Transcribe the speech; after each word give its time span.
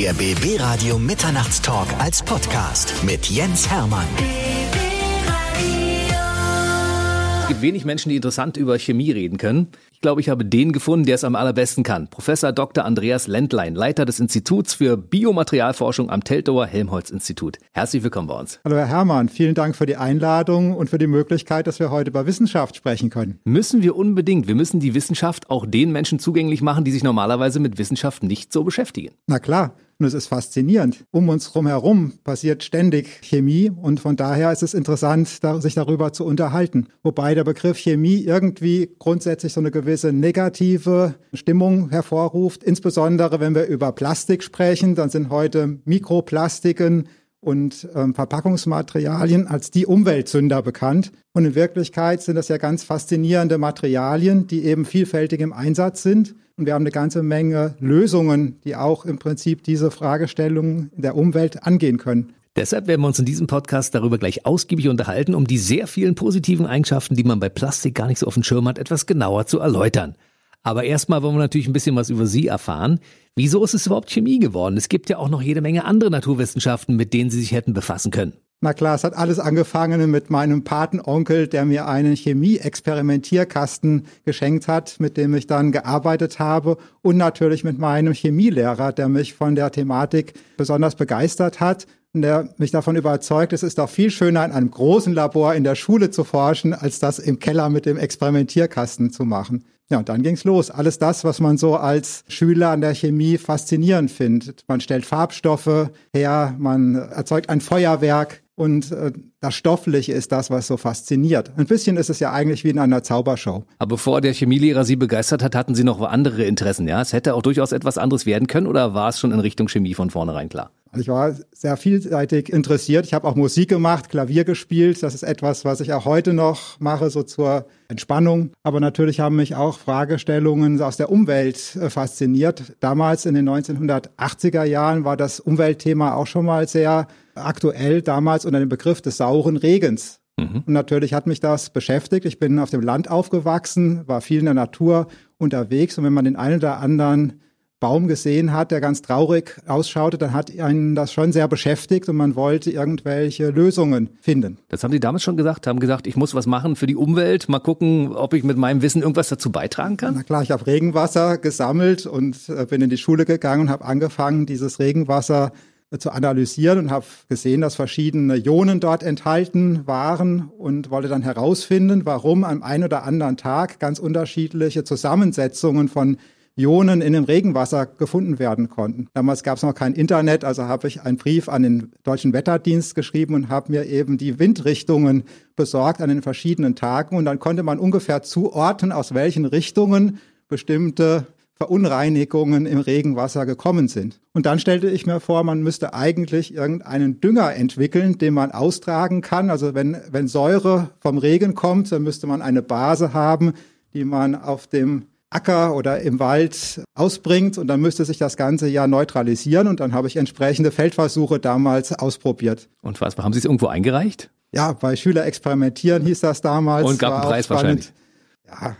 Der 0.00 0.12
BB 0.12 0.60
Radio 0.60 0.96
Mitternachtstalk 0.96 1.88
als 1.98 2.22
Podcast 2.22 2.94
mit 3.02 3.26
Jens 3.26 3.68
Hermann. 3.68 4.06
Es 7.40 7.48
gibt 7.48 7.62
wenig 7.62 7.84
Menschen, 7.84 8.10
die 8.10 8.14
interessant 8.14 8.56
über 8.56 8.78
Chemie 8.78 9.10
reden 9.10 9.38
können. 9.38 9.66
Ich 9.90 10.00
glaube, 10.00 10.20
ich 10.20 10.28
habe 10.28 10.44
den 10.44 10.70
gefunden, 10.70 11.04
der 11.04 11.16
es 11.16 11.24
am 11.24 11.34
allerbesten 11.34 11.82
kann. 11.82 12.06
Professor 12.06 12.52
Dr. 12.52 12.84
Andreas 12.84 13.26
Lendlein, 13.26 13.74
Leiter 13.74 14.04
des 14.04 14.20
Instituts 14.20 14.74
für 14.74 14.96
Biomaterialforschung 14.96 16.10
am 16.10 16.22
Teltower 16.22 16.66
Helmholtz 16.66 17.10
Institut. 17.10 17.58
Herzlich 17.72 18.04
willkommen 18.04 18.28
bei 18.28 18.38
uns. 18.38 18.60
Hallo 18.64 18.76
Herr 18.76 18.86
Hermann, 18.86 19.28
vielen 19.28 19.56
Dank 19.56 19.74
für 19.74 19.86
die 19.86 19.96
Einladung 19.96 20.76
und 20.76 20.90
für 20.90 20.98
die 20.98 21.08
Möglichkeit, 21.08 21.66
dass 21.66 21.80
wir 21.80 21.90
heute 21.90 22.10
über 22.10 22.24
Wissenschaft 22.24 22.76
sprechen 22.76 23.10
können. 23.10 23.40
Müssen 23.42 23.82
wir 23.82 23.96
unbedingt. 23.96 24.46
Wir 24.46 24.54
müssen 24.54 24.78
die 24.78 24.94
Wissenschaft 24.94 25.50
auch 25.50 25.66
den 25.66 25.90
Menschen 25.90 26.20
zugänglich 26.20 26.62
machen, 26.62 26.84
die 26.84 26.92
sich 26.92 27.02
normalerweise 27.02 27.58
mit 27.58 27.78
Wissenschaft 27.78 28.22
nicht 28.22 28.52
so 28.52 28.62
beschäftigen. 28.62 29.10
Na 29.26 29.40
klar. 29.40 29.74
Und 30.00 30.06
es 30.06 30.14
ist 30.14 30.28
faszinierend. 30.28 31.04
Um 31.10 31.28
uns 31.28 31.52
herum 31.52 32.12
passiert 32.22 32.62
ständig 32.62 33.20
Chemie 33.22 33.68
und 33.68 33.98
von 33.98 34.14
daher 34.14 34.52
ist 34.52 34.62
es 34.62 34.72
interessant, 34.72 35.28
sich 35.58 35.74
darüber 35.74 36.12
zu 36.12 36.24
unterhalten. 36.24 36.86
Wobei 37.02 37.34
der 37.34 37.42
Begriff 37.42 37.78
Chemie 37.78 38.22
irgendwie 38.22 38.94
grundsätzlich 39.00 39.52
so 39.52 39.58
eine 39.58 39.72
gewisse 39.72 40.12
negative 40.12 41.16
Stimmung 41.32 41.90
hervorruft. 41.90 42.62
Insbesondere 42.62 43.40
wenn 43.40 43.56
wir 43.56 43.66
über 43.66 43.90
Plastik 43.90 44.44
sprechen, 44.44 44.94
dann 44.94 45.10
sind 45.10 45.30
heute 45.30 45.80
Mikroplastiken 45.84 47.08
und 47.40 47.88
ähm, 47.96 48.14
Verpackungsmaterialien 48.14 49.48
als 49.48 49.72
die 49.72 49.86
Umweltsünder 49.86 50.62
bekannt. 50.62 51.10
Und 51.32 51.44
in 51.44 51.54
Wirklichkeit 51.56 52.22
sind 52.22 52.36
das 52.36 52.46
ja 52.46 52.56
ganz 52.58 52.84
faszinierende 52.84 53.58
Materialien, 53.58 54.46
die 54.46 54.64
eben 54.64 54.84
vielfältig 54.84 55.40
im 55.40 55.52
Einsatz 55.52 56.04
sind 56.04 56.36
und 56.58 56.66
wir 56.66 56.74
haben 56.74 56.82
eine 56.82 56.90
ganze 56.90 57.22
Menge 57.22 57.76
Lösungen, 57.78 58.60
die 58.64 58.76
auch 58.76 59.04
im 59.04 59.18
Prinzip 59.18 59.62
diese 59.62 59.90
Fragestellungen 59.90 60.90
der 60.96 61.16
Umwelt 61.16 61.62
angehen 61.62 61.98
können. 61.98 62.34
Deshalb 62.56 62.88
werden 62.88 63.02
wir 63.02 63.06
uns 63.06 63.20
in 63.20 63.24
diesem 63.24 63.46
Podcast 63.46 63.94
darüber 63.94 64.18
gleich 64.18 64.44
ausgiebig 64.44 64.88
unterhalten, 64.88 65.36
um 65.36 65.46
die 65.46 65.58
sehr 65.58 65.86
vielen 65.86 66.16
positiven 66.16 66.66
Eigenschaften, 66.66 67.14
die 67.14 67.22
man 67.22 67.38
bei 67.38 67.48
Plastik 67.48 67.94
gar 67.94 68.08
nicht 68.08 68.18
so 68.18 68.26
auf 68.26 68.34
dem 68.34 68.42
Schirm 68.42 68.66
hat, 68.66 68.78
etwas 68.78 69.06
genauer 69.06 69.46
zu 69.46 69.60
erläutern. 69.60 70.16
Aber 70.64 70.82
erstmal 70.82 71.22
wollen 71.22 71.36
wir 71.36 71.40
natürlich 71.40 71.68
ein 71.68 71.72
bisschen 71.72 71.94
was 71.94 72.10
über 72.10 72.26
Sie 72.26 72.48
erfahren. 72.48 72.98
Wieso 73.36 73.62
ist 73.62 73.74
es 73.74 73.86
überhaupt 73.86 74.10
Chemie 74.10 74.40
geworden? 74.40 74.76
Es 74.76 74.88
gibt 74.88 75.08
ja 75.08 75.18
auch 75.18 75.28
noch 75.28 75.40
jede 75.40 75.60
Menge 75.60 75.84
andere 75.84 76.10
Naturwissenschaften, 76.10 76.96
mit 76.96 77.14
denen 77.14 77.30
Sie 77.30 77.38
sich 77.38 77.52
hätten 77.52 77.74
befassen 77.74 78.10
können. 78.10 78.32
Na 78.60 78.72
klar, 78.72 78.96
es 78.96 79.04
hat 79.04 79.16
alles 79.16 79.38
angefangen 79.38 80.10
mit 80.10 80.30
meinem 80.30 80.64
Patenonkel, 80.64 81.46
der 81.46 81.64
mir 81.64 81.86
einen 81.86 82.16
Chemie-Experimentierkasten 82.16 84.06
geschenkt 84.24 84.66
hat, 84.66 84.96
mit 84.98 85.16
dem 85.16 85.32
ich 85.34 85.46
dann 85.46 85.70
gearbeitet 85.70 86.40
habe 86.40 86.76
und 87.00 87.16
natürlich 87.16 87.62
mit 87.62 87.78
meinem 87.78 88.12
Chemielehrer, 88.12 88.90
der 88.92 89.08
mich 89.08 89.34
von 89.34 89.54
der 89.54 89.70
Thematik 89.70 90.32
besonders 90.56 90.96
begeistert 90.96 91.60
hat 91.60 91.86
und 92.12 92.22
der 92.22 92.52
mich 92.56 92.72
davon 92.72 92.96
überzeugt, 92.96 93.52
es 93.52 93.62
ist 93.62 93.78
doch 93.78 93.88
viel 93.88 94.10
schöner 94.10 94.44
in 94.44 94.50
einem 94.50 94.72
großen 94.72 95.14
Labor 95.14 95.54
in 95.54 95.62
der 95.62 95.76
Schule 95.76 96.10
zu 96.10 96.24
forschen, 96.24 96.74
als 96.74 96.98
das 96.98 97.20
im 97.20 97.38
Keller 97.38 97.70
mit 97.70 97.86
dem 97.86 97.96
Experimentierkasten 97.96 99.12
zu 99.12 99.24
machen. 99.24 99.66
Ja, 99.88 99.98
und 99.98 100.08
dann 100.08 100.22
ging's 100.22 100.42
los. 100.42 100.72
Alles 100.72 100.98
das, 100.98 101.22
was 101.22 101.38
man 101.38 101.58
so 101.58 101.76
als 101.76 102.24
Schüler 102.26 102.70
an 102.70 102.80
der 102.80 102.94
Chemie 102.94 103.38
faszinierend 103.38 104.10
findet. 104.10 104.64
Man 104.66 104.80
stellt 104.80 105.06
Farbstoffe 105.06 105.90
her, 106.12 106.56
man 106.58 106.96
erzeugt 106.96 107.48
ein 107.50 107.60
Feuerwerk, 107.60 108.42
und 108.58 108.90
äh, 108.90 109.12
das 109.40 109.54
Stoffliche 109.54 110.12
ist 110.12 110.32
das, 110.32 110.50
was 110.50 110.66
so 110.66 110.76
fasziniert. 110.76 111.52
Ein 111.56 111.66
bisschen 111.66 111.96
ist 111.96 112.10
es 112.10 112.18
ja 112.18 112.32
eigentlich 112.32 112.64
wie 112.64 112.70
in 112.70 112.78
einer 112.78 113.04
Zaubershow. 113.04 113.64
Aber 113.78 113.88
bevor 113.90 114.20
der 114.20 114.34
Chemielehrer 114.34 114.84
Sie 114.84 114.96
begeistert 114.96 115.44
hat, 115.44 115.54
hatten 115.54 115.76
Sie 115.76 115.84
noch 115.84 116.00
andere 116.00 116.44
Interessen, 116.44 116.88
ja? 116.88 117.00
Es 117.00 117.12
hätte 117.12 117.34
auch 117.34 117.42
durchaus 117.42 117.70
etwas 117.70 117.98
anderes 117.98 118.26
werden 118.26 118.48
können 118.48 118.66
oder 118.66 118.94
war 118.94 119.10
es 119.10 119.20
schon 119.20 119.30
in 119.30 119.38
Richtung 119.38 119.68
Chemie 119.68 119.94
von 119.94 120.10
vornherein 120.10 120.48
klar? 120.48 120.72
Also 120.90 121.02
ich 121.02 121.08
war 121.08 121.34
sehr 121.52 121.76
vielseitig 121.76 122.52
interessiert. 122.52 123.04
Ich 123.06 123.14
habe 123.14 123.26
auch 123.26 123.34
Musik 123.34 123.68
gemacht, 123.68 124.08
Klavier 124.08 124.44
gespielt. 124.44 125.02
Das 125.02 125.14
ist 125.14 125.22
etwas, 125.22 125.64
was 125.64 125.80
ich 125.80 125.92
auch 125.92 126.04
heute 126.04 126.32
noch 126.32 126.80
mache, 126.80 127.10
so 127.10 127.22
zur 127.22 127.66
Entspannung. 127.88 128.52
Aber 128.62 128.80
natürlich 128.80 129.20
haben 129.20 129.36
mich 129.36 129.54
auch 129.54 129.78
Fragestellungen 129.78 130.80
aus 130.80 130.96
der 130.96 131.10
Umwelt 131.10 131.76
äh, 131.76 131.90
fasziniert. 131.90 132.76
Damals 132.80 133.26
in 133.26 133.34
den 133.34 133.48
1980er 133.48 134.64
Jahren 134.64 135.04
war 135.04 135.16
das 135.16 135.40
Umweltthema 135.40 136.14
auch 136.14 136.26
schon 136.26 136.46
mal 136.46 136.66
sehr 136.68 137.06
aktuell 137.34 138.02
damals 138.02 138.44
unter 138.44 138.58
dem 138.58 138.68
Begriff 138.68 139.02
des 139.02 139.18
sauren 139.18 139.56
Regens. 139.56 140.20
Mhm. 140.38 140.62
Und 140.66 140.72
natürlich 140.72 141.14
hat 141.14 141.26
mich 141.26 141.40
das 141.40 141.70
beschäftigt. 141.70 142.24
Ich 142.24 142.38
bin 142.38 142.58
auf 142.58 142.70
dem 142.70 142.80
Land 142.80 143.10
aufgewachsen, 143.10 144.06
war 144.06 144.20
viel 144.20 144.38
in 144.38 144.46
der 144.46 144.54
Natur 144.54 145.08
unterwegs 145.36 145.98
und 145.98 146.04
wenn 146.04 146.12
man 146.12 146.24
den 146.24 146.36
einen 146.36 146.58
oder 146.58 146.78
anderen 146.78 147.40
Baum 147.80 148.08
gesehen 148.08 148.52
hat, 148.52 148.72
der 148.72 148.80
ganz 148.80 149.02
traurig 149.02 149.56
ausschaute, 149.66 150.18
dann 150.18 150.32
hat 150.32 150.50
einen 150.58 150.96
das 150.96 151.12
schon 151.12 151.32
sehr 151.32 151.46
beschäftigt 151.46 152.08
und 152.08 152.16
man 152.16 152.34
wollte 152.34 152.70
irgendwelche 152.70 153.50
Lösungen 153.50 154.10
finden. 154.20 154.58
Das 154.68 154.82
haben 154.82 154.90
Sie 154.90 154.98
damals 154.98 155.22
schon 155.22 155.36
gesagt, 155.36 155.66
haben 155.68 155.78
gesagt, 155.78 156.08
ich 156.08 156.16
muss 156.16 156.34
was 156.34 156.46
machen 156.46 156.74
für 156.74 156.86
die 156.86 156.96
Umwelt, 156.96 157.48
mal 157.48 157.60
gucken, 157.60 158.12
ob 158.12 158.34
ich 158.34 158.42
mit 158.42 158.56
meinem 158.56 158.82
Wissen 158.82 159.02
irgendwas 159.02 159.28
dazu 159.28 159.52
beitragen 159.52 159.96
kann? 159.96 160.14
Na 160.16 160.24
klar, 160.24 160.42
ich 160.42 160.50
habe 160.50 160.66
Regenwasser 160.66 161.38
gesammelt 161.38 162.04
und 162.06 162.48
äh, 162.48 162.66
bin 162.66 162.82
in 162.82 162.90
die 162.90 162.98
Schule 162.98 163.24
gegangen 163.24 163.62
und 163.62 163.70
habe 163.70 163.84
angefangen, 163.84 164.46
dieses 164.46 164.80
Regenwasser 164.80 165.52
zu 165.98 166.10
analysieren 166.10 166.78
und 166.80 166.90
habe 166.90 167.06
gesehen, 167.28 167.62
dass 167.62 167.76
verschiedene 167.76 168.34
Ionen 168.36 168.78
dort 168.80 169.02
enthalten 169.02 169.86
waren 169.86 170.50
und 170.58 170.90
wollte 170.90 171.08
dann 171.08 171.22
herausfinden, 171.22 172.04
warum 172.04 172.44
am 172.44 172.62
einen 172.62 172.84
oder 172.84 173.04
anderen 173.04 173.38
Tag 173.38 173.78
ganz 173.78 173.98
unterschiedliche 173.98 174.84
Zusammensetzungen 174.84 175.88
von 175.88 176.18
Ionen 176.58 177.00
in 177.00 177.12
dem 177.12 177.24
Regenwasser 177.24 177.86
gefunden 177.86 178.38
werden 178.38 178.68
konnten. 178.68 179.06
Damals 179.14 179.42
gab 179.42 179.58
es 179.58 179.62
noch 179.62 179.74
kein 179.74 179.94
Internet, 179.94 180.44
also 180.44 180.64
habe 180.64 180.88
ich 180.88 181.02
einen 181.02 181.16
Brief 181.16 181.48
an 181.48 181.62
den 181.62 181.92
deutschen 182.02 182.32
Wetterdienst 182.32 182.94
geschrieben 182.94 183.34
und 183.34 183.48
habe 183.48 183.70
mir 183.70 183.86
eben 183.86 184.18
die 184.18 184.38
Windrichtungen 184.38 185.22
besorgt 185.54 186.00
an 186.00 186.08
den 186.08 186.22
verschiedenen 186.22 186.74
Tagen 186.74 187.16
und 187.16 187.24
dann 187.24 187.38
konnte 187.38 187.62
man 187.62 187.78
ungefähr 187.78 188.22
zuordnen, 188.22 188.90
aus 188.90 189.14
welchen 189.14 189.44
Richtungen 189.44 190.18
bestimmte 190.48 191.26
Verunreinigungen 191.58 192.66
im 192.66 192.78
Regenwasser 192.78 193.44
gekommen 193.44 193.88
sind. 193.88 194.20
Und 194.32 194.46
dann 194.46 194.60
stellte 194.60 194.88
ich 194.88 195.06
mir 195.06 195.18
vor, 195.18 195.42
man 195.42 195.62
müsste 195.62 195.92
eigentlich 195.92 196.54
irgendeinen 196.54 197.20
Dünger 197.20 197.54
entwickeln, 197.54 198.18
den 198.18 198.34
man 198.34 198.52
austragen 198.52 199.22
kann. 199.22 199.50
Also 199.50 199.74
wenn, 199.74 199.96
wenn 200.10 200.28
Säure 200.28 200.90
vom 201.00 201.18
Regen 201.18 201.54
kommt, 201.54 201.90
dann 201.90 202.02
müsste 202.02 202.28
man 202.28 202.42
eine 202.42 202.62
Base 202.62 203.12
haben, 203.12 203.54
die 203.92 204.04
man 204.04 204.36
auf 204.36 204.68
dem 204.68 205.06
Acker 205.30 205.74
oder 205.74 206.00
im 206.00 206.18
Wald 206.20 206.82
ausbringt 206.94 207.58
und 207.58 207.66
dann 207.66 207.80
müsste 207.80 208.04
sich 208.04 208.18
das 208.18 208.36
Ganze 208.36 208.68
ja 208.68 208.86
neutralisieren 208.86 209.68
und 209.68 209.80
dann 209.80 209.92
habe 209.92 210.08
ich 210.08 210.16
entsprechende 210.16 210.70
Feldversuche 210.70 211.38
damals 211.38 211.92
ausprobiert. 211.92 212.68
Und 212.82 213.00
was, 213.00 213.16
haben 213.16 213.32
Sie 213.32 213.38
es 213.38 213.44
irgendwo 213.44 213.66
eingereicht? 213.66 214.30
Ja, 214.52 214.72
bei 214.72 214.96
Schüler 214.96 215.26
experimentieren 215.26 216.06
hieß 216.06 216.20
das 216.20 216.40
damals. 216.40 216.86
Und 216.86 216.98
gab 216.98 217.12
einen 217.12 217.22
Preis 217.22 217.50
wahrscheinlich. 217.50 217.92
Ja, 218.46 218.76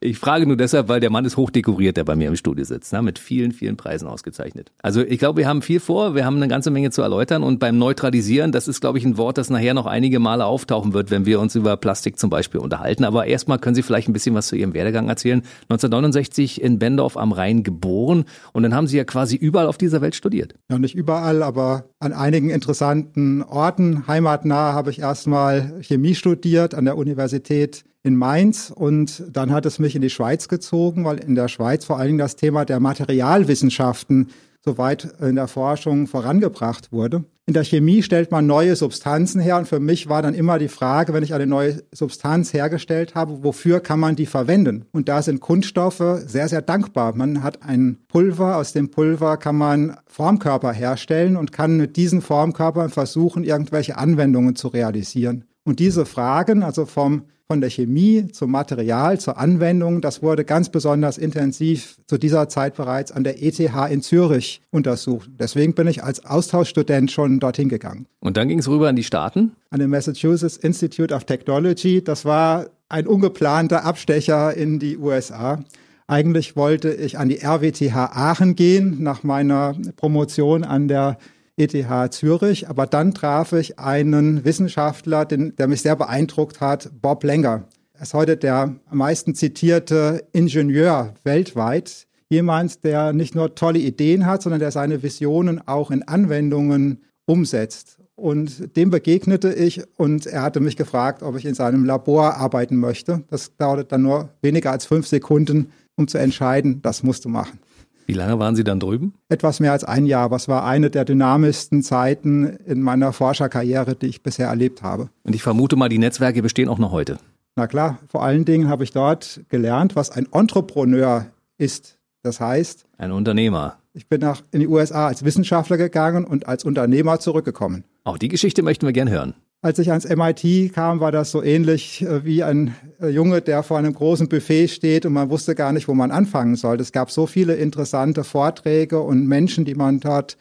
ich 0.00 0.18
frage 0.18 0.46
nur 0.46 0.56
deshalb, 0.56 0.88
weil 0.88 1.00
der 1.00 1.10
Mann 1.10 1.24
ist 1.24 1.36
hochdekoriert, 1.36 1.96
der 1.96 2.04
bei 2.04 2.14
mir 2.14 2.28
im 2.28 2.36
Studio 2.36 2.64
sitzt, 2.64 2.92
ne, 2.92 3.02
mit 3.02 3.18
vielen, 3.18 3.52
vielen 3.52 3.76
Preisen 3.76 4.06
ausgezeichnet. 4.08 4.70
Also 4.82 5.02
ich 5.02 5.18
glaube, 5.18 5.38
wir 5.38 5.48
haben 5.48 5.62
viel 5.62 5.80
vor, 5.80 6.14
wir 6.14 6.24
haben 6.24 6.36
eine 6.36 6.48
ganze 6.48 6.70
Menge 6.70 6.90
zu 6.90 7.02
erläutern 7.02 7.42
und 7.42 7.58
beim 7.58 7.78
Neutralisieren, 7.78 8.52
das 8.52 8.68
ist, 8.68 8.80
glaube 8.80 8.98
ich, 8.98 9.04
ein 9.04 9.16
Wort, 9.16 9.38
das 9.38 9.50
nachher 9.50 9.74
noch 9.74 9.86
einige 9.86 10.20
Male 10.20 10.44
auftauchen 10.44 10.92
wird, 10.92 11.10
wenn 11.10 11.26
wir 11.26 11.40
uns 11.40 11.54
über 11.54 11.76
Plastik 11.76 12.18
zum 12.18 12.30
Beispiel 12.30 12.60
unterhalten. 12.60 13.04
Aber 13.04 13.26
erstmal 13.26 13.58
können 13.58 13.74
Sie 13.74 13.82
vielleicht 13.82 14.08
ein 14.08 14.12
bisschen 14.12 14.34
was 14.34 14.48
zu 14.48 14.56
Ihrem 14.56 14.74
Werdegang 14.74 15.08
erzählen. 15.08 15.42
1969 15.68 16.62
in 16.62 16.78
Bendorf 16.78 17.16
am 17.16 17.32
Rhein 17.32 17.62
geboren 17.62 18.24
und 18.52 18.62
dann 18.62 18.74
haben 18.74 18.86
Sie 18.86 18.96
ja 18.96 19.04
quasi 19.04 19.36
überall 19.36 19.66
auf 19.66 19.78
dieser 19.78 20.00
Welt 20.00 20.14
studiert. 20.14 20.54
Ja, 20.70 20.78
nicht 20.78 20.94
überall, 20.94 21.42
aber 21.42 21.90
an 21.98 22.12
einigen 22.12 22.50
interessanten 22.50 23.42
Orten. 23.42 24.06
Heimatnah 24.06 24.72
habe 24.72 24.90
ich 24.90 25.00
erstmal 25.00 25.80
Chemie 25.82 26.14
studiert 26.14 26.74
an 26.74 26.84
der 26.84 26.96
Universität 26.96 27.84
in 28.02 28.16
Mainz 28.16 28.72
und 28.74 29.24
dann 29.30 29.52
hat 29.52 29.66
es 29.66 29.78
mich 29.78 29.94
in 29.94 30.02
die 30.02 30.10
Schweiz 30.10 30.48
gezogen, 30.48 31.04
weil 31.04 31.18
in 31.18 31.34
der 31.34 31.48
Schweiz 31.48 31.84
vor 31.84 31.98
allen 31.98 32.08
Dingen 32.08 32.18
das 32.18 32.36
Thema 32.36 32.64
der 32.64 32.80
Materialwissenschaften 32.80 34.28
soweit 34.64 35.08
in 35.20 35.36
der 35.36 35.48
Forschung 35.48 36.06
vorangebracht 36.06 36.92
wurde. 36.92 37.24
In 37.46 37.54
der 37.54 37.64
Chemie 37.64 38.02
stellt 38.02 38.30
man 38.30 38.46
neue 38.46 38.76
Substanzen 38.76 39.40
her 39.40 39.56
und 39.56 39.66
für 39.66 39.80
mich 39.80 40.10
war 40.10 40.20
dann 40.20 40.34
immer 40.34 40.58
die 40.58 40.68
Frage, 40.68 41.14
wenn 41.14 41.22
ich 41.22 41.32
eine 41.32 41.46
neue 41.46 41.82
Substanz 41.92 42.52
hergestellt 42.52 43.14
habe, 43.14 43.42
wofür 43.42 43.80
kann 43.80 43.98
man 43.98 44.16
die 44.16 44.26
verwenden? 44.26 44.84
Und 44.92 45.08
da 45.08 45.22
sind 45.22 45.40
Kunststoffe 45.40 46.20
sehr, 46.26 46.48
sehr 46.48 46.60
dankbar. 46.60 47.16
Man 47.16 47.42
hat 47.42 47.62
ein 47.62 47.96
Pulver, 48.08 48.58
aus 48.58 48.74
dem 48.74 48.90
Pulver 48.90 49.38
kann 49.38 49.56
man 49.56 49.96
Formkörper 50.06 50.72
herstellen 50.72 51.38
und 51.38 51.52
kann 51.52 51.78
mit 51.78 51.96
diesen 51.96 52.20
Formkörpern 52.20 52.90
versuchen, 52.90 53.44
irgendwelche 53.44 53.96
Anwendungen 53.96 54.54
zu 54.54 54.68
realisieren. 54.68 55.44
Und 55.68 55.80
diese 55.80 56.06
Fragen, 56.06 56.62
also 56.62 56.86
vom 56.86 57.24
von 57.46 57.60
der 57.62 57.68
Chemie 57.70 58.28
zum 58.30 58.50
Material, 58.50 59.18
zur 59.18 59.38
Anwendung. 59.38 60.02
Das 60.02 60.22
wurde 60.22 60.44
ganz 60.44 60.68
besonders 60.68 61.16
intensiv 61.16 61.96
zu 62.06 62.18
dieser 62.18 62.48
Zeit 62.50 62.74
bereits 62.74 63.10
an 63.10 63.24
der 63.24 63.42
ETH 63.42 63.58
in 63.90 64.02
Zürich 64.02 64.60
untersucht. 64.70 65.30
Deswegen 65.38 65.74
bin 65.74 65.86
ich 65.86 66.04
als 66.04 66.24
Austauschstudent 66.26 67.10
schon 67.10 67.40
dorthin 67.40 67.70
gegangen. 67.70 68.06
Und 68.20 68.36
dann 68.36 68.48
ging 68.48 68.58
es 68.58 68.68
rüber 68.68 68.88
an 68.88 68.96
die 68.96 69.04
Staaten? 69.04 69.52
An 69.70 69.80
den 69.80 69.88
Massachusetts 69.88 70.58
Institute 70.58 71.14
of 71.14 71.24
Technology. 71.24 72.04
Das 72.04 72.26
war 72.26 72.66
ein 72.90 73.06
ungeplanter 73.06 73.84
Abstecher 73.84 74.54
in 74.54 74.78
die 74.78 74.98
USA. 74.98 75.64
Eigentlich 76.06 76.54
wollte 76.54 76.92
ich 76.92 77.18
an 77.18 77.28
die 77.28 77.40
RWTH 77.42 77.94
Aachen 77.94 78.56
gehen 78.56 79.02
nach 79.02 79.22
meiner 79.22 79.74
Promotion 79.96 80.64
an 80.64 80.88
der 80.88 81.18
ETH 81.58 82.12
Zürich, 82.14 82.68
aber 82.68 82.86
dann 82.86 83.14
traf 83.14 83.52
ich 83.52 83.78
einen 83.78 84.44
Wissenschaftler, 84.44 85.24
den, 85.24 85.56
der 85.56 85.66
mich 85.66 85.82
sehr 85.82 85.96
beeindruckt 85.96 86.60
hat, 86.60 86.90
Bob 87.02 87.24
Lenger. 87.24 87.64
Er 87.94 88.02
ist 88.02 88.14
heute 88.14 88.36
der 88.36 88.76
am 88.86 88.98
meisten 88.98 89.34
zitierte 89.34 90.24
Ingenieur 90.32 91.14
weltweit. 91.24 92.06
Jemand, 92.30 92.84
der 92.84 93.12
nicht 93.12 93.34
nur 93.34 93.54
tolle 93.54 93.80
Ideen 93.80 94.24
hat, 94.26 94.42
sondern 94.42 94.60
der 94.60 94.70
seine 94.70 95.02
Visionen 95.02 95.66
auch 95.66 95.90
in 95.90 96.02
Anwendungen 96.04 97.02
umsetzt. 97.26 97.98
Und 98.14 98.76
dem 98.76 98.90
begegnete 98.90 99.52
ich 99.52 99.82
und 99.96 100.26
er 100.26 100.42
hatte 100.42 100.60
mich 100.60 100.76
gefragt, 100.76 101.22
ob 101.22 101.36
ich 101.36 101.44
in 101.44 101.54
seinem 101.54 101.84
Labor 101.84 102.34
arbeiten 102.34 102.76
möchte. 102.76 103.24
Das 103.30 103.56
dauerte 103.56 103.84
dann 103.84 104.02
nur 104.02 104.28
weniger 104.42 104.70
als 104.72 104.86
fünf 104.86 105.06
Sekunden, 105.06 105.72
um 105.96 106.08
zu 106.08 106.18
entscheiden, 106.18 106.82
das 106.82 107.02
musst 107.02 107.24
du 107.24 107.28
machen. 107.28 107.58
Wie 108.08 108.14
lange 108.14 108.38
waren 108.38 108.56
Sie 108.56 108.64
dann 108.64 108.80
drüben? 108.80 109.12
Etwas 109.28 109.60
mehr 109.60 109.72
als 109.72 109.84
ein 109.84 110.06
Jahr. 110.06 110.30
Was 110.30 110.48
war 110.48 110.64
eine 110.64 110.88
der 110.88 111.04
dynamischsten 111.04 111.82
Zeiten 111.82 112.46
in 112.64 112.80
meiner 112.80 113.12
Forscherkarriere, 113.12 113.94
die 113.96 114.06
ich 114.06 114.22
bisher 114.22 114.48
erlebt 114.48 114.82
habe. 114.82 115.10
Und 115.24 115.34
ich 115.34 115.42
vermute 115.42 115.76
mal, 115.76 115.90
die 115.90 115.98
Netzwerke 115.98 116.40
bestehen 116.40 116.70
auch 116.70 116.78
noch 116.78 116.90
heute. 116.90 117.18
Na 117.54 117.66
klar, 117.66 117.98
vor 118.08 118.22
allen 118.22 118.46
Dingen 118.46 118.68
habe 118.70 118.82
ich 118.82 118.92
dort 118.92 119.42
gelernt, 119.50 119.94
was 119.94 120.10
ein 120.10 120.26
Entrepreneur 120.32 121.26
ist. 121.58 121.98
Das 122.22 122.40
heißt, 122.40 122.86
ein 122.96 123.12
Unternehmer. 123.12 123.76
Ich 123.92 124.08
bin 124.08 124.22
nach 124.22 124.40
in 124.52 124.60
die 124.60 124.68
USA 124.68 125.08
als 125.08 125.22
Wissenschaftler 125.22 125.76
gegangen 125.76 126.24
und 126.24 126.48
als 126.48 126.64
Unternehmer 126.64 127.20
zurückgekommen. 127.20 127.84
Auch 128.04 128.16
die 128.16 128.28
Geschichte 128.28 128.62
möchten 128.62 128.86
wir 128.86 128.94
gern 128.94 129.10
hören. 129.10 129.34
Als 129.60 129.80
ich 129.80 129.90
ans 129.90 130.08
MIT 130.08 130.72
kam, 130.72 131.00
war 131.00 131.10
das 131.10 131.32
so 131.32 131.42
ähnlich 131.42 132.02
äh, 132.02 132.24
wie 132.24 132.44
ein 132.44 132.76
äh, 133.00 133.08
Junge, 133.08 133.42
der 133.42 133.64
vor 133.64 133.76
einem 133.76 133.92
großen 133.92 134.28
Buffet 134.28 134.68
steht 134.68 135.04
und 135.04 135.12
man 135.12 135.30
wusste 135.30 135.56
gar 135.56 135.72
nicht, 135.72 135.88
wo 135.88 135.94
man 135.94 136.12
anfangen 136.12 136.54
sollte. 136.54 136.82
Es 136.82 136.92
gab 136.92 137.10
so 137.10 137.26
viele 137.26 137.56
interessante 137.56 138.22
Vorträge 138.22 139.00
und 139.00 139.26
Menschen, 139.26 139.64
die 139.64 139.74
man 139.74 139.98
dort 139.98 140.36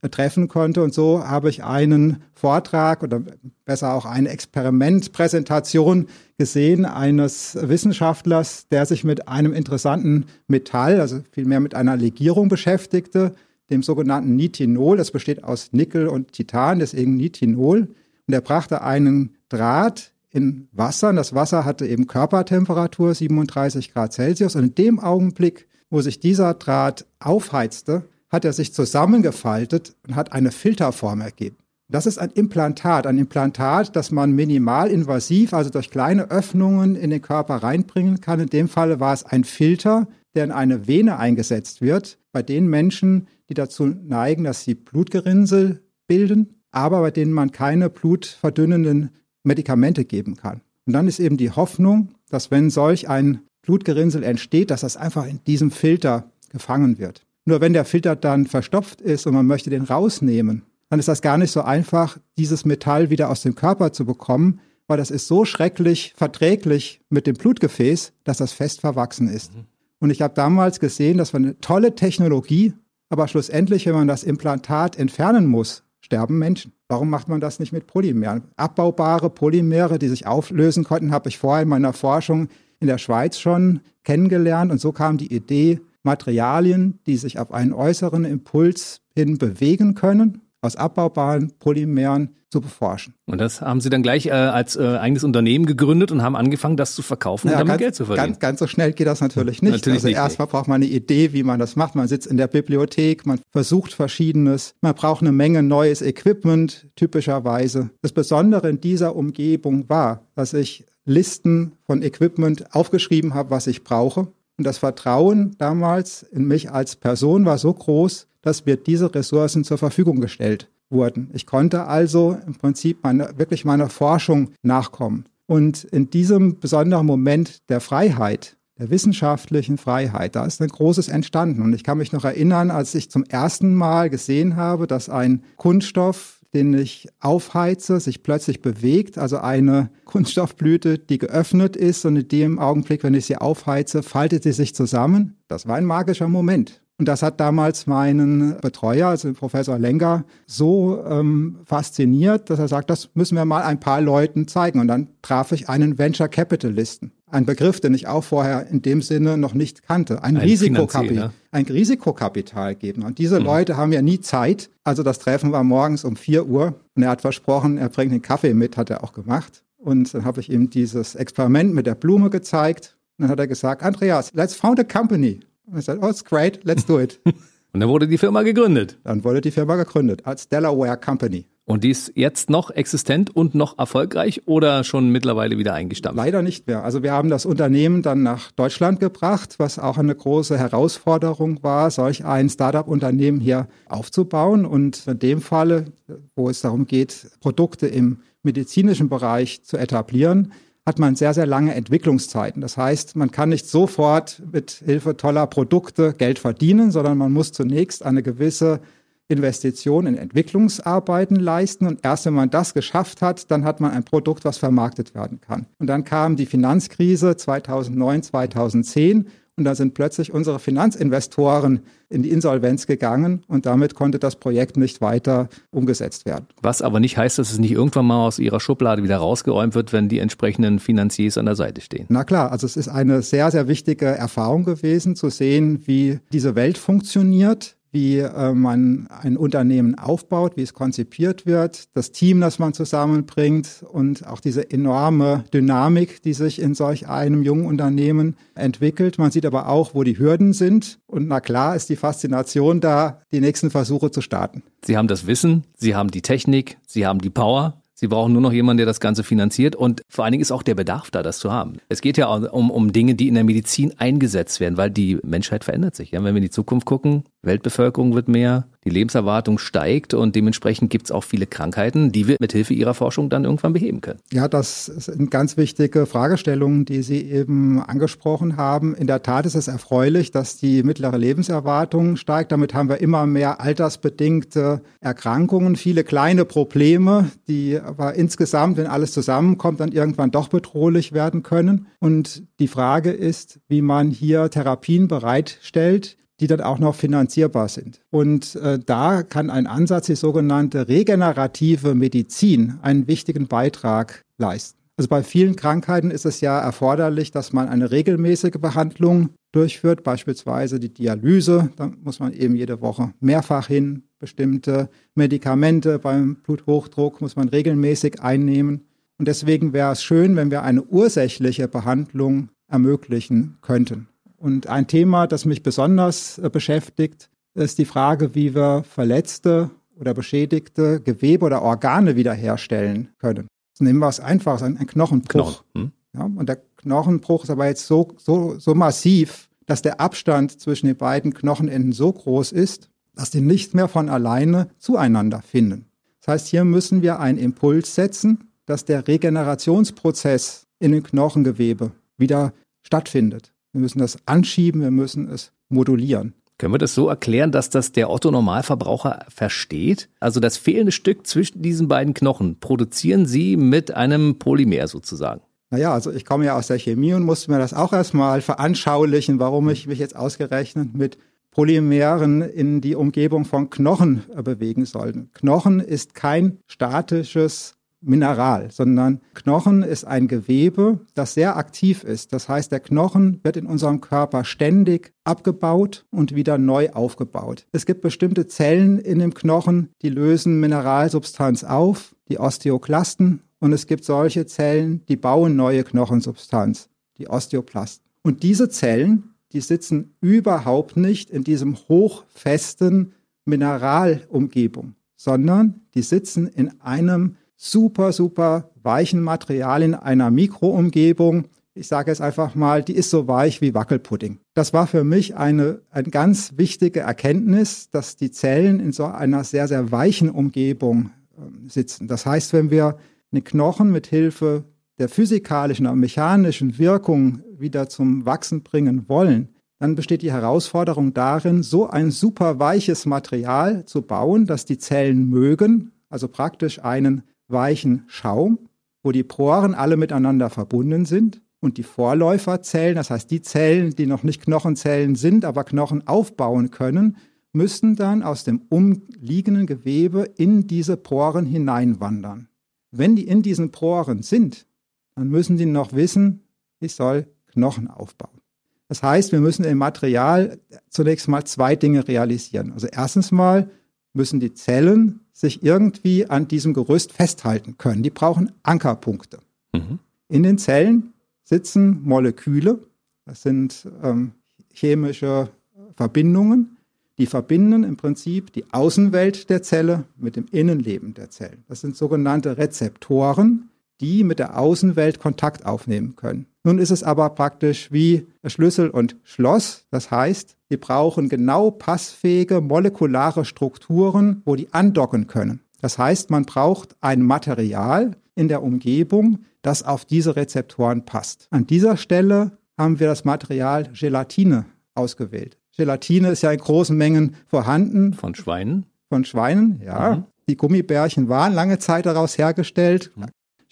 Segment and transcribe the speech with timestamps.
[0.00, 0.82] äh, treffen konnte.
[0.82, 3.22] Und so habe ich einen Vortrag oder
[3.66, 6.06] besser auch eine Experimentpräsentation
[6.38, 13.34] gesehen eines Wissenschaftlers, der sich mit einem interessanten Metall, also vielmehr mit einer Legierung beschäftigte,
[13.68, 14.96] dem sogenannten Nitinol.
[14.96, 17.88] Das besteht aus Nickel und Titan, deswegen Nitinol.
[18.26, 21.10] Und er brachte einen Draht in Wasser.
[21.10, 24.56] Und das Wasser hatte eben Körpertemperatur 37 Grad Celsius.
[24.56, 30.32] Und in dem Augenblick, wo sich dieser Draht aufheizte, hat er sich zusammengefaltet und hat
[30.32, 31.56] eine Filterform ergeben.
[31.88, 37.20] Das ist ein Implantat, ein Implantat, das man minimalinvasiv, also durch kleine Öffnungen in den
[37.20, 38.40] Körper reinbringen kann.
[38.40, 42.66] In dem Falle war es ein Filter, der in eine Vene eingesetzt wird, bei den
[42.66, 49.10] Menschen, die dazu neigen, dass sie Blutgerinnsel bilden aber bei denen man keine blutverdünnenden
[49.44, 50.62] Medikamente geben kann.
[50.86, 55.26] Und dann ist eben die Hoffnung, dass wenn solch ein Blutgerinnsel entsteht, dass das einfach
[55.26, 57.24] in diesem Filter gefangen wird.
[57.44, 61.22] Nur wenn der Filter dann verstopft ist und man möchte den rausnehmen, dann ist das
[61.22, 65.26] gar nicht so einfach, dieses Metall wieder aus dem Körper zu bekommen, weil das ist
[65.26, 69.54] so schrecklich verträglich mit dem Blutgefäß, dass das fest verwachsen ist.
[69.54, 69.64] Mhm.
[70.00, 72.74] Und ich habe damals gesehen, das war eine tolle Technologie,
[73.08, 76.74] aber schlussendlich, wenn man das Implantat entfernen muss, sterben Menschen.
[76.88, 78.42] Warum macht man das nicht mit Polymeren?
[78.56, 82.48] Abbaubare Polymere, die sich auflösen konnten, habe ich vorher in meiner Forschung
[82.80, 84.70] in der Schweiz schon kennengelernt.
[84.70, 90.42] Und so kam die Idee, Materialien, die sich auf einen äußeren Impuls hin bewegen können,
[90.62, 93.14] aus abbaubaren Polymeren zu beforschen.
[93.24, 96.76] Und das haben Sie dann gleich äh, als äh, eigenes Unternehmen gegründet und haben angefangen,
[96.76, 98.26] das zu verkaufen ja, und damit ganz, Geld zu verdienen.
[98.26, 99.72] Ganz, ganz so schnell geht das natürlich nicht.
[99.72, 101.94] Natürlich also nicht, erstmal braucht man eine Idee, wie man das macht.
[101.94, 107.90] Man sitzt in der Bibliothek, man versucht Verschiedenes, man braucht eine Menge neues Equipment, typischerweise.
[108.02, 113.82] Das Besondere in dieser Umgebung war, dass ich Listen von Equipment aufgeschrieben habe, was ich
[113.82, 114.28] brauche.
[114.58, 119.64] Und das Vertrauen damals in mich als Person war so groß, dass mir diese Ressourcen
[119.64, 121.30] zur Verfügung gestellt wurden.
[121.32, 125.24] Ich konnte also im Prinzip meine, wirklich meiner Forschung nachkommen.
[125.46, 131.62] Und in diesem besonderen Moment der Freiheit, der wissenschaftlichen Freiheit, da ist ein großes entstanden.
[131.62, 135.42] Und ich kann mich noch erinnern, als ich zum ersten Mal gesehen habe, dass ein
[135.56, 142.28] Kunststoff, den ich aufheize, sich plötzlich bewegt, also eine Kunststoffblüte, die geöffnet ist und in
[142.28, 145.36] dem Augenblick, wenn ich sie aufheize, faltet sie sich zusammen.
[145.48, 146.82] Das war ein magischer Moment.
[146.98, 152.90] Und das hat damals meinen Betreuer, also Professor Lenger, so ähm, fasziniert, dass er sagt,
[152.90, 154.78] das müssen wir mal ein paar Leuten zeigen.
[154.78, 157.12] Und dann traf ich einen Venture Capitalisten.
[157.26, 160.22] Ein Begriff, den ich auch vorher in dem Sinne noch nicht kannte.
[160.22, 161.28] Ein, ein Risikokapital.
[161.28, 161.32] Ne?
[161.50, 163.02] Ein Risikokapital geben.
[163.02, 163.46] Und diese mhm.
[163.46, 164.68] Leute haben ja nie Zeit.
[164.84, 166.74] Also das Treffen war morgens um vier Uhr.
[166.94, 169.64] Und er hat versprochen, er bringt den Kaffee mit, hat er auch gemacht.
[169.78, 172.96] Und dann habe ich ihm dieses Experiment mit der Blume gezeigt.
[173.18, 175.40] Und dann hat er gesagt, Andreas, let's found a company.
[175.72, 177.18] Und ich sagte, oh, it's great, let's do it.
[177.72, 178.98] Und dann wurde die Firma gegründet.
[179.04, 181.46] Dann wurde die Firma gegründet als Delaware Company.
[181.64, 186.18] Und die ist jetzt noch existent und noch erfolgreich oder schon mittlerweile wieder eingestampft?
[186.18, 186.84] Leider nicht mehr.
[186.84, 191.90] Also wir haben das Unternehmen dann nach Deutschland gebracht, was auch eine große Herausforderung war,
[191.90, 194.66] solch ein Startup-Unternehmen hier aufzubauen.
[194.66, 195.86] Und in dem Falle,
[196.34, 200.52] wo es darum geht, Produkte im medizinischen Bereich zu etablieren,
[200.86, 202.60] hat man sehr, sehr lange Entwicklungszeiten.
[202.60, 207.52] Das heißt, man kann nicht sofort mit Hilfe toller Produkte Geld verdienen, sondern man muss
[207.52, 208.80] zunächst eine gewisse
[209.28, 211.86] Investition in Entwicklungsarbeiten leisten.
[211.86, 215.40] Und erst wenn man das geschafft hat, dann hat man ein Produkt, was vermarktet werden
[215.40, 215.66] kann.
[215.78, 222.30] Und dann kam die Finanzkrise 2009, 2010 Und da sind plötzlich unsere Finanzinvestoren in die
[222.30, 226.46] Insolvenz gegangen und damit konnte das Projekt nicht weiter umgesetzt werden.
[226.62, 229.92] Was aber nicht heißt, dass es nicht irgendwann mal aus ihrer Schublade wieder rausgeräumt wird,
[229.92, 232.06] wenn die entsprechenden Finanziers an der Seite stehen.
[232.08, 236.54] Na klar, also es ist eine sehr, sehr wichtige Erfahrung gewesen, zu sehen, wie diese
[236.54, 242.58] Welt funktioniert, wie äh, man ein Unternehmen aufbaut, wie es konzipiert wird, das Team, das
[242.58, 249.18] man zusammenbringt und auch diese enorme Dynamik, die sich in solch einem jungen Unternehmen entwickelt.
[249.18, 253.20] Man sieht aber auch, wo die Hürden sind und na klar ist die Faszination da,
[253.30, 254.62] die nächsten Versuche zu starten.
[254.84, 258.42] Sie haben das Wissen, Sie haben die Technik, Sie haben die Power, Sie brauchen nur
[258.42, 261.22] noch jemanden, der das Ganze finanziert und vor allen Dingen ist auch der Bedarf da,
[261.22, 261.74] das zu haben.
[261.88, 265.62] Es geht ja um, um Dinge, die in der Medizin eingesetzt werden, weil die Menschheit
[265.62, 266.10] verändert sich.
[266.10, 270.90] Ja, wenn wir in die Zukunft gucken, Weltbevölkerung wird mehr, die Lebenserwartung steigt und dementsprechend
[270.90, 274.18] gibt es auch viele Krankheiten, die wir mit Hilfe ihrer Forschung dann irgendwann beheben können.
[274.32, 278.94] Ja, das sind ganz wichtige Fragestellungen, die Sie eben angesprochen haben.
[278.94, 282.50] In der Tat ist es erfreulich, dass die mittlere Lebenserwartung steigt.
[282.50, 289.12] Damit haben wir immer mehr altersbedingte Erkrankungen, viele kleine Probleme, die aber insgesamt, wenn alles
[289.12, 291.86] zusammenkommt, dann irgendwann doch bedrohlich werden können.
[292.00, 298.00] Und die Frage ist, wie man hier Therapien bereitstellt, die dann auch noch finanzierbar sind.
[298.10, 304.78] Und äh, da kann ein Ansatz, die sogenannte regenerative Medizin, einen wichtigen Beitrag leisten.
[304.96, 310.80] Also bei vielen Krankheiten ist es ja erforderlich, dass man eine regelmäßige Behandlung durchführt, beispielsweise
[310.80, 311.70] die Dialyse.
[311.76, 314.02] Da muss man eben jede Woche mehrfach hin.
[314.18, 318.82] Bestimmte Medikamente beim Bluthochdruck muss man regelmäßig einnehmen.
[319.18, 324.08] Und deswegen wäre es schön, wenn wir eine ursächliche Behandlung ermöglichen könnten.
[324.42, 330.14] Und ein Thema, das mich besonders äh, beschäftigt, ist die Frage, wie wir verletzte oder
[330.14, 333.46] beschädigte Gewebe oder Organe wiederherstellen können.
[333.70, 335.28] Jetzt nehmen wir es einfach, ein, ein Knochenbruch.
[335.30, 335.64] Knochen.
[335.76, 335.92] Hm?
[336.14, 340.88] Ja, und der Knochenbruch ist aber jetzt so, so, so massiv, dass der Abstand zwischen
[340.88, 345.86] den beiden Knochenenden so groß ist, dass die nicht mehr von alleine zueinander finden.
[346.18, 352.52] Das heißt, hier müssen wir einen Impuls setzen, dass der Regenerationsprozess in den Knochengewebe wieder
[352.82, 353.51] stattfindet.
[353.72, 356.34] Wir müssen das anschieben, wir müssen es modulieren.
[356.58, 360.08] Können wir das so erklären, dass das der Otto-Normalverbraucher versteht?
[360.20, 365.40] Also das fehlende Stück zwischen diesen beiden Knochen produzieren Sie mit einem Polymer sozusagen?
[365.70, 369.38] Naja, also ich komme ja aus der Chemie und musste mir das auch erstmal veranschaulichen,
[369.38, 371.16] warum ich mich jetzt ausgerechnet mit
[371.50, 375.28] Polymeren in die Umgebung von Knochen bewegen soll.
[375.32, 382.32] Knochen ist kein statisches Mineral, sondern Knochen ist ein Gewebe, das sehr aktiv ist.
[382.32, 387.66] Das heißt, der Knochen wird in unserem Körper ständig abgebaut und wieder neu aufgebaut.
[387.72, 393.86] Es gibt bestimmte Zellen in dem Knochen, die lösen Mineralsubstanz auf, die Osteoklasten, und es
[393.86, 398.04] gibt solche Zellen, die bauen neue Knochensubstanz, die Osteoplasten.
[398.22, 403.12] Und diese Zellen, die sitzen überhaupt nicht in diesem hochfesten
[403.44, 411.44] Mineralumgebung, sondern die sitzen in einem super, super weichen Material in einer Mikroumgebung.
[411.74, 414.40] Ich sage es einfach mal, die ist so weich wie Wackelpudding.
[414.54, 419.44] Das war für mich eine, eine ganz wichtige Erkenntnis, dass die Zellen in so einer
[419.44, 422.08] sehr, sehr weichen Umgebung äh, sitzen.
[422.08, 422.98] Das heißt, wenn wir
[423.30, 424.64] eine Knochen mit Hilfe
[424.98, 431.62] der physikalischen und mechanischen Wirkung wieder zum Wachsen bringen wollen, dann besteht die Herausforderung darin,
[431.62, 438.04] so ein super weiches Material zu bauen, dass die Zellen mögen, also praktisch einen weichen
[438.06, 438.68] Schaum,
[439.02, 444.06] wo die Poren alle miteinander verbunden sind und die Vorläuferzellen, das heißt die Zellen, die
[444.06, 447.16] noch nicht Knochenzellen sind, aber Knochen aufbauen können,
[447.52, 452.48] müssen dann aus dem umliegenden Gewebe in diese Poren hineinwandern.
[452.90, 454.66] Wenn die in diesen Poren sind,
[455.14, 456.42] dann müssen die noch wissen,
[456.80, 458.40] ich soll Knochen aufbauen.
[458.88, 460.58] Das heißt, wir müssen im Material
[460.90, 462.72] zunächst mal zwei Dinge realisieren.
[462.72, 463.70] Also erstens mal
[464.14, 468.02] müssen die Zellen sich irgendwie an diesem Gerüst festhalten können.
[468.02, 469.38] Die brauchen Ankerpunkte.
[469.72, 469.98] Mhm.
[470.28, 471.12] In den Zellen
[471.44, 472.78] sitzen Moleküle,
[473.24, 474.32] das sind ähm,
[474.72, 475.50] chemische
[475.96, 476.76] Verbindungen,
[477.18, 481.64] die verbinden im Prinzip die Außenwelt der Zelle mit dem Innenleben der Zellen.
[481.68, 483.68] Das sind sogenannte Rezeptoren,
[484.02, 486.46] die mit der Außenwelt Kontakt aufnehmen können.
[486.64, 489.86] Nun ist es aber praktisch wie Schlüssel und Schloss.
[489.90, 495.60] Das heißt, wir brauchen genau passfähige molekulare Strukturen, wo die andocken können.
[495.80, 501.46] Das heißt, man braucht ein Material in der Umgebung, das auf diese Rezeptoren passt.
[501.50, 505.58] An dieser Stelle haben wir das Material Gelatine ausgewählt.
[505.76, 508.14] Gelatine ist ja in großen Mengen vorhanden.
[508.14, 508.86] Von Schweinen?
[509.08, 510.16] Von Schweinen, ja.
[510.16, 510.24] Mhm.
[510.48, 513.12] Die Gummibärchen waren lange Zeit daraus hergestellt.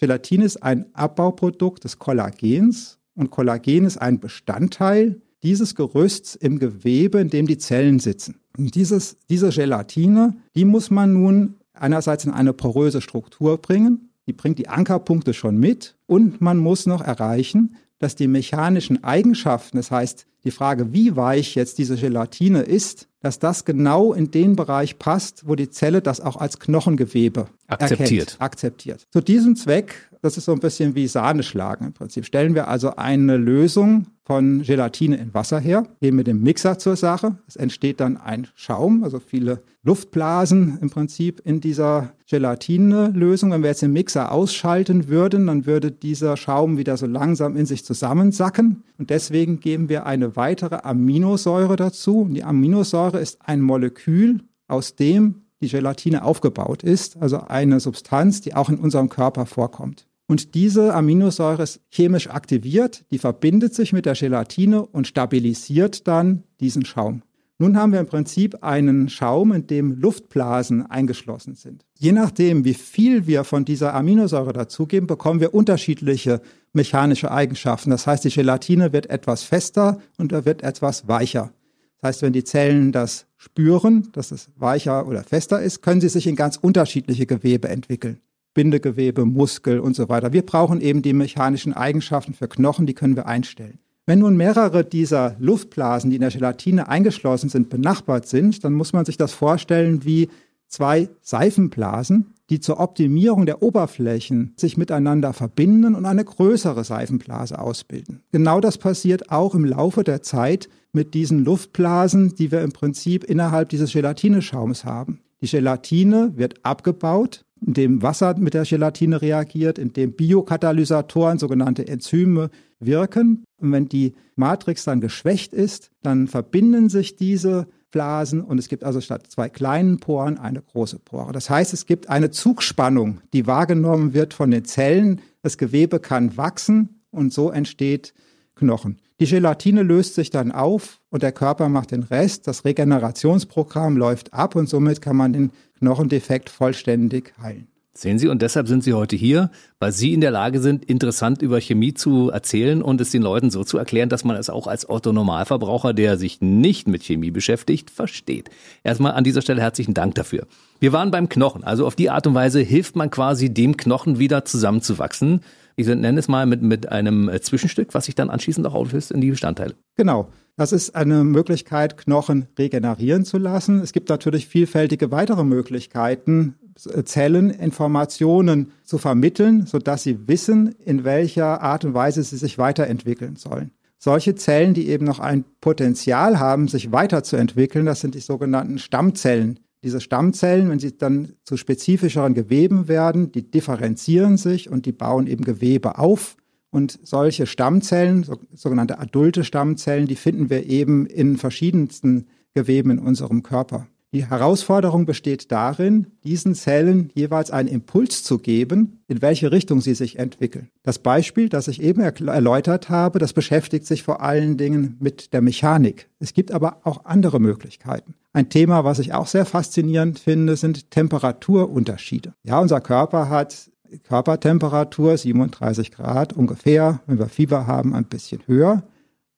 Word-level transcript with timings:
Gelatin 0.01 0.41
ist 0.41 0.63
ein 0.63 0.87
Abbauprodukt 0.95 1.85
des 1.85 1.99
Kollagens 1.99 2.99
und 3.15 3.31
Kollagen 3.31 3.85
ist 3.85 3.99
ein 3.99 4.19
Bestandteil 4.19 5.21
dieses 5.43 5.75
Gerüsts 5.75 6.35
im 6.37 6.59
Gewebe, 6.59 7.21
in 7.21 7.29
dem 7.29 7.47
die 7.47 7.59
Zellen 7.59 7.99
sitzen. 7.99 8.41
Und 8.57 8.75
dieses, 8.75 9.19
diese 9.29 9.51
Gelatine, 9.51 10.39
die 10.55 10.65
muss 10.65 10.91
man 10.91 11.13
nun 11.13 11.57
einerseits 11.75 12.25
in 12.25 12.31
eine 12.31 12.55
poröse 12.55 13.03
Struktur 13.03 13.59
bringen, 13.59 14.09
die 14.27 14.33
bringt 14.33 14.59
die 14.59 14.69
Ankerpunkte 14.69 15.35
schon 15.35 15.59
mit 15.59 15.99
und 16.07 16.41
man 16.41 16.57
muss 16.57 16.87
noch 16.87 17.03
erreichen, 17.03 17.77
dass 18.01 18.17
die 18.17 18.27
mechanischen 18.27 19.05
Eigenschaften, 19.05 19.77
das 19.77 19.93
heißt 19.93 20.27
die 20.43 20.51
Frage, 20.51 20.93
wie 20.93 21.15
weich 21.17 21.55
jetzt 21.55 21.79
diese 21.79 21.97
Gelatine 21.97 22.63
ist, 22.63 23.07
dass 23.21 23.39
das 23.39 23.67
genau 23.67 24.15
in 24.15 24.31
den 24.31 24.57
Bereich 24.57 24.99
passt, 24.99 25.47
wo 25.47 25.55
die 25.55 25.69
Zelle 25.69 26.01
das 26.01 26.21
auch 26.21 26.37
als 26.37 26.59
Knochengewebe 26.59 27.49
akzeptiert. 27.69 28.11
Erkennt, 28.11 28.41
akzeptiert. 28.41 29.07
Zu 29.11 29.21
diesem 29.21 29.55
Zweck 29.55 30.10
das 30.23 30.37
ist 30.37 30.45
so 30.45 30.53
ein 30.53 30.61
bisschen 30.61 30.95
wie 30.95 31.07
Sahne 31.07 31.43
schlagen 31.43 31.87
im 31.87 31.93
Prinzip. 31.93 32.27
Stellen 32.27 32.55
wir 32.55 32.69
also 32.69 32.97
eine 32.97 33.37
Lösung 33.37 34.07
von 34.23 34.63
Gelatine 34.63 35.17
in 35.17 35.35
Wasser 35.35 35.59
her, 35.59 35.87
gehen 36.01 36.15
mit 36.15 36.27
dem 36.27 36.43
Mixer 36.43 36.79
zur 36.79 36.95
Sache. 36.95 37.39
Es 37.49 37.57
entsteht 37.57 38.01
dann 38.01 38.17
ein 38.17 38.47
Schaum, 38.55 39.03
also 39.03 39.19
viele 39.19 39.63
Luftblasen 39.83 40.79
im 40.81 40.91
Prinzip 40.91 41.41
in 41.45 41.61
dieser 41.61 42.13
Gelatine-Lösung. 42.29 43.51
Wenn 43.51 43.63
wir 43.63 43.71
jetzt 43.71 43.83
den 43.83 43.93
Mixer 43.93 44.31
ausschalten 44.31 45.09
würden, 45.09 45.49
dann 45.49 45.67
würde 45.67 45.91
dieser 45.91 46.37
Schaum 46.37 46.77
wieder 46.77 46.97
so 46.97 47.07
langsam 47.07 47.57
in 47.57 47.67
sich 47.67 47.85
zusammensacken. 47.85 48.85
Und 48.99 49.11
deswegen 49.11 49.59
geben 49.59 49.89
wir 49.89 50.07
eine 50.07 50.37
weitere 50.37 50.77
Aminosäure 50.83 51.77
dazu. 51.77 52.21
Und 52.21 52.35
die 52.35 52.45
Aminosäure 52.45 53.19
ist 53.19 53.39
ein 53.45 53.61
Molekül, 53.61 54.43
aus 54.69 54.95
dem 54.95 55.43
die 55.61 55.69
Gelatine 55.69 56.25
aufgebaut 56.25 56.83
ist, 56.83 57.17
also 57.19 57.41
eine 57.41 57.81
Substanz, 57.81 58.41
die 58.41 58.55
auch 58.55 58.69
in 58.69 58.79
unserem 58.79 59.09
Körper 59.09 59.47
vorkommt. 59.47 60.07
Und 60.31 60.55
diese 60.55 60.95
Aminosäure 60.95 61.65
ist 61.65 61.81
chemisch 61.91 62.31
aktiviert, 62.31 63.05
die 63.11 63.19
verbindet 63.19 63.75
sich 63.75 63.93
mit 63.93 64.07
der 64.07 64.15
Gelatine 64.15 64.87
und 64.87 65.09
stabilisiert 65.09 66.07
dann 66.07 66.45
diesen 66.61 66.85
Schaum. 66.85 67.25
Nun 67.59 67.77
haben 67.77 67.93
wir 67.93 67.99
im 67.99 68.07
Prinzip 68.07 68.63
einen 68.63 69.09
Schaum, 69.09 69.51
in 69.51 69.67
dem 69.67 69.91
Luftblasen 69.91 70.87
eingeschlossen 70.87 71.57
sind. 71.57 71.85
Je 71.99 72.13
nachdem, 72.13 72.65
wie 72.65 72.75
viel 72.75 73.27
wir 73.27 73.43
von 73.43 73.65
dieser 73.65 73.93
Aminosäure 73.93 74.53
dazugeben, 74.53 75.09
bekommen 75.09 75.41
wir 75.41 75.53
unterschiedliche 75.53 76.41
mechanische 76.73 77.33
Eigenschaften. 77.33 77.91
Das 77.91 78.07
heißt, 78.07 78.25
die 78.25 78.31
Gelatine 78.31 78.93
wird 78.93 79.11
etwas 79.11 79.43
fester 79.43 79.99
und 80.17 80.31
wird 80.31 80.63
etwas 80.63 81.09
weicher. 81.09 81.53
Das 81.97 82.11
heißt, 82.11 82.23
wenn 82.23 82.33
die 82.33 82.45
Zellen 82.45 82.93
das 82.93 83.27
spüren, 83.37 84.11
dass 84.13 84.31
es 84.31 84.49
weicher 84.55 85.09
oder 85.09 85.25
fester 85.25 85.61
ist, 85.61 85.83
können 85.83 86.01
sie 86.01 86.09
sich 86.09 86.29
in 86.29 86.37
ganz 86.37 86.57
unterschiedliche 86.57 87.27
Gewebe 87.27 87.67
entwickeln. 87.67 88.21
Bindegewebe, 88.55 89.25
Muskel 89.25 89.81
und 89.81 89.95
so 89.95 90.09
weiter. 90.09 90.33
Wir 90.33 90.43
brauchen 90.43 90.81
eben 90.81 91.03
die 91.03 91.13
mechanischen 91.13 91.73
Eigenschaften 91.73 92.35
für 92.35 92.49
Knochen, 92.49 92.87
die 92.87 92.95
können 92.95 93.17
wir 93.17 93.27
einstellen. 93.27 93.79
Wenn 94.07 94.19
nun 94.21 94.37
mehrere 94.37 94.85
dieser 94.85 95.37
Luftblasen, 95.39 96.11
die 96.11 96.17
in 96.17 96.23
der 96.23 96.31
Gelatine 96.31 96.89
eingeschlossen 96.89 97.49
sind, 97.49 97.69
benachbart 97.69 98.27
sind, 98.27 98.65
dann 98.65 98.73
muss 98.73 98.93
man 98.93 99.05
sich 99.05 99.17
das 99.17 99.33
vorstellen 99.33 100.05
wie 100.05 100.29
zwei 100.67 101.09
Seifenblasen, 101.21 102.35
die 102.49 102.59
zur 102.59 102.81
Optimierung 102.81 103.47
der 103.47 103.63
Oberflächen 103.63 104.55
sich 104.57 104.77
miteinander 104.77 105.33
verbinden 105.33 105.95
und 105.95 106.05
eine 106.05 106.25
größere 106.25 106.83
Seifenblase 106.83 107.59
ausbilden. 107.59 108.23
Genau 108.33 108.61
das 108.61 108.79
passiert 108.79 109.31
auch 109.31 109.55
im 109.55 109.65
Laufe 109.65 110.03
der 110.03 110.23
Zeit 110.23 110.69
mit 110.93 111.15
diesen 111.15 111.45
Luftblasen, 111.45 112.35
die 112.35 112.51
wir 112.51 112.63
im 112.63 112.73
Prinzip 112.73 113.23
innerhalb 113.23 113.69
dieses 113.69 113.93
Gelatineschaums 113.93 114.85
haben. 114.85 115.21
Die 115.41 115.47
Gelatine 115.47 116.33
wird 116.35 116.65
abgebaut 116.65 117.45
indem 117.65 118.03
Wasser 118.03 118.37
mit 118.39 118.55
der 118.55 118.65
Gelatine 118.65 119.21
reagiert, 119.21 119.79
indem 119.79 120.13
Biokatalysatoren, 120.13 121.39
sogenannte 121.39 121.87
Enzyme, 121.87 122.51
wirken. 122.79 123.45
Und 123.59 123.73
wenn 123.73 123.89
die 123.89 124.15
Matrix 124.37 124.85
dann 124.85 125.01
geschwächt 125.01 125.53
ist, 125.53 125.91
dann 126.03 126.29
verbinden 126.29 126.89
sich 126.89 127.17
diese 127.17 127.67
Blasen 127.91 128.41
und 128.41 128.59
es 128.59 128.69
gibt 128.69 128.85
also 128.85 129.01
statt 129.01 129.27
zwei 129.29 129.49
kleinen 129.49 129.99
Poren 129.99 130.39
eine 130.39 130.63
große 130.63 131.01
Pore. 131.01 131.33
Das 131.33 131.51
heißt, 131.51 131.73
es 131.73 131.87
gibt 131.87 132.09
eine 132.09 132.31
Zugspannung, 132.31 133.21
die 133.33 133.47
wahrgenommen 133.47 134.15
wird 134.15 134.33
von 134.33 134.51
den 134.51 134.65
Zellen. 134.65 135.21
Das 135.43 135.59
Gewebe 135.59 135.99
kann 135.99 136.37
wachsen 136.37 137.01
und 137.11 137.33
so 137.33 137.51
entsteht 137.51 138.15
Knochen. 138.55 138.99
Die 139.19 139.27
Gelatine 139.27 139.83
löst 139.83 140.15
sich 140.15 140.31
dann 140.31 140.51
auf 140.51 141.01
und 141.11 141.23
der 141.23 141.33
Körper 141.33 141.69
macht 141.69 141.91
den 141.91 142.05
Rest. 142.05 142.47
Das 142.47 142.65
Regenerationsprogramm 142.65 143.97
läuft 143.97 144.33
ab 144.33 144.55
und 144.57 144.69
somit 144.69 145.03
kann 145.03 145.17
man 145.17 145.33
den 145.33 145.51
Knochendefekt 145.81 146.51
vollständig 146.51 147.33
heilen. 147.43 147.67
Sehen 147.93 148.21
Sie, 148.21 148.29
und 148.29 148.41
deshalb 148.41 148.69
sind 148.69 148.85
Sie 148.85 148.95
heute 148.95 149.17
hier, 149.17 149.51
weil 149.81 149.91
Sie 149.91 150.13
in 150.13 150.21
der 150.21 150.31
Lage 150.31 150.61
sind, 150.61 150.85
interessant 150.85 151.43
über 151.43 151.61
Chemie 151.61 151.93
zu 151.93 152.31
erzählen 152.31 152.83
und 152.83 153.01
es 153.01 153.11
den 153.11 153.21
Leuten 153.21 153.51
so 153.51 153.65
zu 153.65 153.79
erklären, 153.79 154.09
dass 154.09 154.23
man 154.23 154.37
es 154.37 154.49
auch 154.49 154.69
als 154.69 154.89
Otto-Normalverbraucher, 154.89 155.93
der 155.93 156.17
sich 156.17 156.41
nicht 156.41 156.87
mit 156.87 157.03
Chemie 157.03 157.33
beschäftigt, 157.33 157.91
versteht. 157.91 158.49
Erstmal 158.85 159.13
an 159.13 159.25
dieser 159.25 159.43
Stelle 159.43 159.61
herzlichen 159.61 159.93
Dank 159.93 160.15
dafür. 160.15 160.47
Wir 160.79 160.93
waren 160.93 161.11
beim 161.11 161.29
Knochen. 161.29 161.65
Also 161.65 161.85
auf 161.85 161.97
die 161.97 162.11
Art 162.11 162.29
und 162.29 162.35
Weise 162.35 162.61
hilft 162.61 162.95
man 162.95 163.11
quasi 163.11 163.53
dem 163.53 163.77
Knochen 163.77 164.21
wieder 164.21 164.45
zusammenzuwachsen 164.45 165.41
ich 165.81 165.87
nenne 165.87 166.19
es 166.19 166.29
mal 166.29 166.47
mit, 166.47 166.63
mit 166.63 166.91
einem 166.91 167.29
äh, 167.29 167.41
Zwischenstück, 167.41 167.95
was 167.95 168.07
sich 168.07 168.15
dann 168.15 168.31
anschließend 168.31 168.67
auch 168.67 168.75
auflöst 168.75 169.11
in 169.11 169.21
die 169.21 169.31
Bestandteile. 169.31 169.75
Genau. 169.97 170.29
Das 170.57 170.73
ist 170.73 170.95
eine 170.95 171.25
Möglichkeit, 171.25 171.97
Knochen 171.97 172.47
regenerieren 172.59 173.25
zu 173.25 173.39
lassen. 173.39 173.81
Es 173.81 173.93
gibt 173.93 174.11
natürlich 174.11 174.47
vielfältige 174.47 175.11
weitere 175.11 175.43
Möglichkeiten, 175.43 176.55
äh, 176.93 177.03
Zellen 177.05 177.51
Informationen 177.51 178.73
zu 178.85 178.99
vermitteln, 178.99 179.67
sodass 179.67 180.03
sie 180.03 180.29
wissen, 180.29 180.75
in 180.85 181.05
welcher 181.05 181.63
Art 181.63 181.85
und 181.85 181.95
Weise 181.95 182.23
sie 182.23 182.37
sich 182.37 182.59
weiterentwickeln 182.59 183.37
sollen. 183.37 183.71
Solche 183.99 184.35
Zellen, 184.35 184.73
die 184.73 184.89
eben 184.89 185.05
noch 185.05 185.21
ein 185.21 185.45
Potenzial 185.61 186.39
haben, 186.39 186.69
sich 186.69 186.91
weiterzuentwickeln, 186.91 187.85
das 187.85 188.01
sind 188.01 188.15
die 188.15 188.21
sogenannten 188.21 188.79
Stammzellen. 188.79 189.61
Diese 189.83 190.01
Stammzellen, 190.01 190.69
wenn 190.69 190.79
sie 190.79 190.97
dann 190.97 191.33
zu 191.45 191.57
spezifischeren 191.57 192.35
Geweben 192.35 192.87
werden, 192.87 193.33
die 193.33 193.51
differenzieren 193.51 194.37
sich 194.37 194.69
und 194.69 194.85
die 194.85 194.93
bauen 194.93 195.27
eben 195.27 195.45
Gewebe 195.45 195.99
auf. 195.99 196.37
Und 196.71 196.99
solche 197.03 197.47
Stammzellen, 197.47 198.25
sogenannte 198.55 198.99
adulte 198.99 199.43
Stammzellen, 199.43 200.07
die 200.07 200.17
finden 200.17 200.51
wir 200.51 200.67
eben 200.67 201.07
in 201.07 201.37
verschiedensten 201.37 202.27
Geweben 202.55 202.91
in 202.91 202.99
unserem 202.99 203.43
Körper. 203.43 203.87
Die 204.13 204.27
Herausforderung 204.27 205.07
besteht 205.07 205.53
darin, 205.53 206.09
diesen 206.25 206.57
Zellen 206.57 207.11
jeweils 207.15 207.53
einen 207.53 207.69
Impuls 207.69 208.25
zu 208.25 208.39
geben, 208.39 209.05
in 209.07 209.23
welche 209.23 209.53
Richtung 209.53 209.81
sie 209.81 209.95
sich 209.95 210.19
entwickeln. 210.19 210.69
Das 210.83 210.99
Beispiel, 210.99 211.49
das 211.49 211.69
ich 211.69 211.81
eben 211.81 212.01
erläutert 212.01 212.91
habe, 212.91 213.21
das 213.21 213.33
beschäftigt 213.33 213.87
sich 213.87 214.03
vor 214.03 214.21
allen 214.21 214.57
Dingen 214.57 214.97
mit 214.99 215.33
der 215.33 215.43
Mechanik. 215.43 216.11
Es 216.19 216.35
gibt 216.35 216.51
aber 216.51 216.79
auch 216.83 217.05
andere 217.05 217.39
Möglichkeiten. 217.39 218.15
Ein 218.33 218.49
Thema, 218.49 218.83
was 218.83 218.99
ich 218.99 219.13
auch 219.13 219.29
sehr 219.29 219.47
faszinierend 219.47 220.19
finde, 220.19 220.57
sind 220.57 220.91
Temperaturunterschiede. 220.91 222.35
Ja, 222.43 222.59
unser 222.59 222.81
Körper 222.81 223.29
hat 223.29 223.71
Körpertemperatur 224.03 225.17
37 225.17 225.93
Grad 225.93 226.33
ungefähr, 226.33 227.01
wenn 227.07 227.21
wir 227.21 227.29
Fieber 227.29 227.69
haben, 227.69 227.95
ein 227.95 228.07
bisschen 228.07 228.43
höher. 228.47 228.83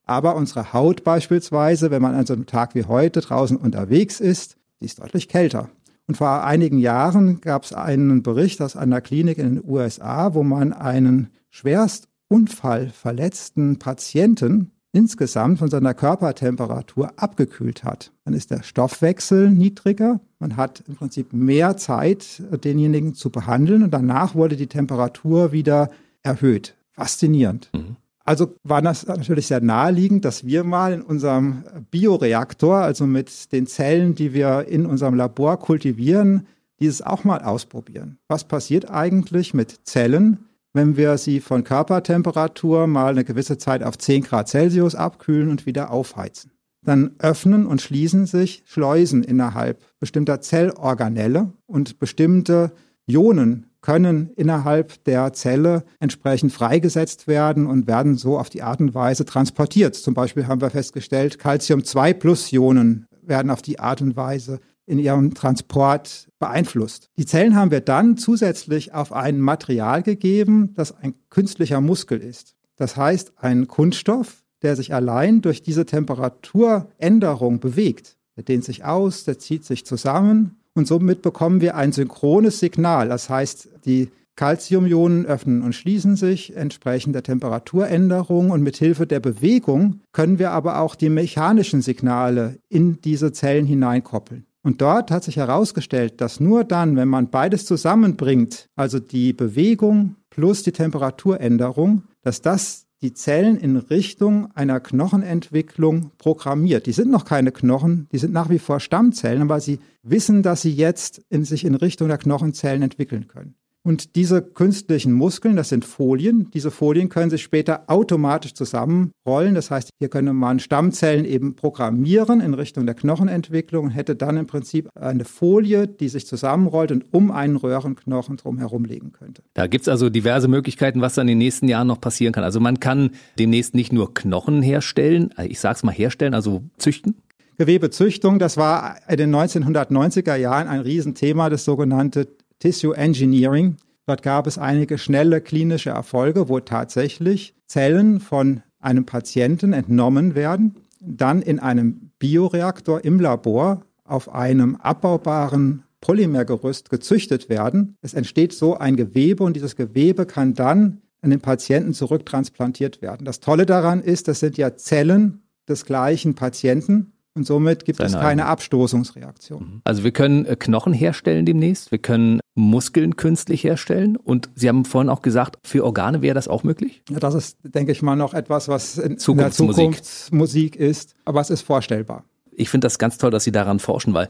Aber 0.07 0.35
unsere 0.35 0.73
Haut 0.73 1.05
beispielsweise, 1.05 1.91
wenn 1.91 2.03
man 2.03 2.15
an 2.15 2.25
so 2.25 2.33
einem 2.33 2.47
Tag 2.47 2.75
wie 2.75 2.85
heute 2.85 3.21
draußen 3.21 3.57
unterwegs 3.59 4.19
ist, 4.19 4.57
die 4.83 4.87
ist 4.87 5.01
deutlich 5.01 5.29
kälter. 5.29 5.71
Und 6.07 6.17
vor 6.17 6.45
einigen 6.45 6.79
Jahren 6.79 7.41
gab 7.41 7.65
es 7.65 7.73
einen 7.73 8.23
Bericht 8.23 8.61
aus 8.61 8.77
einer 8.77 9.01
Klinik 9.01 9.39
in 9.39 9.55
den 9.55 9.65
USA, 9.65 10.35
wo 10.35 10.43
man 10.43 10.73
einen 10.73 11.31
schwerst 11.49 12.09
unfallverletzten 12.29 13.79
Patienten 13.79 14.73
insgesamt 14.93 15.59
von 15.59 15.71
seiner 15.71 15.95
Körpertemperatur 15.95 17.13
abgekühlt 17.17 17.85
hat. 17.85 18.13
Dann 18.25 18.35
ist 18.35 18.51
der 18.51 18.63
Stoffwechsel 18.63 19.51
niedriger. 19.51 20.21
Man 20.39 20.57
hat 20.57 20.83
im 20.87 20.97
Prinzip 20.97 21.33
mehr 21.33 21.77
Zeit, 21.77 22.43
denjenigen 22.63 23.15
zu 23.15 23.31
behandeln. 23.31 23.83
Und 23.83 23.91
danach 23.93 24.35
wurde 24.35 24.57
die 24.57 24.67
Temperatur 24.67 25.53
wieder 25.53 25.91
erhöht. 26.23 26.75
Faszinierend. 26.93 27.71
Mhm. 27.73 27.97
Also 28.25 28.55
war 28.63 28.83
das 28.83 29.07
natürlich 29.07 29.49
sehr 29.49 29.61
naheliegend, 29.61 30.25
dass 30.25 30.47
wir 30.47 30.65
mal 30.65 30.93
in 30.93 31.03
unserem 31.03 31.65
Bioreaktor, 31.91 32.77
also 32.77 33.07
mit 33.07 33.53
den 33.53 33.67
Zellen, 33.67 34.15
die 34.15 34.33
wir 34.33 34.67
in 34.69 34.87
unserem 34.87 35.15
Labor 35.15 35.59
kultivieren, 35.59 36.47
dieses 36.79 37.03
auch 37.03 37.25
mal 37.25 37.43
ausprobieren. 37.43 38.19
Was 38.29 38.45
passiert 38.45 38.91
eigentlich 38.91 39.55
mit 39.55 39.81
Zellen, 39.85 40.47
wenn 40.73 40.97
wir 40.97 41.19
sie 41.19 41.41
von 41.41 41.65
Körpertemperatur 41.65 42.87
mal 42.87 43.11
eine 43.11 43.25
gewisse 43.25 43.59
Zeit 43.59 43.83
auf 43.83 43.99
10 43.99 44.23
Grad 44.23 44.49
Celsius 44.49 44.95
abkühlen 44.95 45.49
und 45.49 45.67
wieder 45.67 45.91
aufheizen? 45.91 46.53
Dann 46.85 47.13
öffnen 47.19 47.67
und 47.67 47.81
schließen 47.81 48.27
sich 48.27 48.65
Schleusen 48.67 49.23
innerhalb 49.23 49.81
bestimmter 50.01 50.41
Zellorganelle 50.41 51.53
und 51.67 51.99
bestimmte 52.01 52.73
Ionen 53.07 53.72
können 53.83 54.31
innerhalb 54.37 55.05
der 55.05 55.33
Zelle 55.33 55.85
entsprechend 56.01 56.53
freigesetzt 56.53 57.27
werden 57.27 57.67
und 57.67 57.87
werden 57.87 58.17
so 58.17 58.39
auf 58.39 58.49
die 58.49 58.63
Art 58.63 58.81
und 58.81 58.95
Weise 58.95 59.25
transportiert. 59.25 59.97
Zum 59.97 60.15
Beispiel 60.15 60.47
haben 60.47 60.61
wir 60.61 60.71
festgestellt, 60.71 61.39
Calcium-2-Plus-Ionen 61.39 63.07
werden 63.23 63.51
auf 63.51 63.61
die 63.61 63.79
Art 63.79 64.01
und 64.01 64.17
Weise 64.17 64.61
in 64.87 64.99
ihrem 64.99 65.35
Transport 65.35 66.29
beeinflusst. 66.39 67.11
Die 67.17 67.27
Zellen 67.27 67.57
haben 67.57 67.71
wir 67.71 67.81
dann 67.81 68.17
zusätzlich 68.17 68.95
auf 68.95 69.13
ein 69.13 69.41
Material 69.41 70.03
gegeben, 70.03 70.75
das 70.75 70.97
ein 70.97 71.15
künstlicher 71.31 71.81
Muskel 71.81 72.21
ist. 72.21 72.55
Das 72.77 72.97
heißt, 72.97 73.33
ein 73.37 73.69
Kunststoff, 73.69 74.45
der 74.63 74.77
sich 74.77 74.95
allein 74.95 75.41
durch 75.41 75.63
diese 75.63 75.87
Temperaturänderung 75.87 77.61
bewegt. 77.61 78.17
Der 78.37 78.45
dehnt 78.45 78.65
sich 78.65 78.85
aus, 78.85 79.25
der 79.25 79.39
zieht 79.39 79.65
sich 79.65 79.85
zusammen 79.85 80.62
und 80.75 80.87
somit 80.87 81.23
bekommen 81.23 81.61
wir 81.61 81.77
ein 81.77 81.93
synchrones 81.93 82.61
Signal. 82.61 83.09
Das 83.09 83.29
heißt, 83.29 83.69
die 83.85 84.09
Calciumionen 84.37 85.27
öffnen 85.27 85.63
und 85.63 85.75
schließen 85.75 86.17
sich 86.17 86.57
entsprechend 86.57 87.15
der 87.15 87.23
Temperaturänderung 87.23 88.51
und 88.51 88.63
mit 88.63 88.77
Hilfe 88.77 89.07
der 89.07 89.21
Bewegung 89.21 90.01
können 90.13 90.39
wir 90.39 90.53
aber 90.53 90.81
auch 90.81 90.95
die 90.95 91.11
mechanischen 91.11 91.83
Signale 91.83 92.59
in 92.69 93.01
diese 93.03 93.33
Zellen 93.33 93.67
hineinkoppeln. 93.67 94.47
Und 94.63 94.81
dort 94.81 95.11
hat 95.11 95.25
sich 95.25 95.37
herausgestellt, 95.37 96.21
dass 96.21 96.41
nur 96.41 96.65
dann, 96.65 96.97
wenn 96.97 97.09
man 97.09 97.31
beides 97.31 97.67
zusammenbringt, 97.67 98.69
also 98.77 99.01
die 99.01 99.33
Bewegung 99.33 100.17
plus 100.31 100.63
die 100.63 100.73
Temperaturänderung, 100.73 102.05
dass 102.23 102.41
das 102.41 102.87
die 103.03 103.13
Zellen 103.13 103.57
in 103.57 103.77
Richtung 103.77 104.51
einer 104.55 104.81
Knochenentwicklung 104.81 106.13
programmiert. 106.19 106.87
Die 106.87 106.93
sind 106.93 107.11
noch 107.11 107.25
keine 107.25 107.53
Knochen, 107.53 108.09
die 108.13 108.19
sind 108.19 108.33
nach 108.33 108.49
wie 108.49 108.61
vor 108.61 108.81
Stammzellen, 108.81 109.43
aber 109.43 109.61
sie 109.61 109.81
wissen, 110.03 110.43
dass 110.43 110.63
sie 110.63 110.73
jetzt 110.73 111.21
in 111.29 111.45
sich 111.45 111.65
in 111.65 111.75
Richtung 111.75 112.09
der 112.09 112.19
Knochenzellen 112.19 112.83
entwickeln 112.83 113.27
können. 113.27 113.57
Und 113.85 114.15
diese 114.15 114.43
künstlichen 114.43 115.13
Muskeln, 115.13 115.57
das 115.57 115.71
sind 115.71 115.85
Folien. 115.85 116.49
Diese 116.55 116.71
Folien 116.71 117.09
können 117.09 117.31
sich 117.31 117.43
später 117.43 117.85
automatisch 117.89 118.55
zusammenrollen. 118.55 119.57
Das 119.57 119.73
heißt, 119.73 119.91
hier 119.99 120.09
könnte 120.09 120.33
man 120.33 120.61
Stammzellen 120.61 121.25
eben 121.25 121.57
programmieren 121.57 122.41
in 122.41 122.55
Richtung 122.55 122.87
der 122.87 122.95
Knochenentwicklung 122.95 123.87
und 123.87 123.91
hätte 123.91 124.15
dann 124.15 124.37
im 124.37 124.47
Prinzip 124.47 124.89
eine 124.95 125.25
Folie, 125.25 125.89
die 125.89 126.09
sich 126.09 126.29
zusammenrollt 126.29 126.93
und 126.93 127.07
um 127.13 127.33
einen 127.33 127.57
Röhrenknochen 127.57 128.37
drumherum 128.37 128.85
legen 128.85 129.11
könnte. 129.11 129.43
Da 129.55 129.67
gibt 129.67 129.83
es 129.83 129.89
also 129.89 130.11
diverse 130.11 130.47
Möglichkeiten, 130.47 131.01
was 131.01 131.15
dann 131.15 131.27
in 131.27 131.33
den 131.33 131.39
nächsten 131.39 131.67
Jahren 131.67 131.89
noch 131.89 132.01
passieren 132.01 132.33
kann. 132.33 132.45
Also 132.45 132.61
man 132.61 132.79
kann 132.79 133.11
demnächst 133.37 133.75
nicht 133.75 133.93
nur 133.93 134.15
Knochen 134.15 134.63
herstellen, 134.63 135.31
ich 135.49 135.59
sage 135.59 135.77
es 135.77 135.83
mal 135.83 135.93
herstellen, 135.93 136.35
also 136.35 136.63
züchten, 136.79 137.17
Gewebezüchtung, 137.59 138.39
das 138.39 138.57
war 138.57 138.97
in 139.09 139.19
den 139.19 139.35
1990er 139.35 140.37
Jahren 140.37 140.69
ein 140.69 140.81
Riesenthema, 140.81 141.51
das 141.51 141.65
sogenannte 141.65 142.27
Tissue 142.63 142.95
Engineering. 142.97 143.77
Dort 144.07 144.23
gab 144.23 144.47
es 144.47 144.57
einige 144.57 144.97
schnelle 144.97 145.41
klinische 145.41 145.91
Erfolge, 145.91 146.49
wo 146.49 146.61
tatsächlich 146.61 147.57
Zellen 147.67 148.21
von 148.21 148.63
einem 148.79 149.05
Patienten 149.05 149.73
entnommen 149.73 150.37
werden, 150.37 150.77
dann 151.01 151.43
in 151.43 151.59
einem 151.59 152.13
Bioreaktor 152.21 153.05
im 153.05 153.19
Labor 153.19 153.83
auf 154.05 154.33
einem 154.33 154.77
abbaubaren 154.77 155.83
Polymergerüst 156.01 156.89
gezüchtet 156.89 157.49
werden. 157.49 157.97
Es 158.01 158.15
entsteht 158.15 158.53
so 158.53 158.77
ein 158.77 158.95
Gewebe 158.95 159.43
und 159.43 159.55
dieses 159.57 159.75
Gewebe 159.75 160.25
kann 160.25 160.55
dann 160.55 161.03
an 161.21 161.31
den 161.31 161.41
Patienten 161.41 161.95
zurücktransplantiert 161.95 163.03
werden. 163.03 163.25
Das 163.25 163.41
Tolle 163.41 163.67
daran 163.67 164.03
ist, 164.03 164.29
das 164.29 164.39
sind 164.39 164.57
ja 164.57 164.77
Zellen 164.77 165.43
des 165.69 165.85
gleichen 165.85 166.37
Patienten 166.37 167.12
und 167.35 167.47
somit 167.47 167.85
gibt 167.85 167.99
Seine 167.99 168.09
es 168.09 168.13
keine 168.15 168.27
eigene. 168.27 168.47
Abstoßungsreaktion. 168.47 169.63
Mhm. 169.63 169.81
Also 169.85 170.05
wir 170.05 170.13
können 170.13 170.45
äh, 170.45 170.57
Knochen 170.57 170.93
herstellen 170.93 171.47
demnächst, 171.47 171.91
wir 171.91 171.99
können 171.99 172.41
Muskeln 172.55 173.17
künstlich 173.17 173.65
herstellen 173.65 174.17
und 174.17 174.51
Sie 174.55 174.69
haben 174.69 174.85
vorhin 174.85 175.09
auch 175.09 175.23
gesagt, 175.23 175.59
für 175.63 175.85
Organe 175.85 176.23
wäre 176.23 176.35
das 176.35 176.49
auch 176.49 176.65
möglich? 176.65 177.03
Ja, 177.09 177.19
das 177.19 177.35
ist, 177.35 177.59
denke 177.63 177.93
ich 177.93 178.03
mal, 178.03 178.17
noch 178.17 178.35
etwas, 178.35 178.69
was 178.69 178.99
in, 178.99 179.17
in 179.17 179.37
der 179.39 179.51
Zukunftsmusik 179.51 180.77
ist, 180.77 181.15
aber 181.25 181.41
es 181.41 181.51
ist 181.51 181.63
vorstellbar. 181.63 182.25
Ich 182.55 182.69
finde 182.69 182.87
das 182.87 182.99
ganz 182.99 183.17
toll, 183.17 183.31
dass 183.31 183.45
Sie 183.45 183.53
daran 183.53 183.79
forschen, 183.79 184.13
weil 184.13 184.29